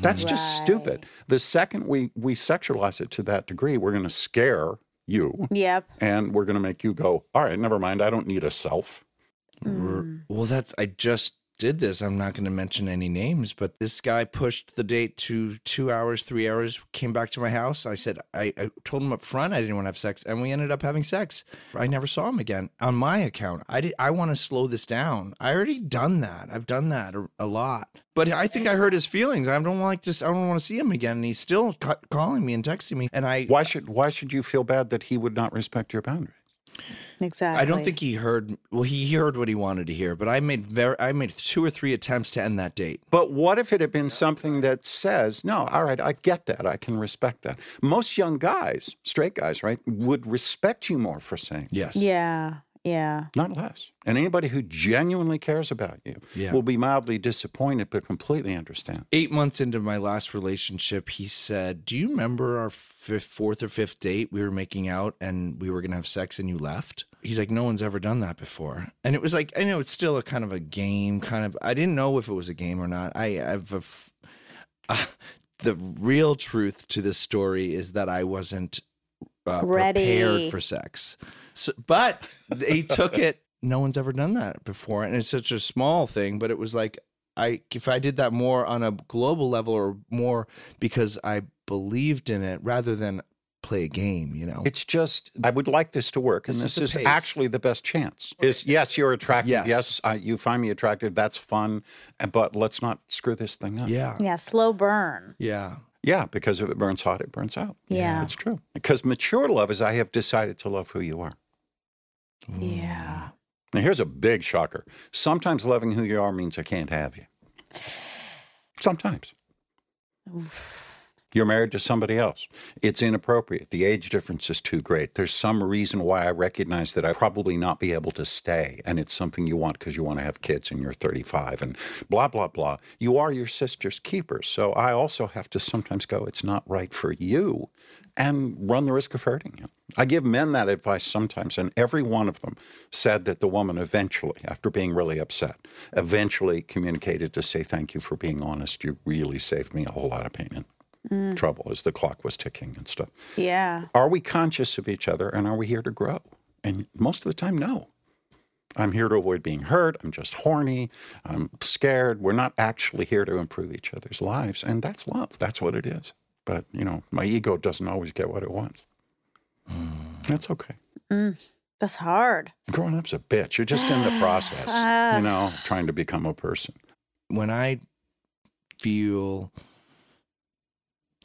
That's 0.02 0.24
just 0.24 0.58
stupid. 0.58 1.06
The 1.28 1.40
second 1.40 1.88
we 1.88 2.12
we 2.16 2.36
sexualize 2.36 3.02
it 3.02 3.10
to 3.12 3.24
that 3.24 3.48
degree, 3.48 3.78
we're 3.78 3.92
going 3.92 4.04
to 4.04 4.10
scare 4.10 4.74
you 5.08 5.48
Yep. 5.52 5.90
and 6.00 6.34
we're 6.34 6.46
going 6.46 6.56
to 6.56 6.60
make 6.62 6.84
you 6.84 6.94
go, 6.94 7.26
all 7.34 7.44
right, 7.44 7.58
never 7.60 7.80
mind. 7.80 8.02
I 8.02 8.10
don't 8.10 8.28
need 8.28 8.44
a 8.44 8.52
self. 8.52 9.04
R- 9.66 10.24
Well, 10.30 10.46
that's 10.46 10.74
I 10.78 10.86
just 10.88 11.36
did 11.62 11.80
this. 11.80 12.02
I'm 12.02 12.18
not 12.18 12.34
going 12.34 12.46
to 12.46 12.50
mention 12.50 12.90
any 12.90 13.08
names, 13.08 13.54
but 13.54 13.78
this 13.78 14.02
guy 14.02 14.26
pushed 14.26 14.76
the 14.76 14.84
date 14.84 15.16
to 15.18 15.58
two 15.60 15.92
hours, 15.92 16.24
three 16.24 16.50
hours, 16.50 16.82
came 16.92 17.14
back 17.14 17.30
to 17.32 17.40
my 17.40 17.52
house. 17.52 17.86
I 17.86 17.94
said, 17.94 18.18
I, 18.34 18.52
I 18.58 18.72
told 18.84 19.04
him 19.04 19.14
up 19.14 19.22
front 19.22 19.54
I 19.54 19.62
didn't 19.62 19.76
want 19.76 19.86
to 19.86 19.90
have 19.90 19.98
sex, 19.98 20.24
and 20.24 20.42
we 20.42 20.52
ended 20.52 20.72
up 20.72 20.82
having 20.82 21.04
sex. 21.04 21.46
I 21.76 21.86
never 21.86 22.08
saw 22.08 22.30
him 22.30 22.40
again 22.40 22.72
on 22.80 22.96
my 22.96 23.20
account. 23.20 23.62
I 23.70 23.80
did, 23.80 23.94
I 24.00 24.10
want 24.10 24.32
to 24.32 24.36
slow 24.36 24.66
this 24.66 24.88
down. 24.88 25.36
I 25.40 25.54
already 25.54 25.80
done 25.80 26.22
that. 26.22 26.50
I've 26.52 26.66
done 26.66 26.90
that 26.90 27.14
a, 27.14 27.30
a 27.38 27.46
lot. 27.46 27.90
But 28.16 28.30
I 28.30 28.48
think 28.48 28.68
I 28.68 28.74
hurt 28.76 28.94
his 28.94 29.06
feelings. 29.06 29.48
I 29.48 29.58
don't 29.60 29.80
like 29.80 30.02
to. 30.02 30.26
I 30.26 30.30
don't 30.30 30.48
want 30.48 30.60
to 30.60 30.66
see 30.66 30.80
him 30.80 30.92
again. 30.92 31.18
And 31.18 31.26
he's 31.26 31.40
still 31.40 31.74
ca- 31.74 31.96
calling 32.10 32.44
me 32.44 32.54
and 32.54 32.64
texting 32.64 32.98
me. 32.98 33.08
And 33.14 33.26
I, 33.26 33.46
Why 33.46 33.64
should 33.64 33.88
why 33.88 34.10
should 34.10 34.34
you 34.34 34.44
feel 34.44 34.66
bad 34.66 34.90
that 34.90 35.04
he 35.04 35.18
would 35.18 35.36
not 35.36 35.54
respect 35.54 35.94
your 35.94 36.02
boundaries? 36.02 36.36
Exactly. 37.20 37.62
I 37.62 37.66
don't 37.66 37.84
think 37.84 38.00
he 38.00 38.14
heard. 38.14 38.58
Well, 38.72 38.84
he 38.84 39.14
heard 39.14 39.38
what 39.38 39.48
he 39.48 39.56
wanted 39.56 39.88
to 39.88 39.94
hear. 39.94 40.16
But 40.16 40.28
I 40.28 40.40
made 40.40 40.66
very. 40.66 40.96
I 41.00 41.12
made 41.12 41.30
two 41.32 41.64
or 41.64 41.70
three 41.70 41.94
attempts 41.94 42.32
to 42.32 42.42
end 42.42 42.60
that 42.60 42.76
date. 42.76 43.02
But 43.10 43.32
what 43.32 43.60
if 43.60 43.72
it 43.74 43.82
had 43.82 43.92
been 43.92 44.10
something 44.10 44.62
that 44.62 44.86
says, 44.86 45.44
no, 45.46 45.66
all 45.66 45.84
right, 45.84 46.00
I 46.00 46.14
get 46.14 46.46
that. 46.48 46.66
I 46.66 46.78
can 46.78 46.98
respect 46.98 47.44
that. 47.44 47.60
Most 47.82 48.18
young 48.18 48.38
guys, 48.38 48.96
straight 49.04 49.36
guys, 49.36 49.64
right, 49.64 49.80
would 49.86 50.26
respect 50.26 50.90
you 50.90 50.98
more 50.98 51.20
for 51.20 51.38
saying, 51.38 51.68
Yes. 51.72 51.96
Yeah. 51.96 52.56
Yeah. 52.84 53.26
not 53.36 53.56
less. 53.56 53.92
And 54.08 54.18
anybody 54.18 54.48
who 54.48 54.64
genuinely 54.64 55.38
cares 55.38 55.70
about 55.70 56.00
you 56.04 56.16
Yeah. 56.34 56.52
will 56.52 56.64
be 56.64 56.78
mildly 56.78 57.20
disappointed, 57.20 57.90
but 57.92 58.06
completely 58.08 58.56
understand. 58.56 59.06
eight 59.12 59.32
months 59.32 59.62
into 59.62 59.80
my 59.80 59.98
last 59.98 60.34
relationship, 60.34 61.10
he 61.10 61.28
said, 61.28 61.86
"Do 61.86 61.96
you 61.98 62.10
remember 62.10 62.58
our 62.60 62.72
fifth, 62.72 63.26
fourth 63.26 63.62
or 63.62 63.70
fifth 63.70 64.00
date? 64.00 64.30
We 64.32 64.42
were 64.42 64.50
making 64.52 64.88
out 64.88 65.16
and 65.22 65.62
we 65.62 65.70
were 65.70 65.82
gonna 65.82 65.96
have 65.98 66.08
sex, 66.08 66.40
and 66.40 66.50
you 66.50 66.58
left." 66.58 67.06
He's 67.22 67.38
like, 67.38 67.52
"No 67.52 67.64
one's 67.66 67.84
ever 67.84 68.00
done 68.00 68.20
that 68.22 68.38
before," 68.38 68.92
and 69.04 69.14
it 69.16 69.22
was 69.22 69.34
like, 69.34 69.54
I 69.56 69.64
know 69.64 69.80
it's 69.80 69.92
still 69.92 70.18
a 70.18 70.24
kind 70.24 70.44
of 70.44 70.52
a 70.52 70.60
game, 70.60 71.20
kind 71.22 71.46
of. 71.46 71.56
I 71.62 71.76
didn't 71.76 71.94
know 71.94 72.18
if 72.18 72.28
it 72.28 72.34
was 72.34 72.50
a 72.50 72.56
game 72.56 72.80
or 72.82 72.88
not. 72.88 73.16
I 73.16 73.32
have 73.34 73.72
a. 73.74 73.78
F- 73.78 74.12
uh, 74.90 75.06
the 75.60 75.76
real 75.76 76.34
truth 76.34 76.88
to 76.88 77.04
this 77.04 77.20
story 77.20 77.76
is 77.76 77.92
that 77.92 78.10
I 78.10 78.24
wasn't 78.24 78.80
uh, 79.46 79.62
Ready. 79.64 80.00
prepared 80.22 80.52
for 80.52 80.60
sex, 80.62 81.18
so, 81.54 81.72
but 81.88 82.28
he 82.68 82.84
took 82.84 83.18
it. 83.18 83.42
No 83.62 83.80
one's 83.80 83.98
ever 83.98 84.12
done 84.12 84.34
that 84.36 84.64
before, 84.64 85.04
and 85.04 85.16
it's 85.16 85.30
such 85.30 85.52
a 85.52 85.60
small 85.60 86.08
thing. 86.08 86.40
But 86.40 86.52
it 86.52 86.58
was 86.58 86.74
like 86.74 86.98
I 87.38 87.62
if 87.74 87.88
I 87.88 88.00
did 88.00 88.18
that 88.18 88.34
more 88.34 88.66
on 88.66 88.84
a 88.84 88.92
global 88.92 89.50
level 89.50 89.74
or 89.74 89.98
more 90.10 90.48
because 90.80 91.18
I 91.24 91.44
believed 91.66 92.30
in 92.30 92.44
it 92.44 92.60
rather 92.64 92.96
than 92.96 93.22
play 93.62 93.84
a 93.84 93.88
game, 93.88 94.34
you 94.36 94.46
know. 94.46 94.64
It's 94.66 94.84
just, 94.84 95.30
I 95.44 95.52
would 95.52 95.68
like 95.68 95.92
this 95.92 96.10
to 96.12 96.20
work. 96.20 96.48
And 96.48 96.56
This 96.56 96.76
this, 96.76 96.96
is 96.96 96.96
is, 96.96 97.06
actually 97.06 97.46
the 97.48 97.60
best 97.60 97.84
chance. 97.84 98.34
Is 98.42 98.66
yes, 98.66 98.98
you're 98.98 99.14
attractive. 99.14 99.52
Yes. 99.52 99.68
Yes, 99.68 100.02
I, 100.04 100.16
you 100.16 100.36
find 100.38 100.62
me 100.62 100.72
attractive. 100.72 101.14
That's 101.14 101.38
fun. 101.38 101.84
But 102.32 102.56
let's 102.56 102.82
not 102.82 103.00
screw 103.08 103.36
this 103.36 103.58
thing 103.58 103.80
up. 103.80 103.88
yeah. 103.88 104.18
Yeah. 104.20 104.36
Slow 104.36 104.74
burn. 104.74 105.36
Yeah. 105.38 105.76
Yeah, 106.04 106.26
because 106.26 106.62
if 106.62 106.70
it 106.70 106.78
burns 106.78 107.04
hot, 107.04 107.22
it 107.22 107.32
burns 107.32 107.58
out. 107.58 107.76
Yeah. 107.88 108.24
It's 108.24 108.34
true. 108.34 108.60
Because 108.74 109.06
mature 109.06 109.48
love 109.48 109.70
is 109.70 109.82
I 109.82 109.94
have 109.94 110.12
decided 110.12 110.58
to 110.60 110.70
love 110.70 110.92
who 110.92 111.00
you 111.00 111.22
are. 111.22 111.34
Yeah. 112.60 113.30
Now, 113.74 113.82
here's 113.82 114.00
a 114.00 114.06
big 114.06 114.44
shocker. 114.44 114.86
Sometimes 115.12 115.66
loving 115.66 115.92
who 115.94 116.04
you 116.04 116.22
are 116.22 116.32
means 116.32 116.58
I 116.58 116.64
can't 116.64 116.90
have 116.90 117.16
you. 117.16 117.26
Sometimes. 118.80 119.34
You're 121.34 121.46
married 121.46 121.72
to 121.72 121.80
somebody 121.80 122.18
else. 122.18 122.48
It's 122.82 123.02
inappropriate. 123.02 123.70
The 123.70 123.86
age 123.86 124.10
difference 124.10 124.50
is 124.50 124.60
too 124.60 124.82
great. 124.82 125.16
There's 125.16 125.34
some 125.34 125.64
reason 125.64 126.02
why 126.04 126.26
I 126.26 126.32
recognize 126.32 126.94
that 126.94 127.06
I 127.06 127.14
probably 127.14 127.56
not 127.56 127.80
be 127.80 127.94
able 127.94 128.12
to 128.12 128.26
stay, 128.26 128.82
and 128.86 129.00
it's 129.00 129.14
something 129.14 129.48
you 129.48 129.56
want 129.56 129.80
because 129.80 129.96
you 129.96 130.04
want 130.04 130.20
to 130.20 130.26
have 130.26 130.42
kids 130.42 130.72
and 130.72 130.82
you're 130.82 130.94
35 130.94 131.62
and 131.62 131.78
blah 132.10 132.28
blah 132.28 132.48
blah. 132.48 132.78
You 133.00 133.18
are 133.18 133.32
your 133.32 133.48
sister's 133.48 134.00
keeper, 134.00 134.42
so 134.42 134.74
I 134.74 134.92
also 134.92 135.28
have 135.28 135.50
to 135.52 135.60
sometimes 135.60 136.06
go. 136.06 136.26
It's 136.26 136.44
not 136.44 136.64
right 136.68 136.94
for 136.94 137.14
you, 137.14 137.70
and 138.18 138.58
run 138.70 138.86
the 138.86 138.94
risk 138.94 139.14
of 139.14 139.24
hurting 139.24 139.56
you. 139.60 139.68
I 139.98 140.06
give 140.06 140.26
men 140.26 140.52
that 140.54 140.70
advice 140.70 141.06
sometimes, 141.06 141.58
and 141.58 141.72
every 141.78 142.04
one 142.04 142.28
of 142.30 142.42
them 142.42 142.58
said 142.92 143.26
that 143.26 143.40
the 143.40 143.48
woman 143.48 143.78
eventually, 143.78 144.42
after 144.46 144.70
being 144.70 144.94
really 144.94 145.20
upset, 145.20 145.58
eventually 145.94 146.62
communicated 146.62 147.34
to 147.34 147.44
say, 147.44 147.64
Thank 147.64 147.94
you 147.94 148.02
for 148.02 148.18
being 148.18 148.42
honest. 148.42 148.84
You 148.84 148.98
really 149.06 149.40
saved 149.40 149.74
me 149.74 149.86
a 149.86 149.92
whole 149.92 150.10
lot 150.10 150.26
of 150.26 150.34
pain 150.34 150.66
and 151.10 151.38
trouble 151.38 151.68
as 151.72 151.82
the 151.82 151.92
clock 151.92 152.24
was 152.24 152.38
ticking 152.38 152.76
and 152.78 152.88
stuff. 152.88 153.10
Yeah. 153.36 153.86
Are 153.96 154.08
we 154.08 154.20
conscious 154.20 154.78
of 154.78 154.88
each 154.88 155.08
other 155.08 155.30
and 155.30 155.48
are 155.48 155.56
we 155.56 155.68
here 155.68 155.82
to 155.82 155.92
grow? 155.92 156.20
And 156.64 156.88
most 156.98 157.26
of 157.26 157.30
the 157.30 157.34
time, 157.36 157.58
no. 157.58 157.88
I'm 158.78 158.94
here 158.94 159.10
to 159.10 159.16
avoid 159.16 159.44
being 159.44 159.64
hurt. 159.64 159.98
I'm 160.04 160.12
just 160.12 160.34
horny. 160.36 160.90
I'm 161.26 161.50
scared. 161.60 162.22
We're 162.22 162.32
not 162.32 162.54
actually 162.58 163.06
here 163.06 163.26
to 163.26 163.38
improve 163.38 163.74
each 163.74 163.94
other's 163.94 164.22
lives. 164.22 164.64
And 164.64 164.82
that's 164.82 165.08
love. 165.08 165.38
That's 165.38 165.62
what 165.62 165.76
it 165.76 165.86
is. 165.86 166.14
But, 166.46 166.66
you 166.72 166.86
know, 166.86 167.04
my 167.12 167.26
ego 167.26 167.58
doesn't 167.58 167.88
always 167.88 168.12
get 168.12 168.30
what 168.30 168.44
it 168.44 168.52
wants. 168.52 168.86
Mm. 169.70 170.26
That's 170.26 170.50
okay. 170.50 170.76
Mm. 171.12 171.38
That's 171.80 171.98
hard. 171.98 172.54
Growing 172.72 172.98
up's 172.98 173.12
a 173.12 173.20
bitch. 173.20 173.58
You're 173.58 173.66
just 173.66 173.90
in 173.90 174.02
the 174.04 174.18
process, 174.20 174.68
you 175.18 175.24
know, 175.24 175.52
trying 175.64 175.88
to 175.88 175.94
become 175.94 176.26
a 176.26 176.34
person. 176.34 176.76
When 177.28 177.50
I 177.50 177.80
feel 178.80 179.52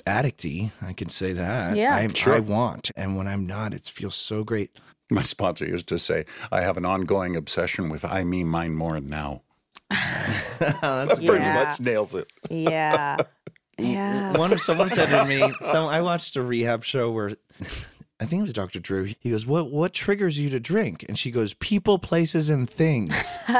addicty, 0.07 0.71
I 0.83 0.93
can 0.93 1.09
say 1.09 1.33
that. 1.33 1.77
Yeah. 1.77 1.95
I, 1.95 2.07
Sure. 2.15 2.35
I 2.35 2.39
want. 2.41 2.91
And 2.97 3.17
when 3.17 3.27
I'm 3.27 3.47
not, 3.47 3.75
it 3.75 3.85
feels 3.87 4.15
so 4.15 4.45
great. 4.45 4.79
My 5.11 5.23
sponsor 5.23 5.65
used 5.67 5.87
to 5.89 5.99
say, 5.99 6.25
I 6.51 6.63
have 6.63 6.77
an 6.77 6.85
ongoing 6.85 7.37
obsession 7.37 7.89
with 7.91 8.05
I, 8.05 8.25
mean 8.25 8.47
mine, 8.49 8.75
more, 8.75 8.99
now. 9.01 9.43
That's 9.91 11.15
Pretty 11.25 11.45
Yeah. 11.45 11.55
much 11.65 11.81
nails 11.81 12.15
it. 12.15 12.27
Yeah. 12.51 13.17
Yeah. 13.79 14.33
One 14.39 14.55
of 14.55 14.61
someone 14.63 14.89
said 14.91 15.11
to 15.11 15.27
me, 15.27 15.53
some 15.61 15.87
I 15.87 16.01
watched 16.01 16.35
a 16.37 16.43
rehab 16.43 16.83
show 16.83 17.11
where 17.11 17.33
I 18.19 18.25
think 18.25 18.41
it 18.41 18.45
was 18.45 18.53
Dr. 18.55 18.81
Drew. 18.81 19.13
He 19.21 19.31
goes, 19.31 19.47
"What 19.47 19.71
what 19.71 19.93
triggers 19.93 20.39
you 20.39 20.49
to 20.51 20.59
drink?" 20.59 21.05
And 21.07 21.19
she 21.19 21.31
goes, 21.31 21.53
"People, 21.55 21.99
places, 21.99 22.49
and 22.49 22.69
things." 22.69 23.11
Which 23.11 23.19
oh 23.49 23.57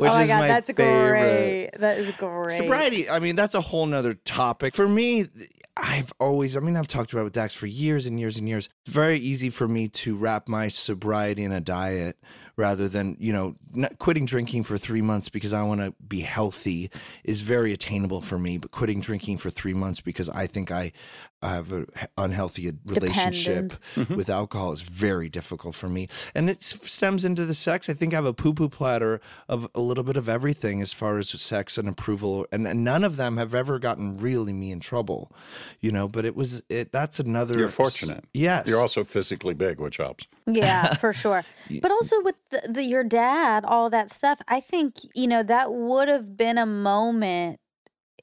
my 0.00 0.22
is 0.22 0.28
god, 0.28 0.38
my 0.38 0.48
that's 0.48 0.70
favorite. 0.70 1.70
great. 1.72 1.80
That 1.80 1.98
is 1.98 2.10
great. 2.12 2.52
Sobriety, 2.52 3.10
I 3.10 3.18
mean, 3.18 3.34
that's 3.34 3.54
a 3.54 3.60
whole 3.60 3.86
nother 3.86 4.14
topic. 4.14 4.72
For 4.72 4.86
me, 4.86 5.28
I've 5.76 6.12
always, 6.18 6.56
I 6.56 6.60
mean, 6.60 6.76
I've 6.76 6.88
talked 6.88 7.12
about 7.12 7.22
it 7.22 7.24
with 7.24 7.32
Dax 7.34 7.54
for 7.54 7.66
years 7.66 8.06
and 8.06 8.18
years 8.18 8.36
and 8.36 8.48
years. 8.48 8.68
It's 8.84 8.92
very 8.94 9.18
easy 9.18 9.48
for 9.48 9.68
me 9.68 9.88
to 9.88 10.16
wrap 10.16 10.48
my 10.48 10.68
sobriety 10.68 11.44
in 11.44 11.52
a 11.52 11.60
diet 11.60 12.18
rather 12.56 12.88
than, 12.88 13.16
you 13.20 13.32
know, 13.32 13.54
not 13.72 13.96
quitting 14.00 14.26
drinking 14.26 14.64
for 14.64 14.76
three 14.76 15.02
months 15.02 15.28
because 15.28 15.52
I 15.52 15.62
want 15.62 15.80
to 15.80 15.94
be 16.04 16.20
healthy 16.20 16.90
is 17.22 17.42
very 17.42 17.72
attainable 17.72 18.20
for 18.20 18.36
me. 18.38 18.58
But 18.58 18.72
quitting 18.72 19.00
drinking 19.00 19.38
for 19.38 19.50
three 19.50 19.74
months 19.74 20.00
because 20.00 20.28
I 20.28 20.48
think 20.48 20.72
I 20.72 20.90
have 21.42 21.72
an 21.72 21.86
unhealthy 22.16 22.72
relationship 22.86 23.74
mm-hmm. 23.94 24.16
with 24.16 24.28
alcohol 24.28 24.72
is 24.72 24.82
very 24.82 25.28
difficult 25.28 25.74
for 25.74 25.88
me. 25.88 26.08
And 26.34 26.50
it 26.50 26.62
stems 26.62 27.24
into 27.24 27.44
the 27.44 27.54
sex. 27.54 27.88
I 27.88 27.94
think 27.94 28.12
I 28.12 28.16
have 28.16 28.24
a 28.24 28.34
poo 28.34 28.52
poo 28.52 28.68
platter 28.68 29.20
of 29.48 29.68
a 29.74 29.80
little 29.80 30.04
bit 30.04 30.16
of 30.16 30.28
everything 30.28 30.82
as 30.82 30.92
far 30.92 31.18
as 31.18 31.28
sex 31.28 31.78
and 31.78 31.88
approval. 31.88 32.46
And, 32.50 32.66
and 32.66 32.82
none 32.82 33.04
of 33.04 33.16
them 33.16 33.36
have 33.36 33.54
ever 33.54 33.78
gotten 33.78 34.18
really 34.18 34.52
me 34.52 34.72
in 34.72 34.80
trouble, 34.80 35.32
you 35.80 35.92
know, 35.92 36.08
but 36.08 36.24
it 36.24 36.34
was, 36.34 36.62
it, 36.68 36.90
that's 36.92 37.20
another. 37.20 37.58
You're 37.58 37.68
fortunate. 37.68 38.24
Yes. 38.34 38.66
You're 38.66 38.80
also 38.80 39.04
physically 39.04 39.54
big, 39.54 39.80
which 39.80 39.98
helps. 39.98 40.26
Yeah, 40.46 40.94
for 40.94 41.12
sure. 41.12 41.44
But 41.80 41.92
also 41.92 42.20
with 42.22 42.36
the, 42.50 42.68
the, 42.68 42.82
your 42.82 43.04
dad, 43.04 43.64
all 43.64 43.90
that 43.90 44.10
stuff, 44.10 44.40
I 44.48 44.60
think, 44.60 44.96
you 45.14 45.26
know, 45.26 45.42
that 45.42 45.72
would 45.72 46.08
have 46.08 46.36
been 46.36 46.58
a 46.58 46.66
moment 46.66 47.60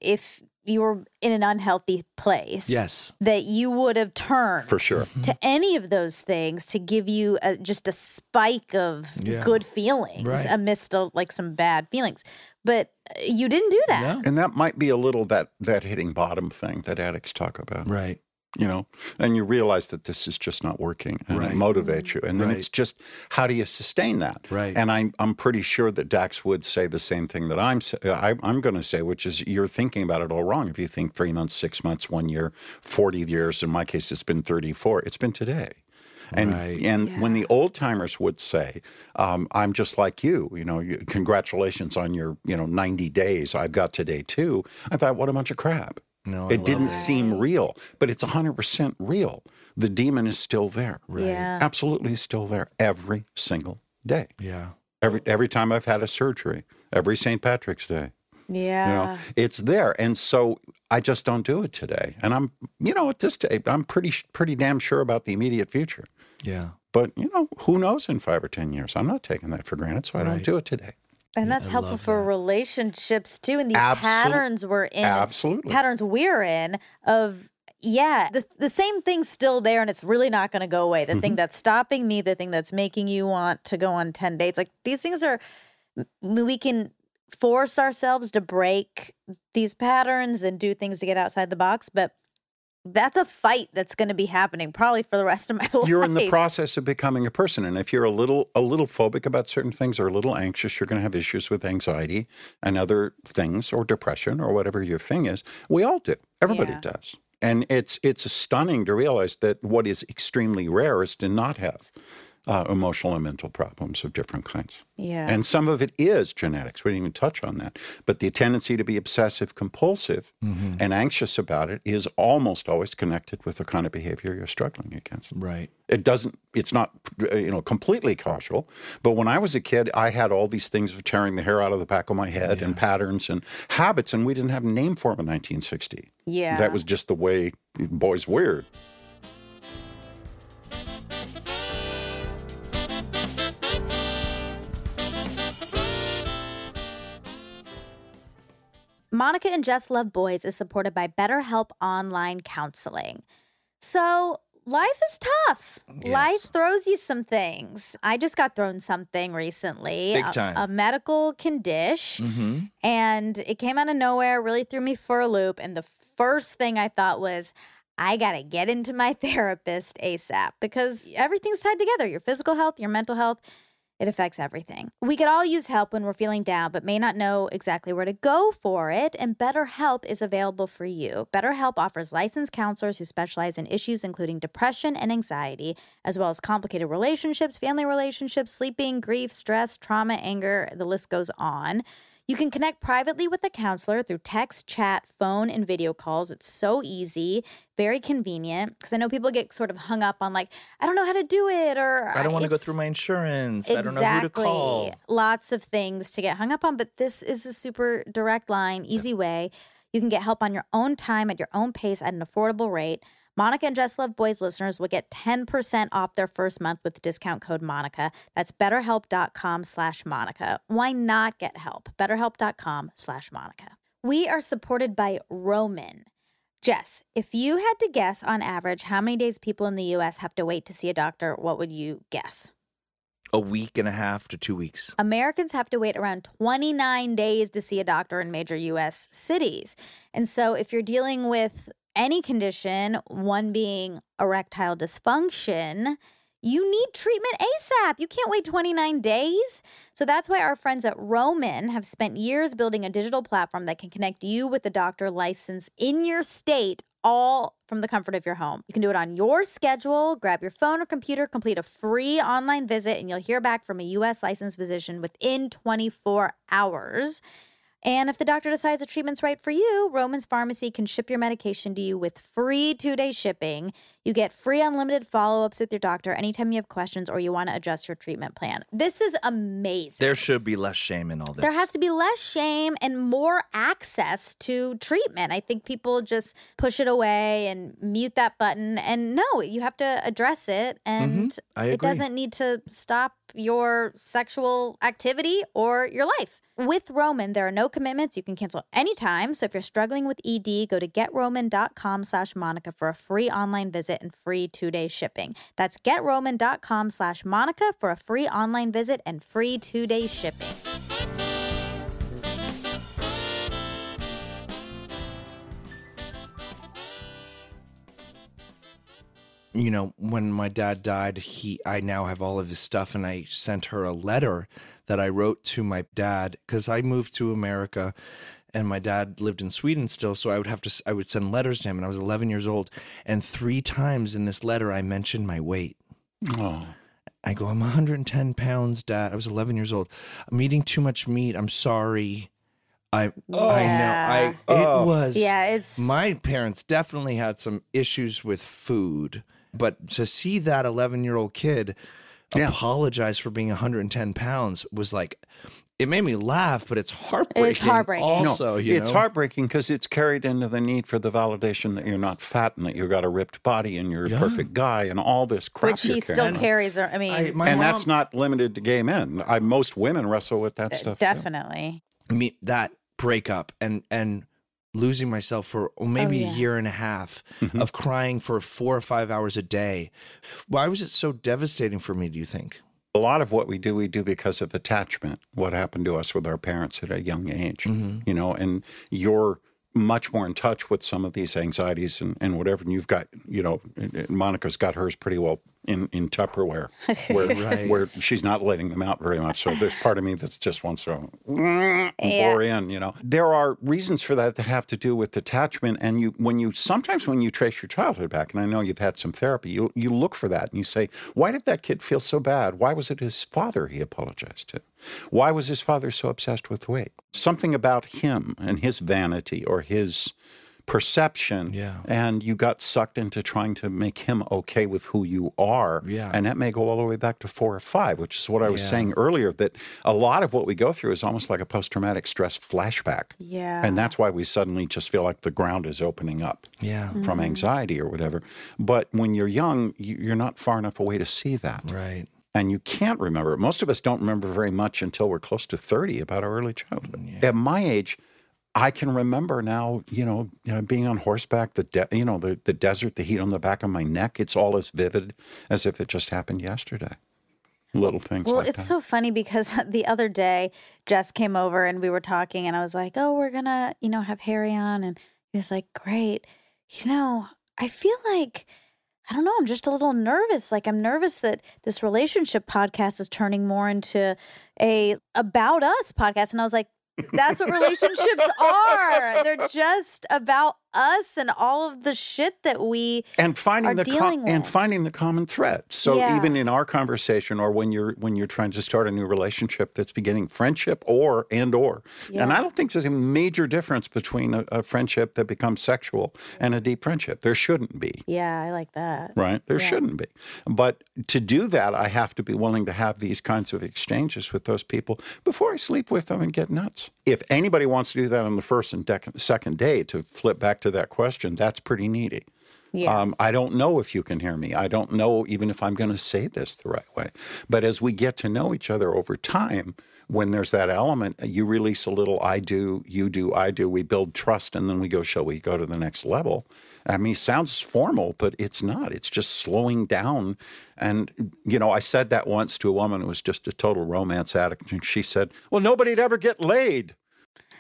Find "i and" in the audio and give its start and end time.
367.12-367.36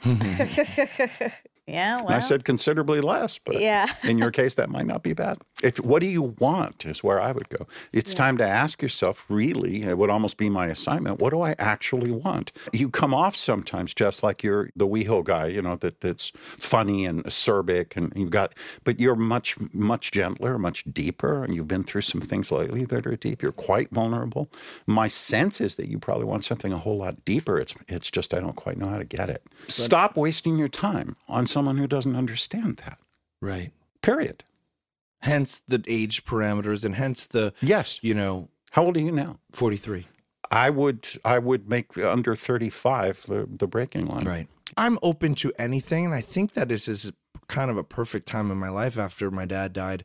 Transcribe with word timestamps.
yeah. 1.67 2.01
Well, 2.01 2.15
I 2.15 2.19
said 2.19 2.45
considerably 2.45 3.01
less, 3.01 3.39
but 3.39 3.59
Yeah. 3.59 3.87
in 4.03 4.17
your 4.17 4.31
case, 4.31 4.55
that 4.55 4.69
might 4.69 4.85
not 4.85 5.01
be 5.03 5.13
bad. 5.13 5.39
If 5.63 5.79
what 5.79 6.01
do 6.01 6.07
you 6.07 6.35
want 6.39 6.85
is 6.85 7.03
where 7.03 7.19
I 7.19 7.31
would 7.31 7.49
go. 7.49 7.67
It's 7.91 8.13
time 8.13 8.37
to 8.37 8.47
ask 8.47 8.81
yourself. 8.81 9.25
Really, 9.29 9.83
it 9.83 9.97
would 9.97 10.09
almost 10.09 10.37
be 10.37 10.49
my 10.49 10.67
assignment. 10.67 11.19
What 11.19 11.31
do 11.31 11.41
I 11.41 11.55
actually 11.57 12.11
want? 12.11 12.51
You 12.71 12.89
come 12.89 13.13
off 13.13 13.35
sometimes 13.35 13.93
just 13.93 14.21
like 14.21 14.43
you're 14.43 14.69
the 14.75 14.87
WeHo 14.87 15.23
guy, 15.23 15.47
you 15.47 15.61
know, 15.61 15.75
that 15.77 16.01
that's 16.01 16.31
funny 16.35 17.05
and 17.05 17.23
acerbic, 17.23 17.95
and 17.97 18.13
you've 18.15 18.29
got, 18.31 18.53
but 18.83 18.99
you're 18.99 19.15
much 19.15 19.55
much 19.73 20.11
gentler, 20.11 20.57
much 20.59 20.83
deeper, 20.91 21.43
and 21.43 21.55
you've 21.55 21.67
been 21.67 21.83
through 21.83 22.01
some 22.01 22.21
things 22.21 22.51
lately 22.51 22.85
that 22.85 23.07
are 23.07 23.15
deep. 23.15 23.41
You're 23.41 23.51
quite 23.51 23.89
vulnerable. 23.91 24.51
My 24.85 25.07
sense 25.07 25.59
is 25.61 25.75
that 25.75 25.87
you 25.89 25.97
probably 25.99 26.25
want 26.25 26.43
something 26.45 26.71
a 26.73 26.77
whole 26.77 26.97
lot 26.97 27.25
deeper. 27.25 27.59
It's 27.59 27.73
it's 27.87 28.11
just 28.11 28.33
I 28.33 28.39
don't 28.39 28.55
quite 28.55 28.77
know 28.77 28.87
how 28.87 28.97
to 28.97 29.05
get 29.05 29.29
it. 29.29 29.41
Stop 29.67 30.15
wasting 30.15 30.57
your 30.57 30.67
time 30.67 31.15
on 31.27 31.47
someone 31.55 31.77
who 31.77 31.87
doesn't 31.87 32.15
understand 32.17 32.77
that. 32.85 32.97
Right. 33.41 33.71
Period. 34.01 34.43
Hence 35.21 35.61
the 35.67 35.81
age 35.87 36.25
parameters 36.25 36.83
and 36.85 36.95
hence 36.95 37.25
the, 37.25 37.53
Yes. 37.61 37.97
you 38.01 38.13
know, 38.13 38.49
How 38.71 38.83
old 38.85 38.97
are 38.97 38.99
you 38.99 39.11
now? 39.11 39.39
43. 39.53 40.05
I 40.51 40.69
would 40.69 41.07
I 41.23 41.39
would 41.39 41.69
make 41.69 41.97
under 41.97 42.35
35 42.35 43.23
the, 43.27 43.47
the 43.49 43.67
breaking 43.67 44.05
line. 44.07 44.25
Right. 44.25 44.47
I'm 44.77 44.99
open 45.01 45.33
to 45.35 45.51
anything. 45.57 46.05
And 46.05 46.13
I 46.13 46.21
think 46.21 46.53
that 46.53 46.67
this 46.67 46.87
is 46.87 47.11
kind 47.47 47.71
of 47.71 47.77
a 47.77 47.83
perfect 47.83 48.27
time 48.27 48.51
in 48.51 48.57
my 48.57 48.69
life 48.69 48.97
after 48.99 49.31
my 49.31 49.45
dad 49.45 49.71
died 49.73 50.03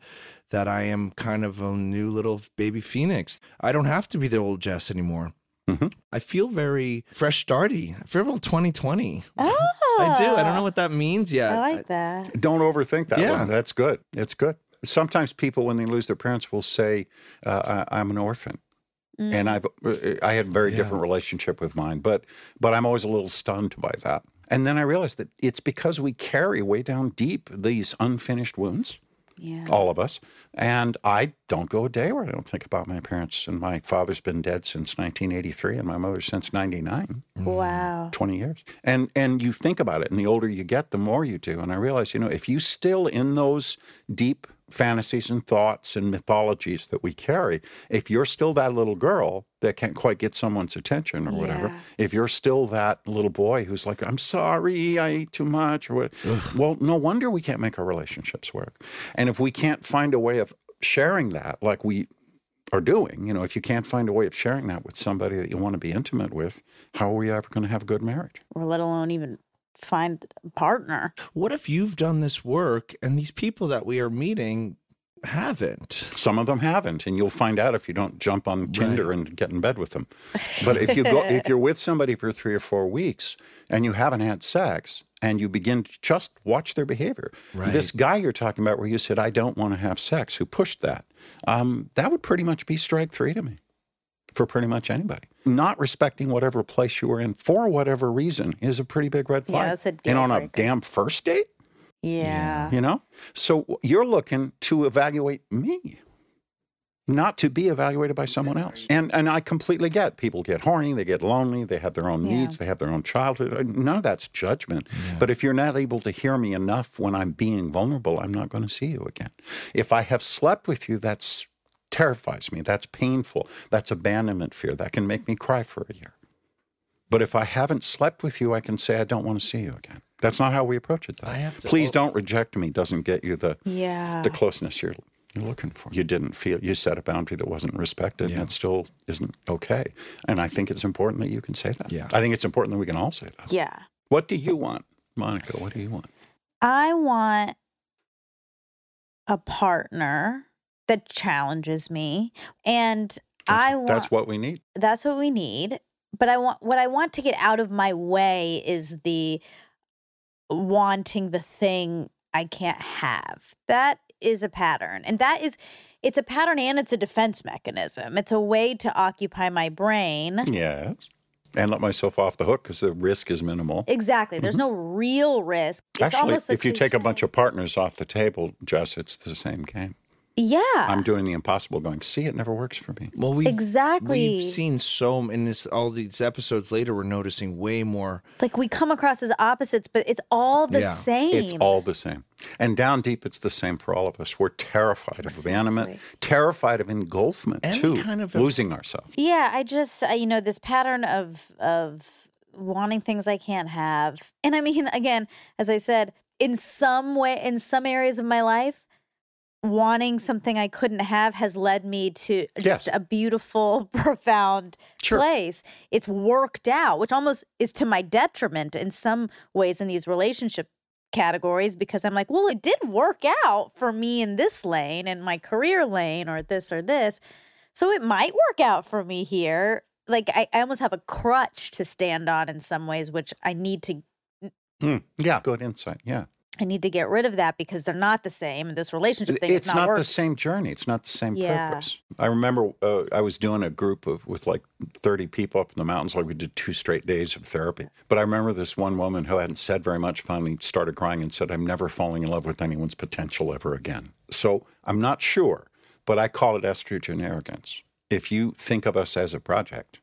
that 0.50 0.66
I 0.68 0.82
am 0.84 1.10
kind 1.12 1.44
of 1.44 1.60
a 1.60 1.72
new 1.72 2.08
little 2.10 2.40
baby 2.56 2.80
phoenix. 2.80 3.40
I 3.60 3.72
don't 3.72 3.84
have 3.96 4.08
to 4.10 4.18
be 4.18 4.28
the 4.28 4.36
old 4.38 4.60
Jess 4.60 4.90
anymore. 4.90 5.32
Mhm. 5.76 5.92
I 6.12 6.18
feel 6.18 6.48
very 6.48 7.04
fresh 7.12 7.44
starty. 7.44 7.94
I 8.00 8.04
feel 8.04 8.24
real 8.24 8.38
2020. 8.38 9.24
oh, 9.38 9.68
I 10.00 10.14
do. 10.18 10.24
I 10.24 10.42
don't 10.42 10.54
know 10.54 10.62
what 10.62 10.76
that 10.76 10.90
means 10.90 11.32
yet. 11.32 11.52
I 11.52 11.58
like 11.74 11.86
that. 11.88 12.40
Don't 12.40 12.60
overthink 12.60 13.08
that 13.08 13.18
Yeah. 13.18 13.38
one. 13.38 13.48
That's 13.48 13.72
good. 13.72 14.00
It's 14.16 14.34
good. 14.34 14.56
Sometimes 14.84 15.32
people, 15.32 15.66
when 15.66 15.76
they 15.76 15.84
lose 15.86 16.06
their 16.06 16.16
parents, 16.16 16.50
will 16.50 16.62
say, 16.62 17.06
uh, 17.44 17.84
I, 17.90 17.98
"I'm 18.00 18.10
an 18.10 18.16
orphan," 18.18 18.58
and 19.18 19.50
I've 19.50 19.66
I 20.22 20.32
had 20.32 20.46
a 20.46 20.50
very 20.50 20.70
Yeah. 20.70 20.78
different 20.78 21.02
relationship 21.02 21.60
with 21.60 21.74
mine, 21.76 21.98
but 22.00 22.24
but 22.58 22.72
I'm 22.72 22.86
always 22.86 23.04
a 23.04 23.08
little 23.08 23.28
stunned 23.28 23.74
by 23.76 23.92
that. 24.02 24.22
And 24.48 24.66
then 24.66 24.78
I 24.78 24.82
realized 24.82 25.18
that 25.18 25.28
it's 25.38 25.60
because 25.60 26.00
we 26.00 26.12
carry 26.12 26.62
way 26.62 26.82
down 26.82 27.10
deep 27.10 27.50
these 27.52 27.94
unfinished 28.00 28.56
wounds. 28.58 28.98
Yeah. 29.40 29.64
all 29.70 29.90
of 29.90 29.98
us. 29.98 30.20
And 30.54 30.96
I 31.02 31.32
don't 31.48 31.70
go 31.70 31.86
a 31.86 31.88
day 31.88 32.12
where 32.12 32.24
I 32.24 32.30
don't 32.30 32.46
think 32.46 32.64
about 32.66 32.86
my 32.86 33.00
parents. 33.00 33.46
And 33.48 33.58
my 33.58 33.80
father's 33.80 34.20
been 34.20 34.42
dead 34.42 34.66
since 34.66 34.98
1983, 34.98 35.78
and 35.78 35.86
my 35.86 35.96
mother 35.96 36.20
since 36.20 36.52
99, 36.52 37.22
mm. 37.38 37.44
Wow. 37.44 38.10
20 38.12 38.36
years. 38.36 38.64
And 38.84 39.10
and 39.16 39.42
you 39.42 39.52
think 39.52 39.80
about 39.80 40.02
it, 40.02 40.10
and 40.10 40.18
the 40.18 40.26
older 40.26 40.48
you 40.48 40.64
get, 40.64 40.90
the 40.90 40.98
more 40.98 41.24
you 41.24 41.38
do. 41.38 41.60
And 41.60 41.72
I 41.72 41.76
realize, 41.76 42.14
you 42.14 42.20
know, 42.20 42.28
if 42.28 42.48
you 42.48 42.60
still 42.60 43.06
in 43.06 43.34
those 43.34 43.76
deep 44.12 44.46
fantasies 44.70 45.30
and 45.30 45.46
thoughts 45.46 45.96
and 45.96 46.10
mythologies 46.10 46.86
that 46.88 47.02
we 47.02 47.12
carry, 47.12 47.60
if 47.88 48.10
you're 48.10 48.24
still 48.24 48.52
that 48.54 48.72
little 48.74 48.94
girl 48.96 49.46
that 49.60 49.76
can't 49.76 49.94
quite 49.94 50.18
get 50.18 50.34
someone's 50.34 50.76
attention 50.76 51.28
or 51.28 51.32
whatever, 51.32 51.68
Yeah. 51.68 51.78
if 51.98 52.12
you're 52.14 52.28
still 52.28 52.66
that 52.66 53.00
little 53.06 53.30
boy 53.30 53.64
who's 53.64 53.86
like, 53.86 54.02
I'm 54.02 54.18
sorry, 54.18 54.98
I 54.98 55.08
ate 55.08 55.32
too 55.32 55.44
much, 55.44 55.90
or 55.90 55.94
what, 55.94 56.12
well, 56.56 56.76
no 56.80 56.96
wonder 56.96 57.28
we 57.30 57.40
can't 57.42 57.60
make 57.60 57.78
our 57.78 57.84
relationships 57.84 58.54
work. 58.54 58.82
And 59.14 59.28
if 59.28 59.38
we 59.38 59.50
can't 59.50 59.84
find 59.84 60.14
a 60.14 60.18
way 60.18 60.38
of 60.38 60.54
sharing 60.82 61.30
that, 61.30 61.58
like 61.62 61.84
we 61.84 62.08
are 62.72 62.80
doing. 62.80 63.26
You 63.26 63.34
know, 63.34 63.42
if 63.42 63.56
you 63.56 63.60
can't 63.62 63.84
find 63.84 64.08
a 64.08 64.12
way 64.12 64.26
of 64.26 64.34
sharing 64.34 64.68
that 64.68 64.84
with 64.84 64.96
somebody 64.96 65.34
that 65.36 65.50
you 65.50 65.56
want 65.56 65.72
to 65.74 65.78
be 65.78 65.90
intimate 65.90 66.32
with, 66.32 66.62
how 66.94 67.10
are 67.10 67.16
we 67.16 67.28
ever 67.30 67.48
going 67.50 67.62
to 67.62 67.68
have 67.68 67.82
a 67.82 67.86
good 67.86 68.00
marriage? 68.00 68.42
or 68.54 68.64
let 68.64 68.78
alone 68.80 69.10
even 69.10 69.38
find 69.84 70.24
a 70.44 70.50
partner. 70.50 71.14
What 71.32 71.52
if 71.52 71.68
you've 71.68 71.96
done 71.96 72.20
this 72.20 72.44
work 72.44 72.94
and 73.02 73.18
these 73.18 73.30
people 73.30 73.66
that 73.68 73.86
we 73.86 74.00
are 74.00 74.10
meeting 74.10 74.76
haven't? 75.24 75.92
Some 75.92 76.38
of 76.38 76.46
them 76.46 76.60
haven't, 76.60 77.06
and 77.06 77.16
you'll 77.16 77.30
find 77.30 77.58
out 77.58 77.74
if 77.74 77.88
you 77.88 77.94
don't 77.94 78.18
jump 78.18 78.48
on 78.48 78.72
Tinder 78.72 79.12
and 79.12 79.36
get 79.36 79.50
in 79.50 79.60
bed 79.60 79.78
with 79.78 79.90
them. 79.90 80.06
But 80.64 80.76
if 80.76 80.96
you 80.96 81.04
go, 81.04 81.22
if 81.24 81.48
you're 81.48 81.58
with 81.58 81.78
somebody 81.78 82.14
for 82.14 82.32
three 82.32 82.54
or 82.54 82.60
four 82.60 82.88
weeks 82.88 83.36
and 83.70 83.84
you 83.84 83.92
haven't 83.92 84.20
had 84.20 84.42
sex, 84.42 85.04
and 85.22 85.38
you 85.38 85.50
begin 85.50 85.82
to 85.82 85.98
just 86.00 86.30
watch 86.44 86.74
their 86.74 86.86
behavior, 86.86 87.30
this 87.72 87.90
guy 87.90 88.16
you're 88.16 88.32
talking 88.32 88.64
about, 88.64 88.78
where 88.78 88.88
you 88.88 88.96
said 88.98 89.18
I 89.18 89.28
don't 89.28 89.56
want 89.56 89.74
to 89.74 89.78
have 89.78 90.00
sex, 90.00 90.36
who 90.36 90.46
pushed 90.46 90.80
that, 90.80 91.04
um, 91.46 91.90
that 91.94 92.10
would 92.10 92.22
pretty 92.22 92.42
much 92.42 92.64
be 92.64 92.78
strike 92.78 93.12
three 93.12 93.34
to 93.34 93.42
me. 93.42 93.58
For 94.34 94.46
pretty 94.46 94.66
much 94.66 94.90
anybody, 94.90 95.26
not 95.44 95.78
respecting 95.78 96.28
whatever 96.28 96.62
place 96.62 97.02
you 97.02 97.08
were 97.08 97.20
in 97.20 97.34
for 97.34 97.68
whatever 97.68 98.12
reason 98.12 98.54
is 98.60 98.78
a 98.78 98.84
pretty 98.84 99.08
big 99.08 99.28
red 99.28 99.46
flag. 99.46 99.54
Yeah, 99.54 99.60
flag. 99.62 99.70
that's 99.72 99.86
a 99.86 99.88
and 99.90 100.02
deal 100.02 100.18
on 100.18 100.30
a 100.30 100.38
breaker. 100.38 100.52
damn 100.54 100.80
first 100.80 101.24
date, 101.24 101.48
Yeah. 102.02 102.70
you 102.70 102.80
know? 102.80 103.02
So 103.34 103.80
you're 103.82 104.06
looking 104.06 104.52
to 104.62 104.84
evaluate 104.84 105.42
me, 105.50 105.98
not 107.08 107.36
to 107.38 107.50
be 107.50 107.66
evaluated 107.66 108.14
by 108.14 108.24
someone 108.26 108.56
else. 108.56 108.86
And 108.88 109.12
and 109.12 109.28
I 109.28 109.40
completely 109.40 109.88
get 109.90 110.16
people 110.16 110.44
get 110.44 110.60
horny, 110.60 110.92
they 110.92 111.04
get 111.04 111.22
lonely, 111.22 111.64
they 111.64 111.78
have 111.78 111.94
their 111.94 112.08
own 112.08 112.24
Yeah. 112.24 112.36
needs, 112.38 112.58
they 112.58 112.66
have 112.66 112.78
their 112.78 112.90
own 112.90 113.02
childhood. 113.02 113.52
Uh, 113.52 113.62
None 113.64 113.96
of 113.96 114.02
that's 114.04 114.28
judgment. 114.28 114.86
But 115.18 115.28
if 115.28 115.42
you're 115.42 115.52
not 115.52 115.76
able 115.76 115.98
to 116.00 116.12
hear 116.12 116.38
me 116.38 116.54
enough 116.54 117.00
when 117.00 117.16
I'm 117.16 117.32
being 117.32 117.72
vulnerable, 117.72 118.20
I'm 118.20 118.32
not 118.32 118.48
going 118.48 118.62
to 118.62 118.70
see 118.70 118.86
you 118.86 119.00
again. 119.08 119.30
If 119.74 119.92
I 119.92 120.02
have 120.02 120.22
slept 120.22 120.68
with 120.68 120.88
you, 120.88 120.98
that's 120.98 121.46
terrifies 121.90 122.50
me. 122.52 122.60
That's 122.60 122.86
painful. 122.86 123.48
That's 123.70 123.90
abandonment 123.90 124.54
fear. 124.54 124.74
That 124.74 124.92
can 124.92 125.06
make 125.06 125.26
me 125.28 125.36
cry 125.36 125.62
for 125.62 125.86
a 125.88 125.94
year. 125.94 126.14
But 127.08 127.22
if 127.22 127.34
I 127.34 127.44
haven't 127.44 127.82
slept 127.82 128.22
with 128.22 128.40
you, 128.40 128.54
I 128.54 128.60
can 128.60 128.78
say 128.78 129.00
I 129.00 129.04
don't 129.04 129.24
want 129.24 129.40
to 129.40 129.46
see 129.46 129.58
you 129.60 129.74
again. 129.76 130.00
That's 130.20 130.38
not 130.38 130.52
how 130.52 130.62
we 130.64 130.76
approach 130.76 131.08
it. 131.08 131.16
Though. 131.16 131.28
I 131.28 131.34
have 131.38 131.58
to- 131.60 131.68
Please 131.68 131.90
don't 131.90 132.14
reject 132.14 132.56
me. 132.56 132.70
Doesn't 132.70 133.02
get 133.02 133.24
you 133.24 133.36
the 133.36 133.56
Yeah. 133.64 134.22
the 134.22 134.30
closeness 134.30 134.82
you're 134.82 134.94
you're 135.34 135.44
looking 135.44 135.70
for. 135.70 135.90
You 135.92 136.02
didn't 136.02 136.32
feel 136.34 136.58
you 136.58 136.74
set 136.74 136.98
a 136.98 137.02
boundary 137.02 137.36
that 137.36 137.46
wasn't 137.46 137.74
respected, 137.74 138.30
Yeah. 138.30 138.40
and 138.40 138.48
it 138.48 138.52
still 138.52 138.86
isn't 139.06 139.36
okay. 139.48 139.84
And 140.26 140.40
I 140.40 140.48
think 140.48 140.70
it's 140.72 140.82
important 140.82 141.20
that 141.20 141.30
you 141.30 141.40
can 141.40 141.54
say 141.54 141.70
that. 141.78 141.92
Yeah. 141.92 142.08
I 142.12 142.20
think 142.20 142.34
it's 142.34 142.44
important 142.44 142.72
that 142.74 142.78
we 142.78 142.86
can 142.86 142.96
all 142.96 143.12
say 143.12 143.28
that. 143.38 143.52
Yeah. 143.52 143.70
What 144.08 144.26
do 144.26 144.34
you 144.34 144.56
want, 144.56 144.84
Monica? 145.16 145.56
What 145.58 145.72
do 145.72 145.80
you 145.80 145.88
want? 145.88 146.06
I 146.60 146.94
want 146.94 147.56
a 149.28 149.38
partner 149.38 150.46
that 150.90 151.08
challenges 151.08 151.88
me 151.88 152.32
and 152.64 153.16
I 153.48 153.76
want 153.76 153.86
That's 153.86 154.10
what 154.10 154.26
we 154.26 154.38
need. 154.38 154.60
that's 154.74 155.04
what 155.04 155.16
we 155.16 155.30
need 155.30 155.78
but 156.18 156.28
i 156.28 156.36
want 156.36 156.58
what 156.60 156.78
i 156.78 156.86
want 156.88 157.12
to 157.12 157.22
get 157.22 157.36
out 157.38 157.60
of 157.60 157.70
my 157.70 157.92
way 157.92 158.60
is 158.66 158.98
the 159.04 159.40
wanting 160.50 161.30
the 161.30 161.38
thing 161.38 162.10
i 162.34 162.44
can't 162.44 162.80
have 162.80 163.54
that 163.68 164.00
is 164.20 164.42
a 164.42 164.48
pattern 164.48 165.02
and 165.04 165.20
that 165.20 165.40
is 165.40 165.56
it's 166.02 166.18
a 166.18 166.24
pattern 166.24 166.58
and 166.58 166.76
it's 166.76 166.92
a 166.92 166.96
defense 166.96 167.44
mechanism 167.44 168.18
it's 168.18 168.32
a 168.32 168.40
way 168.40 168.74
to 168.74 168.92
occupy 168.94 169.48
my 169.48 169.68
brain 169.68 170.42
Yes. 170.50 171.08
And 171.56 171.68
let 171.68 171.80
myself 171.80 172.16
off 172.16 172.36
the 172.36 172.44
hook 172.44 172.62
because 172.62 172.78
the 172.78 172.92
risk 172.92 173.28
is 173.28 173.42
minimal. 173.42 173.84
exactly 173.88 174.38
there's 174.38 174.54
mm-hmm. 174.54 174.72
no 174.74 174.96
real 175.02 175.42
risk 175.42 175.82
it's 175.94 176.02
Actually, 176.14 176.54
if 176.54 176.64
you 176.64 176.72
take 176.72 176.94
a 176.94 177.00
bunch 177.00 177.24
of 177.24 177.32
partners 177.32 177.76
off 177.76 177.96
the 177.96 178.04
table, 178.04 178.52
Jess, 178.64 178.96
it's 178.96 179.16
the 179.16 179.34
same 179.34 179.62
game. 179.62 179.96
Yeah 180.36 180.60
I'm 180.76 181.02
doing 181.02 181.24
the 181.24 181.32
impossible, 181.32 181.80
going, 181.80 182.00
see, 182.02 182.24
it 182.24 182.34
never 182.34 182.54
works 182.54 182.76
for 182.78 182.92
me. 183.00 183.10
Well, 183.14 183.34
we've 183.34 183.46
Exactly. 183.48 184.36
We've 184.36 184.44
seen 184.44 184.78
so 184.78 185.28
in 185.30 185.44
this 185.44 185.66
all 185.66 185.90
these 185.90 186.20
episodes 186.20 186.72
later. 186.72 186.94
We're 186.94 187.02
noticing 187.02 187.58
way 187.58 187.82
more. 187.82 188.22
like 188.40 188.56
we 188.56 188.68
come 188.68 188.90
across 188.90 189.22
as 189.22 189.32
opposites 189.38 189.88
but 189.88 190.04
it's 190.06 190.20
all 190.30 190.66
the 190.66 190.80
Yeah. 190.80 190.90
same 190.90 191.34
It's 191.34 191.52
all 191.60 191.80
the 191.80 191.94
same. 191.94 192.24
And 192.58 192.76
down 192.76 193.00
deep, 193.02 193.26
it's 193.26 193.40
the 193.40 193.50
same 193.50 193.76
for 193.76 193.94
all 193.94 194.06
of 194.08 194.18
us. 194.20 194.38
We're 194.38 194.48
terrified 194.50 195.26
of 195.26 195.38
abandonment, 195.38 195.98
terrified 196.20 196.80
of 196.80 196.88
engulfment, 196.88 197.60
And 197.62 197.80
too, 197.80 198.02
kind 198.02 198.22
of 198.22 198.34
a- 198.34 198.40
losing 198.40 198.72
ourselves. 198.72 199.12
Yeah, 199.16 199.50
I 199.52 199.62
just 199.62 200.02
uh, 200.02 200.08
you 200.08 200.26
know 200.26 200.40
this 200.40 200.58
pattern 200.58 201.04
of 201.04 201.52
of 201.58 202.08
wanting 202.52 203.00
things 203.00 203.26
I 203.26 203.36
can't 203.36 203.68
have. 203.68 204.32
And 204.42 204.54
I 204.56 204.60
mean 204.60 204.88
again, 204.92 205.28
as 205.58 205.68
I 205.68 205.78
said, 205.78 206.12
in 206.38 206.56
some 206.56 207.14
way 207.16 207.38
in 207.42 207.58
some 207.58 207.84
areas 207.86 208.18
of 208.18 208.24
my 208.24 208.40
life, 208.42 208.82
wanting 209.62 210.18
something 210.18 210.56
I 210.58 210.68
couldn't 210.68 211.00
have 211.00 211.34
has 211.34 211.56
led 211.56 211.84
me 211.84 212.10
to 212.10 212.46
just 212.58 212.86
Yes. 212.86 212.96
a 212.96 213.00
beautiful 213.00 213.86
profound 213.92 214.76
Sure. 215.02 215.18
place. 215.18 215.62
It's 215.90 216.08
worked 216.08 216.66
out, 216.68 216.98
which 216.98 217.12
almost 217.12 217.44
is 217.58 217.72
to 217.74 217.84
my 217.84 218.02
detriment 218.02 218.74
in 218.74 218.90
some 218.90 219.28
ways 219.52 219.80
in 219.80 219.88
these 219.88 220.06
relationship 220.06 220.68
categories 221.12 221.76
because 221.76 222.04
I'm 222.04 222.14
like, 222.14 222.30
well, 222.30 222.46
it 222.48 222.62
did 222.62 222.78
work 222.88 223.22
out 223.44 223.72
for 223.76 223.92
me 223.92 224.22
in 224.22 224.36
this 224.36 224.64
lane 224.64 225.06
and 225.08 225.22
my 225.24 225.38
career 225.38 225.84
lane 225.84 226.28
or 226.28 226.40
this 226.42 226.72
or 226.72 226.80
this. 226.80 227.20
So 227.74 227.90
it 227.90 228.02
might 228.02 228.32
work 228.32 228.60
out 228.60 228.86
for 228.86 229.04
me 229.04 229.24
here. 229.24 229.82
Like 230.08 230.30
I, 230.34 230.46
I 230.52 230.60
almost 230.60 230.80
have 230.80 230.92
a 230.92 230.98
crutch 230.98 231.70
to 231.72 231.84
stand 231.84 232.28
on 232.28 232.48
in 232.48 232.60
some 232.60 232.86
ways, 232.86 233.10
which 233.10 233.34
I 233.42 233.52
need 233.52 233.82
to 233.84 234.02
Hmm. 234.80 234.96
Yeah, 235.18 235.40
good 235.42 235.60
insight. 235.60 236.00
Yeah. 236.04 236.24
I 236.60 236.64
need 236.64 236.82
to 236.82 236.90
get 236.90 237.08
rid 237.08 237.24
of 237.24 237.36
that 237.36 237.56
because 237.56 237.84
they're 237.84 237.94
not 237.94 238.22
the 238.22 238.30
same. 238.30 238.68
In 238.68 238.74
this 238.74 238.92
relationship 238.92 239.38
thing 239.40 239.52
it's 239.52 239.66
not, 239.66 239.88
not, 239.88 239.96
the 239.96 240.04
same 240.04 240.36
journey. 240.36 240.70
It's 240.70 240.86
not 240.86 241.04
the 241.04 241.08
same 241.08 241.34
Yeah. 241.34 241.70
purpose. 241.70 241.98
I 242.18 242.26
remember 242.26 242.72
uh, 242.82 243.04
I 243.12 243.22
was 243.22 243.38
doing 243.38 243.62
a 243.62 243.70
group 243.70 244.06
of 244.06 244.26
with 244.26 244.46
like 244.46 244.62
30 245.02 245.26
people 245.28 245.60
up 245.60 245.72
in 245.72 245.78
the 245.78 245.84
mountains. 245.84 246.14
Like 246.14 246.26
we 246.26 246.34
did 246.34 246.54
two 246.54 246.72
straight 246.72 247.06
days 247.06 247.34
of 247.34 247.44
therapy. 247.44 247.88
But 248.08 248.18
I 248.18 248.20
remember 248.20 248.52
this 248.52 248.76
one 248.76 248.98
woman 248.98 249.24
who 249.24 249.38
hadn't 249.38 249.56
said 249.56 249.82
very 249.82 249.98
much 249.98 250.20
finally 250.20 250.58
started 250.60 250.96
crying 250.96 251.22
and 251.22 251.32
said, 251.32 251.50
I'm 251.50 251.66
never 251.66 251.88
falling 251.88 252.22
in 252.22 252.28
love 252.28 252.44
with 252.46 252.60
anyone's 252.60 252.94
potential 252.94 253.54
ever 253.54 253.74
again. 253.74 254.10
So 254.30 254.66
I'm 254.84 255.00
not 255.00 255.22
sure, 255.22 255.68
but 256.04 256.18
I 256.18 256.28
call 256.28 256.56
it 256.56 256.64
estrogen 256.64 257.22
arrogance. 257.24 257.82
If 258.10 258.30
you 258.30 258.52
think 258.56 258.86
of 258.86 258.96
us 258.96 259.16
as 259.16 259.32
a 259.32 259.40
project, 259.40 260.00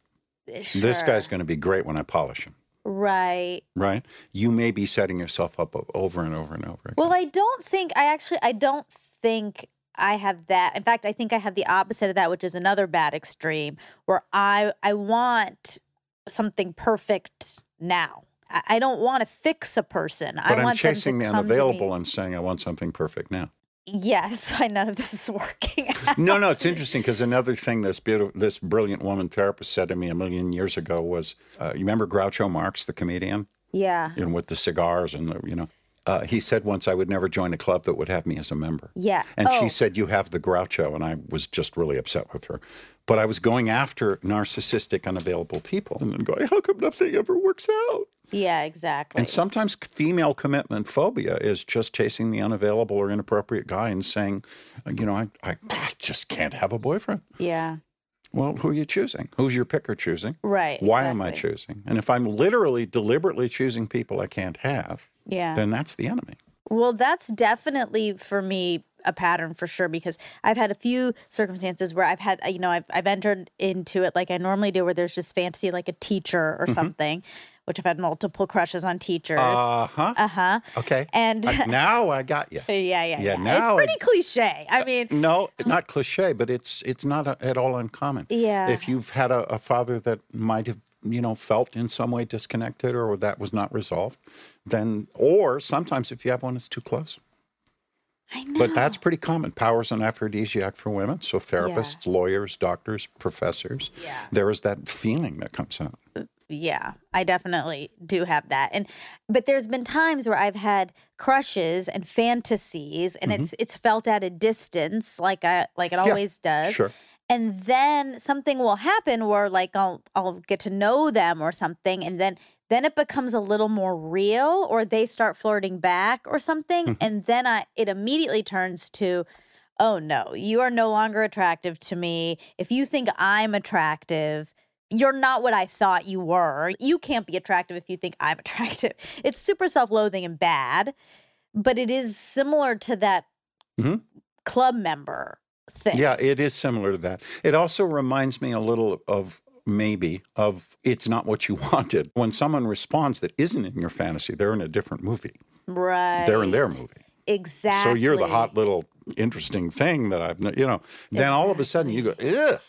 this 0.48 1.02
guy's 1.04 1.28
going 1.28 1.40
to 1.40 1.46
be 1.46 1.58
great 1.58 1.86
when 1.86 1.98
I 1.98 2.04
polish 2.04 2.46
him, 2.46 2.56
right. 2.88 3.62
right? 3.76 4.06
You 4.32 4.52
may 4.52 4.72
be 4.72 4.86
setting 4.86 5.20
yourself 5.20 5.60
up 5.60 5.76
over 5.94 6.24
and 6.24 6.34
over 6.34 6.56
and 6.56 6.66
over 6.66 6.80
again. 6.86 6.96
Well, 6.98 7.14
I 7.14 7.26
don't 7.26 7.64
think 7.64 7.92
I 7.96 8.06
actually 8.06 8.40
I 8.42 8.54
don't 8.54 8.88
think 8.90 9.68
I 9.96 10.16
have 10.16 10.48
that. 10.48 10.76
In 10.76 10.84
fact, 10.84 11.06
I 11.06 11.12
think 11.12 11.34
I 11.34 11.38
have 11.38 11.56
the 11.56 11.66
opposite 11.66 12.10
of 12.10 12.16
that, 12.16 12.30
which 12.30 12.44
is 12.44 12.56
another 12.56 12.88
bad 12.88 13.14
extreme 13.14 13.78
where 14.06 14.24
I 14.32 14.72
I 14.82 14.94
want 14.94 15.80
something 16.28 16.74
perfect 16.74 17.62
now. 17.80 18.24
I, 18.50 18.62
I 18.68 18.80
don't 18.80 19.02
want 19.02 19.22
to 19.22 19.26
fix 19.26 19.76
a 19.78 19.84
person. 19.84 20.40
I 20.40 20.50
but 20.50 20.60
I'm 20.60 20.64
want 20.64 20.78
chasing 20.78 21.18
the 21.18 21.26
them 21.26 21.34
to 21.34 21.38
come 21.40 21.48
to 21.48 21.54
unavailable 21.54 21.94
and 21.94 22.08
saying 22.08 22.36
I 22.36 22.40
want 22.40 22.62
something 22.62 22.92
perfect 22.92 23.32
now. 23.32 23.52
Yes, 23.88 24.52
why 24.60 24.68
none 24.68 24.90
of 24.90 24.98
this 24.98 25.14
is 25.14 25.30
working. 25.30 25.90
no, 26.18 26.38
no, 26.38 26.52
it's 26.52 26.66
interesting 26.66 27.02
because 27.02 27.22
another 27.22 27.56
thing 27.56 27.82
this 27.82 28.00
beautiful, 28.00 28.38
this 28.38 28.60
brilliant 28.60 29.02
woman 29.02 29.30
therapist 29.30 29.72
said 29.72 29.88
to 29.88 29.96
me 29.96 30.10
a 30.10 30.16
million 30.16 30.52
years 30.52 30.76
ago 30.76 31.02
was, 31.02 31.36
uh, 31.60 31.72
you 31.74 31.80
remember 31.80 32.06
Groucho 32.06 32.52
Marx, 32.52 32.86
the 32.86 32.94
comedian, 32.94 33.48
yeah. 33.72 34.12
know, 34.18 34.28
with 34.28 34.48
the 34.48 34.56
cigars 34.56 35.14
and 35.14 35.30
the, 35.30 35.40
you 35.48 35.56
know, 35.56 35.70
uh, 36.06 36.26
he 36.26 36.40
said 36.40 36.64
once 36.64 36.88
I 36.88 36.94
would 36.94 37.10
never 37.10 37.28
join 37.28 37.54
a 37.54 37.58
club 37.58 37.84
that 37.84 37.96
would 37.96 38.08
have 38.08 38.26
me 38.26 38.38
as 38.38 38.50
a 38.50 38.56
member. 38.56 38.92
Yeah. 38.96 39.24
And 39.36 39.50
oh, 39.52 39.60
she 39.60 39.68
said, 39.68 39.98
You 39.98 40.06
have 40.08 40.32
the 40.32 40.40
Groucho. 40.40 40.96
And 40.96 41.04
I 41.04 41.18
was 41.30 41.48
just 41.48 41.76
really 41.76 41.98
upset 41.98 42.32
with 42.32 42.46
her. 42.46 42.62
But 43.06 43.20
I 43.20 43.26
was 43.26 43.40
going 43.40 43.70
after 43.70 44.16
narcissistic, 44.18 45.06
unavailable 45.06 45.60
people 45.60 45.98
and 46.00 46.12
then 46.12 46.22
going, 46.22 46.48
How 46.48 46.62
come 46.62 46.78
nothing 46.78 47.14
ever 47.14 47.38
works 47.38 47.68
out? 47.90 48.08
Yeah, 48.32 48.64
exactly. 48.64 49.20
And 49.20 49.28
sometimes 49.28 49.76
female 49.76 50.34
commitment 50.34 50.88
phobia 50.88 51.38
is 51.38 51.64
just 51.64 51.94
chasing 51.94 52.32
the 52.32 52.42
unavailable 52.42 52.98
or 52.98 53.10
inappropriate 53.10 53.68
guy 53.68 53.90
and 53.90 54.06
saying, 54.06 54.44
You 54.86 55.06
know, 55.06 55.14
I, 55.14 55.28
I, 55.44 55.56
I 55.70 55.92
just 55.98 56.28
can't 56.28 56.54
have 56.54 56.74
a 56.74 56.80
boyfriend. 56.80 57.22
yeah. 57.40 57.78
Well, 58.34 58.58
who 58.58 58.68
are 58.70 58.74
you 58.74 58.86
choosing? 58.86 59.30
Who's 59.38 59.56
your 59.56 59.64
picker 59.64 59.96
choosing? 59.96 60.36
Right. 60.44 60.84
Why 60.84 61.06
am 61.06 61.22
I 61.22 61.32
choosing? 61.32 61.82
And 61.88 61.98
if 61.98 62.10
I'm 62.10 62.26
literally, 62.26 62.86
deliberately 62.86 63.48
choosing 63.48 63.88
people 63.88 64.20
I 64.20 64.28
can't 64.28 64.58
have, 64.58 65.08
Yeah. 65.26 65.56
then 65.56 65.70
that's 65.70 65.96
the 65.96 66.08
enemy. 66.08 66.34
Well, 66.70 66.92
that's 66.92 67.28
definitely 67.28 68.18
for 68.18 68.42
me 68.42 68.84
a 69.06 69.14
pattern 69.14 69.54
for 69.54 69.66
sure 69.66 69.88
because 69.88 70.18
I've 70.44 70.58
had 70.58 70.70
a 70.70 70.76
few 70.76 71.14
circumstances 71.30 71.94
where 71.94 72.06
I've 72.06 72.20
had, 72.20 72.42
you 72.52 72.60
know, 72.60 72.70
I've, 72.70 72.84
I've 72.90 73.08
entered 73.08 73.50
into 73.58 74.04
it 74.04 74.14
like 74.14 74.30
I 74.30 74.38
normally 74.38 74.72
do, 74.72 74.84
where 74.84 74.94
there's 74.94 75.16
just 75.16 75.34
fantasy 75.34 75.72
like 75.72 75.88
a 75.88 75.94
teacher 75.94 76.58
or 76.60 76.66
Mm-hmm. 76.66 76.74
something, 76.74 77.24
which 77.68 77.78
I've 77.80 77.86
had 77.86 78.00
multiple 78.00 78.48
crushes 78.48 78.86
on 78.86 78.98
teachers. 78.98 79.40
Uh 79.42 79.88
huh. 79.88 80.14
Uh 80.16 80.28
huh. 80.28 80.60
Okay. 80.78 81.06
And 81.12 81.46
Uh, 81.46 81.66
now 81.66 82.10
I 82.10 82.24
got 82.24 82.52
you. 82.52 82.62
yeah, 82.70 83.04
yeah, 83.04 83.22
yeah. 83.22 83.36
Now 83.36 83.76
it's 83.78 83.86
pretty 83.86 83.94
I- 84.02 84.06
cliche. 84.06 84.68
I 84.70 84.86
mean, 84.86 85.08
No, 85.12 85.50
it's 85.60 85.68
not 85.68 85.88
cliche, 85.88 86.32
but 86.32 86.50
it's 86.50 86.82
it's 86.84 87.04
not 87.04 87.28
a, 87.28 87.38
at 87.42 87.58
all 87.58 87.76
uncommon. 87.76 88.26
Yeah. 88.30 88.70
If 88.70 88.88
you've 88.88 89.10
had 89.10 89.32
a, 89.32 89.42
a 89.54 89.60
father 89.60 90.00
that 90.00 90.20
might 90.34 90.68
have 90.68 90.78
you 91.04 91.22
know 91.22 91.36
felt 91.36 91.76
in 91.76 91.88
some 91.90 92.12
way 92.12 92.24
disconnected 92.26 92.96
or 92.96 93.18
that 93.18 93.38
was 93.38 93.52
not 93.52 93.74
resolved, 93.74 94.18
then 94.66 95.08
or 95.14 95.60
sometimes 95.60 96.10
if 96.12 96.24
you 96.24 96.32
have 96.32 96.44
one 96.44 96.54
that's 96.54 96.70
too 96.70 96.82
close. 96.82 97.20
I 98.34 98.44
know. 98.44 98.60
But 98.60 98.76
that's 98.76 98.98
pretty 98.98 99.18
common. 99.18 99.52
Power's 99.52 99.92
an 99.92 100.02
aphrodisiac 100.02 100.76
for 100.76 100.90
women. 100.90 101.22
So 101.22 101.40
therapists, 101.40 102.06
lawyers, 102.06 102.58
doctors, 102.58 103.08
professors. 103.20 103.90
Yeah. 104.04 104.26
There 104.32 104.50
is 104.50 104.62
that 104.62 104.90
feeling 104.90 105.40
that 105.40 105.54
comes 105.54 105.80
out. 105.80 105.98
Uh, 106.16 106.24
yeah, 106.50 106.94
I 107.14 107.24
definitely 107.24 107.90
do 108.06 108.24
have 108.24 108.48
that. 108.50 108.70
And 108.72 108.88
but 109.28 109.46
there's 109.46 109.68
been 109.68 109.84
times 109.84 110.28
where 110.28 110.38
I've 110.38 110.56
had 110.56 110.94
crushes 111.18 111.90
and 111.90 112.08
fantasies 112.08 113.16
and 113.18 113.32
mm-hmm. 113.32 113.44
it's 113.44 113.56
it's 113.60 113.76
felt 113.76 114.08
at 114.08 114.24
a 114.24 114.30
distance 114.30 115.20
like 115.20 115.44
I 115.44 115.68
like 115.76 115.92
it 115.92 116.00
always 116.00 116.40
does. 116.40 116.74
Sure. 116.74 116.92
And 117.30 117.62
then 117.64 118.20
something 118.20 118.58
will 118.58 118.78
happen 118.78 119.28
where 119.28 119.50
like 119.50 119.76
I'll 119.76 120.02
I'll 120.16 120.40
get 120.48 120.60
to 120.62 120.70
know 120.70 121.12
them 121.12 121.42
or 121.42 121.52
something 121.52 122.04
and 122.04 122.20
then 122.20 122.38
then 122.70 122.86
it 122.86 122.96
becomes 122.96 123.34
a 123.34 123.40
little 123.40 123.70
more 123.70 123.98
real 123.98 124.66
or 124.70 124.86
they 124.86 125.06
start 125.06 125.36
flirting 125.38 125.80
back 125.80 126.22
or 126.26 126.40
something 126.40 126.96
and 127.02 127.26
then 127.26 127.46
I 127.46 127.66
it 127.76 127.90
immediately 127.90 128.44
turns 128.44 128.90
to 128.92 129.26
oh 129.80 130.00
no, 130.00 130.34
you 130.34 130.62
are 130.62 130.72
no 130.72 130.90
longer 130.90 131.22
attractive 131.22 131.80
to 131.82 131.96
me. 131.96 132.38
If 132.58 132.72
you 132.72 132.86
think 132.86 133.10
I'm 133.18 133.54
attractive, 133.54 134.54
you're 134.90 135.12
not 135.14 135.44
what 135.44 135.54
I 135.54 135.66
thought 135.66 136.08
you 136.08 136.20
were. 136.22 136.74
You 136.80 136.98
can't 136.98 137.28
be 137.28 137.36
attractive 137.38 137.76
if 137.78 137.90
you 137.90 137.98
think 137.98 138.16
I'm 138.22 138.40
attractive. 138.46 138.94
It's 139.24 139.38
super 139.38 139.68
self 139.68 139.92
loathing 139.92 140.24
and 140.24 140.40
bad, 140.40 140.94
but 141.54 141.78
it 141.78 141.90
is 141.90 142.18
similar 142.18 142.76
to 142.76 142.96
that 142.96 143.26
Mhm. 143.80 144.02
club 144.46 144.76
member 144.76 145.40
thing. 145.72 145.98
Yeah, 145.98 146.16
it 146.20 146.40
is 146.40 146.54
similar 146.54 146.92
to 146.92 146.98
that. 147.00 147.22
It 147.44 147.56
also 147.56 147.84
reminds 147.84 148.42
me 148.42 148.52
a 148.52 148.60
little 148.60 149.02
of 149.08 149.42
maybe 149.66 150.22
of 150.36 150.78
it's 150.84 151.08
not 151.08 151.26
what 151.26 151.48
you 151.48 151.56
wanted. 151.72 152.12
When 152.14 152.32
someone 152.32 152.68
responds 152.68 153.20
that 153.20 153.34
isn't 153.38 153.66
in 153.66 153.80
your 153.80 153.90
fantasy, 153.90 154.34
they're 154.36 154.54
in 154.54 154.62
a 154.62 154.68
different 154.68 155.04
movie. 155.04 155.36
Right. 155.68 156.26
They're 156.26 156.44
in 156.44 156.52
their 156.52 156.68
movie. 156.68 156.88
Exactly. 157.28 157.92
So 157.92 157.94
you're 157.94 158.16
the 158.16 158.28
hot 158.28 158.56
little 158.56 158.86
interesting 159.18 159.70
thing 159.70 160.10
that 160.10 160.22
I've, 160.22 160.40
you 160.58 160.66
know. 160.66 160.82
Then 161.12 161.30
all 161.30 161.52
of 161.52 161.60
a 161.60 161.66
sudden 161.66 161.92
you 161.92 162.04
go, 162.04 162.14
ugh, 162.24 162.62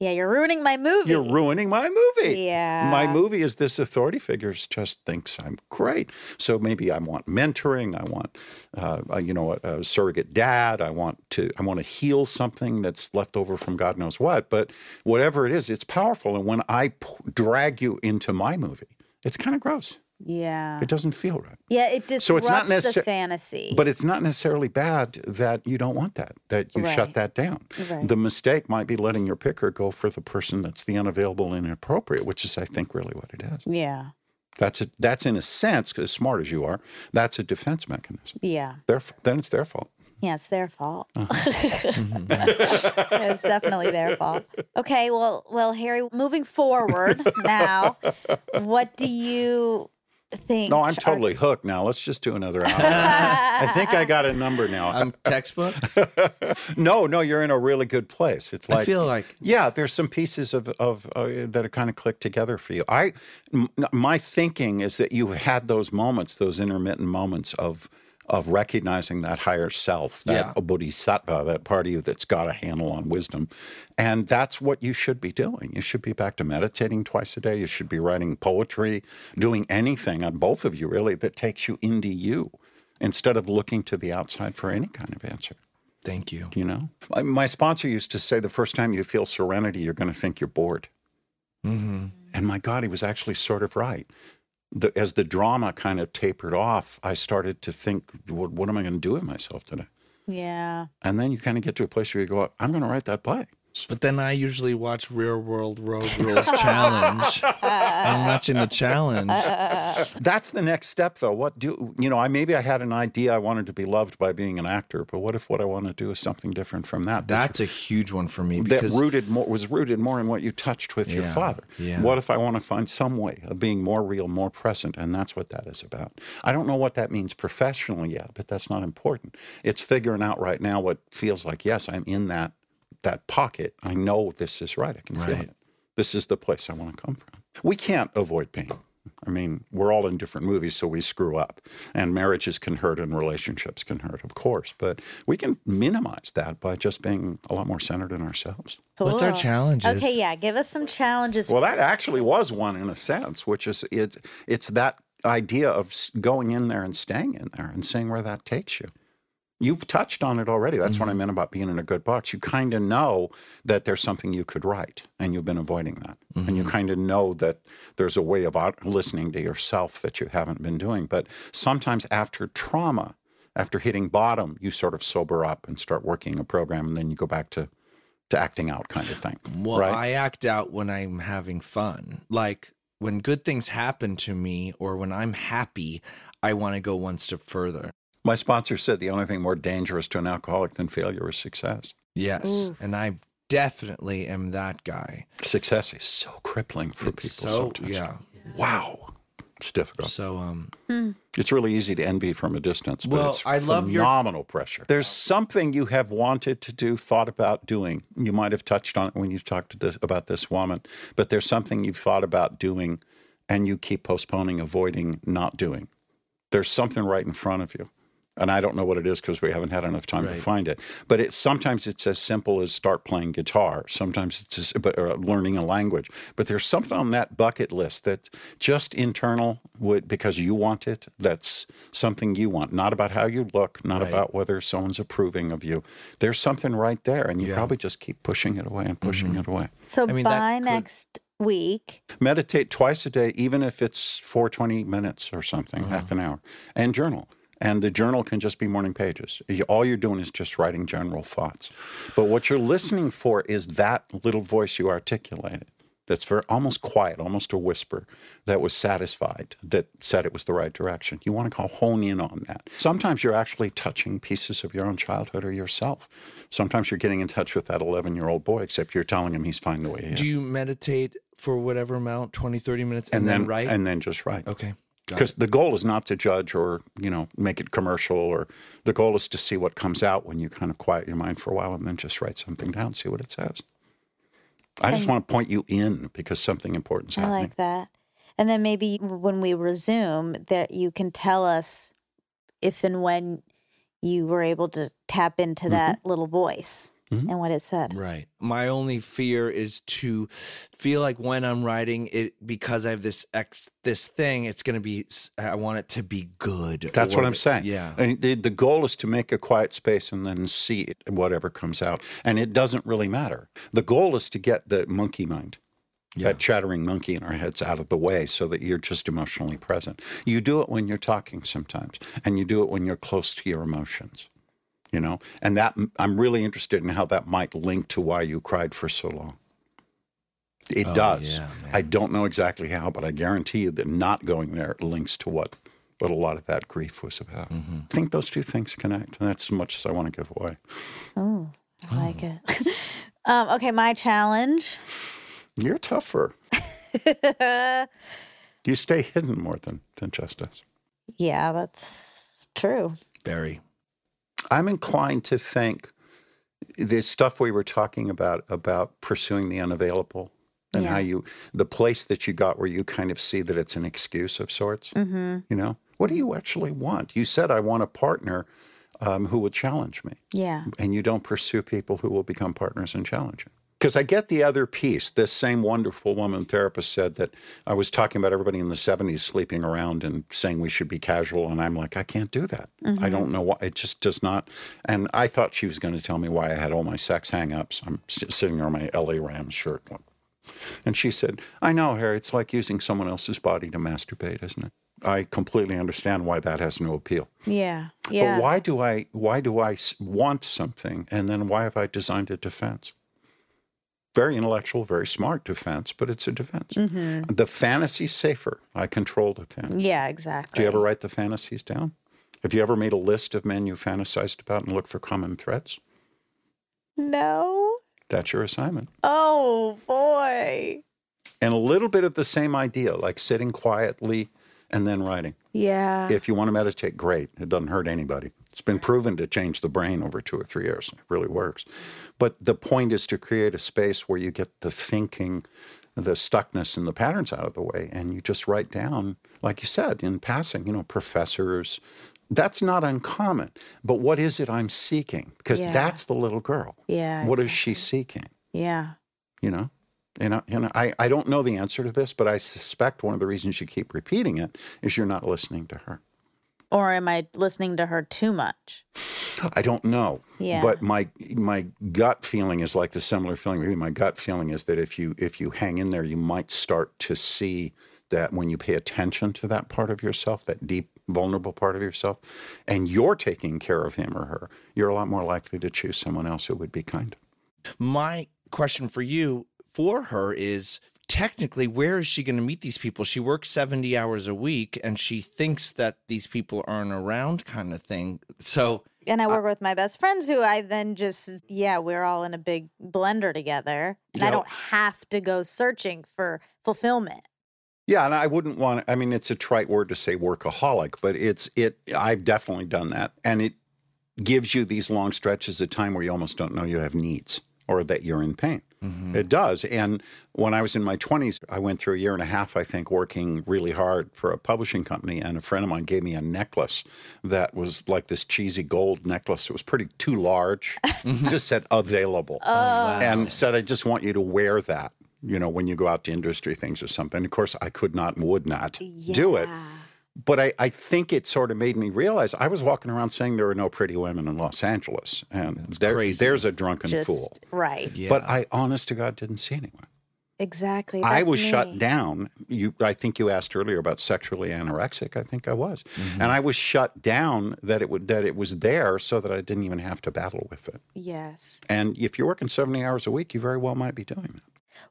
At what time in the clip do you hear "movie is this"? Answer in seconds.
3.08-3.80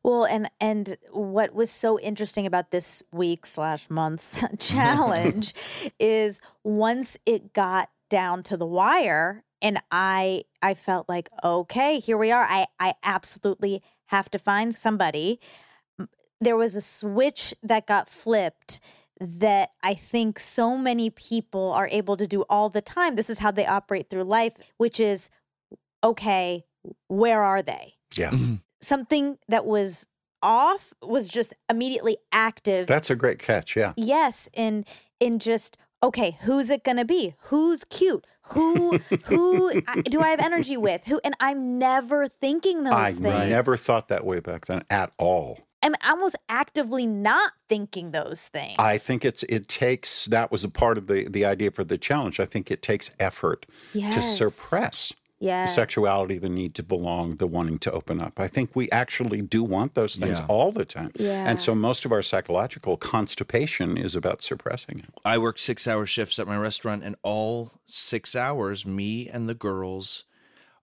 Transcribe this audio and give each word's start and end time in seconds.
Well, 0.03 0.25
and 0.25 0.49
and 0.59 0.97
what 1.11 1.53
was 1.53 1.69
so 1.69 1.99
interesting 1.99 2.45
about 2.45 2.71
this 2.71 3.03
week 3.11 3.45
slash 3.45 3.89
month's 3.89 4.43
challenge 4.59 5.53
is 5.99 6.39
once 6.63 7.17
it 7.25 7.53
got 7.53 7.89
down 8.09 8.43
to 8.43 8.57
the 8.57 8.65
wire, 8.65 9.43
and 9.61 9.79
I 9.91 10.43
I 10.61 10.73
felt 10.73 11.09
like 11.09 11.29
okay, 11.43 11.99
here 11.99 12.17
we 12.17 12.31
are. 12.31 12.43
I 12.43 12.67
I 12.79 12.93
absolutely 13.03 13.81
have 14.07 14.29
to 14.31 14.39
find 14.39 14.73
somebody. 14.73 15.39
There 16.39 16.55
was 16.55 16.75
a 16.75 16.81
switch 16.81 17.53
that 17.63 17.87
got 17.87 18.07
flipped 18.07 18.79
that 19.19 19.71
I 19.81 19.93
think 19.95 20.39
so 20.39 20.77
many 20.77 21.09
people 21.09 21.71
are 21.73 21.87
able 21.91 22.17
to 22.17 22.27
do 22.27 22.45
all 22.49 22.69
the 22.69 22.81
time. 22.81 23.15
This 23.15 23.29
is 23.29 23.39
how 23.39 23.51
they 23.51 23.65
operate 23.65 24.09
through 24.09 24.23
life, 24.23 24.53
which 24.77 24.99
is 24.99 25.29
okay, 26.03 26.65
where 27.07 27.41
are 27.41 27.61
they? 27.61 27.95
Yeah, 28.15 28.31
mm-hmm. 28.31 28.55
Something 28.81 29.37
that 29.47 29.65
was 29.65 30.07
off 30.43 30.93
was 31.01 31.27
just 31.29 31.53
immediately 31.69 32.17
active. 32.31 32.87
that's 32.87 33.09
a 33.09 33.15
great 33.15 33.39
catch. 33.39 33.75
Yeah, 33.75 33.93
yes, 33.97 34.47
in 34.53 34.85
in 35.19 35.39
just 35.39 35.77
okay, 36.03 36.37
who's 36.41 36.69
it 36.69 36.83
gonna 36.83 37.05
be? 37.05 37.33
Who's 37.45 37.83
cute? 37.83 38.25
Who 38.49 38.97
who 39.25 39.81
I- 39.87 40.01
do 40.01 40.21
I 40.21 40.29
have 40.29 40.39
energy 40.39 40.77
with? 40.77 41.05
Who? 41.05 41.19
And 41.23 41.35
I'm 41.39 41.79
never 41.79 42.27
thinking 42.27 42.83
those 42.83 42.93
I 42.93 43.11
things. 43.11 43.25
I 43.27 43.49
never 43.49 43.75
thought 43.77 44.07
that 44.09 44.25
way 44.25 44.39
back 44.39 44.67
then 44.67 44.83
at 44.89 45.11
all. 45.17 45.59
I'm 45.83 45.93
almost 46.03 46.35
actively 46.49 47.05
not 47.05 47.51
thinking 47.69 48.11
those 48.11 48.47
things. 48.47 48.75
I 48.79 48.97
think 48.97 49.23
it's 49.23 49.43
it 49.43 49.67
takes 49.67 50.25
that 50.25 50.51
was 50.51 50.63
a 50.63 50.69
part 50.69 50.97
of 50.97 51.07
the 51.07 51.27
the 51.29 51.45
idea 51.45 51.71
for 51.71 51.83
the 51.83 51.97
challenge. 51.97 52.39
I 52.39 52.45
think 52.45 52.71
it 52.71 52.81
takes 52.81 53.11
effort 53.19 53.65
to 53.93 54.21
suppress 54.21 55.13
yes. 55.39 55.69
the 55.69 55.75
sexuality, 55.75 56.37
the 56.37 56.49
need 56.49 56.73
to 56.75 56.83
belong, 56.83 57.35
the 57.37 57.47
wanting 57.47 57.79
to 57.79 57.91
open 57.91 58.21
up. 58.21 58.39
I 58.39 58.47
think 58.47 58.75
we 58.75 58.89
actually 58.91 59.41
do 59.41 59.63
want 59.63 59.93
those 59.95 60.15
things 60.15 60.39
Yeah. 60.39 60.45
all 60.47 60.71
the 60.71 60.85
time. 60.85 61.11
Yeah. 61.15 61.47
And 61.49 61.59
so 61.61 61.73
most 61.75 62.05
of 62.05 62.11
our 62.11 62.21
psychological 62.21 62.97
constipation 62.97 63.97
is 63.97 64.15
about 64.15 64.41
suppressing 64.41 64.99
it. 64.99 65.05
I 65.25 65.37
work 65.37 65.57
six 65.59 65.87
hour 65.87 66.05
shifts 66.05 66.39
at 66.39 66.47
my 66.47 66.57
restaurant, 66.57 67.03
and 67.03 67.15
all 67.23 67.71
six 67.85 68.35
hours, 68.35 68.85
me 68.85 69.29
and 69.29 69.47
the 69.49 69.53
girls 69.55 70.23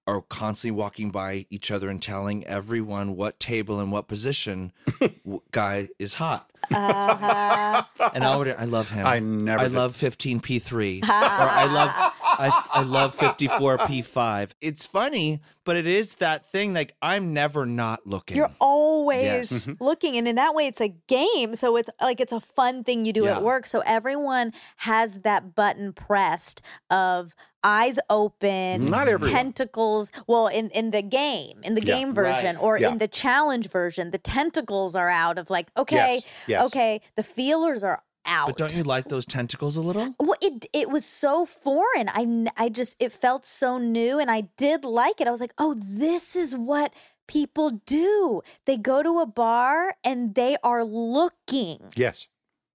are 0.06 0.20
constantly 0.20 0.76
walking 0.78 1.10
by 1.10 1.46
each 1.48 1.70
other 1.70 1.88
and 1.88 2.02
telling 2.02 2.44
everyone 2.46 3.16
what 3.16 3.40
table 3.40 3.80
and 3.80 3.90
what 3.90 4.06
position 4.06 4.70
guy 5.50 5.88
is 5.98 6.14
hot. 6.14 6.50
Uh-huh. 6.72 7.82
And 8.14 8.24
I 8.24 8.36
would, 8.36 8.48
I 8.48 8.64
love 8.64 8.90
him. 8.90 9.06
I 9.06 9.18
never 9.18 9.60
I 9.60 9.64
did. 9.64 9.72
love 9.72 9.92
15p3, 9.96 11.02
or 11.02 11.06
I 11.10 11.64
love, 11.66 11.90
I, 12.22 12.66
I 12.74 12.82
love 12.82 13.16
54p5. 13.16 14.52
It's 14.60 14.86
funny, 14.86 15.40
but 15.64 15.76
it 15.76 15.86
is 15.86 16.16
that 16.16 16.46
thing. 16.50 16.74
Like 16.74 16.94
I'm 17.02 17.32
never 17.32 17.66
not 17.66 18.06
looking. 18.06 18.36
You're 18.36 18.52
always 18.60 19.24
Yes. 19.24 19.52
Mm-hmm. 19.52 19.82
looking, 19.84 20.16
and 20.16 20.28
in 20.28 20.36
that 20.36 20.54
way, 20.54 20.66
it's 20.66 20.80
a 20.80 20.88
game. 21.08 21.54
So 21.56 21.76
it's 21.76 21.90
like 22.00 22.20
it's 22.20 22.32
a 22.32 22.40
fun 22.40 22.84
thing 22.84 23.04
you 23.04 23.12
do 23.12 23.24
Yeah. 23.24 23.36
at 23.36 23.42
work. 23.42 23.66
So 23.66 23.82
everyone 23.86 24.52
has 24.78 25.20
that 25.20 25.54
button 25.54 25.92
pressed 25.92 26.60
of 26.90 27.34
eyes 27.66 27.98
open, 28.10 28.84
Not 28.84 29.08
everyone. 29.08 29.34
tentacles. 29.34 30.12
Well, 30.26 30.48
in 30.48 30.68
in 30.70 30.90
the 30.90 31.00
game, 31.00 31.60
in 31.62 31.74
the 31.74 31.80
Yeah. 31.82 31.94
game 31.94 32.12
version, 32.12 32.56
Right. 32.56 32.62
or 32.62 32.78
Yeah. 32.78 32.90
in 32.90 32.98
the 32.98 33.08
challenge 33.08 33.70
version, 33.70 34.10
the 34.10 34.18
tentacles 34.18 34.94
are 34.94 35.08
out 35.08 35.38
of 35.38 35.48
like, 35.48 35.68
okay, 35.74 36.20
yes. 36.46 36.53
Okay, 36.62 37.00
the 37.16 37.22
feelers 37.22 37.82
are 37.82 38.02
out. 38.26 38.46
but 38.48 38.56
don't 38.56 38.76
you 38.76 38.84
like 38.84 39.08
those 39.08 39.26
tentacles 39.26 39.76
a 39.76 39.80
little? 39.82 40.14
Well, 40.18 40.36
it 40.40 40.66
it 40.72 40.88
was 40.90 41.04
so 41.04 41.44
foreign. 41.44 42.08
I 42.08 42.46
I 42.56 42.68
just 42.68 42.96
it 43.00 43.12
felt 43.12 43.44
so 43.44 43.78
new, 43.78 44.18
and 44.18 44.30
I 44.30 44.42
did 44.56 44.84
like 44.84 45.20
it. 45.20 45.26
I 45.28 45.30
was 45.30 45.40
like, 45.40 45.54
oh, 45.58 45.74
this 45.78 46.34
is 46.36 46.54
what 46.56 46.94
people 47.26 47.70
do. 47.86 48.42
They 48.66 48.76
go 48.76 49.02
to 49.02 49.18
a 49.20 49.26
bar 49.26 49.96
and 50.04 50.34
they 50.34 50.56
are 50.62 50.84
looking, 50.84 51.78
Yes. 51.96 52.28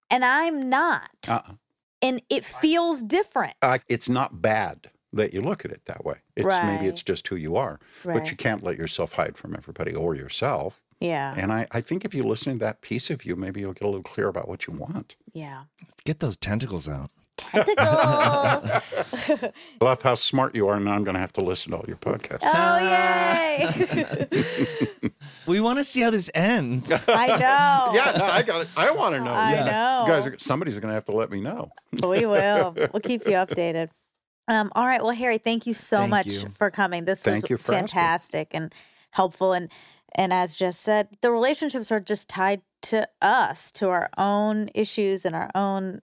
and 0.09 0.25
I'm 0.25 0.69
not, 0.69 1.09
Uh-uh. 1.27 1.53
and 2.01 2.21
it 2.29 2.43
feels 2.45 3.03
different. 3.03 3.53
Uh, 3.61 3.77
it's 3.87 4.09
not 4.09 4.41
bad 4.41 4.89
that 5.13 5.33
you 5.33 5.41
look 5.41 5.65
at 5.65 5.71
it 5.71 5.85
that 5.85 6.03
way. 6.05 6.15
It's 6.35 6.45
maybe 6.47 6.87
it's 6.87 7.03
just 7.03 7.27
who 7.27 7.35
you 7.35 7.55
are. 7.57 7.79
right. 8.03 8.13
But 8.15 8.31
you 8.31 8.37
can't 8.37 8.63
let 8.63 8.77
yourself 8.77 9.13
hide 9.13 9.37
from 9.37 9.55
everybody 9.55 9.93
or 9.95 10.15
yourself. 10.15 10.81
Yeah, 10.99 11.33
And 11.37 11.53
I, 11.53 11.65
I 11.71 11.79
think 11.81 12.03
if 12.03 12.13
you 12.13 12.23
listen 12.23 12.53
to 12.53 12.59
that 12.59 12.81
piece 12.81 13.09
of 13.09 13.23
you, 13.23 13.35
maybe 13.37 13.61
you'll 13.61 13.71
get 13.73 13.83
a 13.83 13.87
little 13.87 14.03
clear 14.03 14.27
about 14.27 14.49
what 14.49 14.67
you 14.67 14.73
want. 14.73 15.15
yeah. 15.33 15.63
Get 16.05 16.19
those 16.19 16.35
tentacles 16.37 16.89
out. 16.89 17.11
Tentacles. 17.37 19.29
Love 19.81 20.01
how 20.01 20.15
smart 20.15 20.55
you 20.55 20.67
are, 20.67 20.79
now 20.79 20.93
I'm 20.93 21.03
going 21.03 21.13
to 21.13 21.19
have 21.21 21.33
to 21.33 21.41
listen 21.41 21.71
to 21.71 21.77
all 21.77 21.85
your 21.87 21.97
podcasts. 21.97 22.39
oh 22.43 22.79
yay! 25.01 25.11
We 25.47 25.61
want 25.61 25.77
to 25.79 25.83
see 25.83 26.01
how 26.01 26.09
this 26.09 26.29
ends. 26.33 26.91
I 26.91 27.27
know. 27.27 27.91
yeah, 27.93 28.15
no, 28.17 28.25
I 28.25 28.41
got 28.43 28.63
it. 28.63 28.67
I 28.75 28.91
want 28.91 29.15
to 29.15 29.21
know. 29.21 29.31
I 29.31 29.53
yeah. 29.53 29.65
know. 29.65 30.03
You 30.05 30.11
guys, 30.11 30.27
are, 30.27 30.37
somebody's 30.39 30.79
going 30.79 30.89
to 30.89 30.95
have 30.95 31.05
to 31.05 31.11
let 31.13 31.31
me 31.31 31.39
know. 31.39 31.71
we 31.93 32.25
will. 32.25 32.73
We'll 32.75 33.01
keep 33.01 33.25
you 33.25 33.33
updated. 33.33 33.89
Um, 34.47 34.71
all 34.75 34.85
right. 34.85 35.01
Well, 35.01 35.11
Harry, 35.11 35.37
thank 35.37 35.65
you 35.67 35.73
so 35.73 35.97
Thank 35.97 36.09
much 36.09 36.27
you. 36.27 36.49
for 36.49 36.71
coming. 36.71 37.05
This 37.05 37.23
Thank 37.23 37.43
was 37.43 37.49
you 37.51 37.57
for 37.57 37.73
asking. 37.73 37.87
fantastic 37.87 38.47
and 38.51 38.73
helpful. 39.11 39.53
And 39.53 39.69
and 40.15 40.33
as 40.33 40.55
Jess 40.55 40.77
said, 40.77 41.09
the 41.21 41.31
relationships 41.31 41.91
are 41.91 41.99
just 41.99 42.29
tied 42.29 42.61
to 42.83 43.07
us, 43.21 43.71
to 43.73 43.89
our 43.89 44.09
own 44.17 44.69
issues 44.73 45.25
and 45.25 45.35
our 45.35 45.49
own 45.55 46.01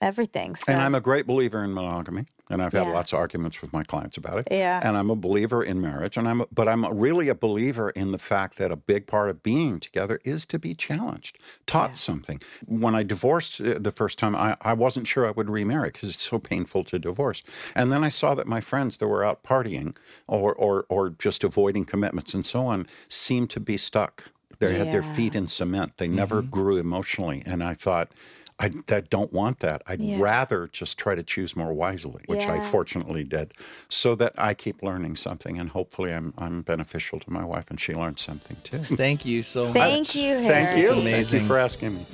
everything. 0.00 0.54
So 0.54 0.72
And 0.72 0.82
I'm 0.82 0.94
a 0.94 1.00
great 1.00 1.26
believer 1.26 1.64
in 1.64 1.72
monogamy, 1.72 2.26
and 2.50 2.62
I've 2.62 2.72
had 2.72 2.86
Yeah. 2.86 2.92
lots 2.92 3.12
of 3.12 3.18
arguments 3.18 3.60
with 3.62 3.72
my 3.72 3.84
clients 3.84 4.16
about 4.16 4.38
it. 4.38 4.48
yeah, 4.50 4.80
And 4.82 4.96
I'm 4.96 5.10
a 5.10 5.16
believer 5.16 5.62
in 5.62 5.80
marriage, 5.80 6.16
and 6.16 6.28
I'm 6.28 6.42
a, 6.42 6.46
but 6.52 6.68
I'm 6.68 6.84
really 6.96 7.28
a 7.28 7.34
believer 7.34 7.90
in 7.90 8.12
the 8.12 8.18
fact 8.18 8.58
that 8.58 8.70
a 8.70 8.76
big 8.76 9.06
part 9.06 9.30
of 9.30 9.42
being 9.42 9.80
together 9.80 10.20
is 10.24 10.44
to 10.46 10.58
be 10.58 10.74
challenged, 10.74 11.38
taught 11.66 11.90
Yeah. 11.90 11.94
something. 11.94 12.40
When 12.66 12.94
I 12.94 13.02
divorced 13.02 13.60
uh, 13.60 13.78
the 13.78 13.92
first 13.92 14.18
time, 14.18 14.34
I, 14.36 14.56
I 14.60 14.74
wasn't 14.74 15.06
sure 15.06 15.26
I 15.26 15.30
would 15.30 15.48
remarry 15.50 15.90
because 15.90 16.10
it's 16.10 16.28
so 16.28 16.38
painful 16.38 16.84
to 16.84 16.98
divorce. 16.98 17.42
And 17.74 17.90
then 17.92 18.04
I 18.04 18.08
saw 18.10 18.34
that 18.34 18.46
my 18.46 18.60
friends 18.60 18.98
that 18.98 19.08
were 19.08 19.24
out 19.24 19.42
partying 19.42 19.96
or 20.28 20.54
or 20.54 20.84
or 20.88 21.10
just 21.10 21.44
avoiding 21.44 21.84
commitments 21.84 22.34
and 22.34 22.44
so 22.44 22.66
on 22.66 22.86
seemed 23.08 23.50
to 23.50 23.60
be 23.60 23.76
stuck. 23.78 24.30
They 24.60 24.74
had 24.76 24.90
their 24.90 25.02
feet 25.02 25.34
in 25.34 25.46
cement. 25.46 25.96
They 25.98 26.08
never 26.08 26.42
grew 26.42 26.76
emotionally, 26.76 27.42
and 27.46 27.62
I 27.62 27.74
thought. 27.74 28.12
I, 28.60 28.70
I 28.88 29.00
don't 29.00 29.32
want 29.32 29.58
that. 29.60 29.82
I'd 29.86 30.00
Yeah. 30.00 30.20
rather 30.20 30.68
just 30.68 30.96
try 30.96 31.14
to 31.14 31.22
choose 31.22 31.56
more 31.56 31.72
wisely, 31.72 32.22
which 32.26 32.46
I 32.46 32.60
fortunately 32.60 33.24
did, 33.24 33.52
so 33.88 34.14
that 34.14 34.32
I 34.38 34.54
keep 34.54 34.82
learning 34.82 35.16
something, 35.16 35.58
and 35.58 35.70
hopefully 35.70 36.12
I'm 36.12 36.32
I'm 36.38 36.62
beneficial 36.62 37.18
to 37.20 37.30
my 37.30 37.44
wife, 37.44 37.68
and 37.70 37.80
she 37.80 37.94
learns 37.94 38.20
something 38.22 38.56
too. 38.62 38.78
Thank 38.96 39.26
you 39.26 39.42
so 39.42 39.66
much. 39.66 39.74
thank 39.74 40.14
you, 40.14 40.34
Harry. 40.34 40.46
Thank 40.46 40.78
you. 40.78 40.90
It's 41.00 41.30
Thank 41.30 41.42
you 41.42 41.48
for 41.48 41.58
asking 41.58 41.94
me. 41.96 42.06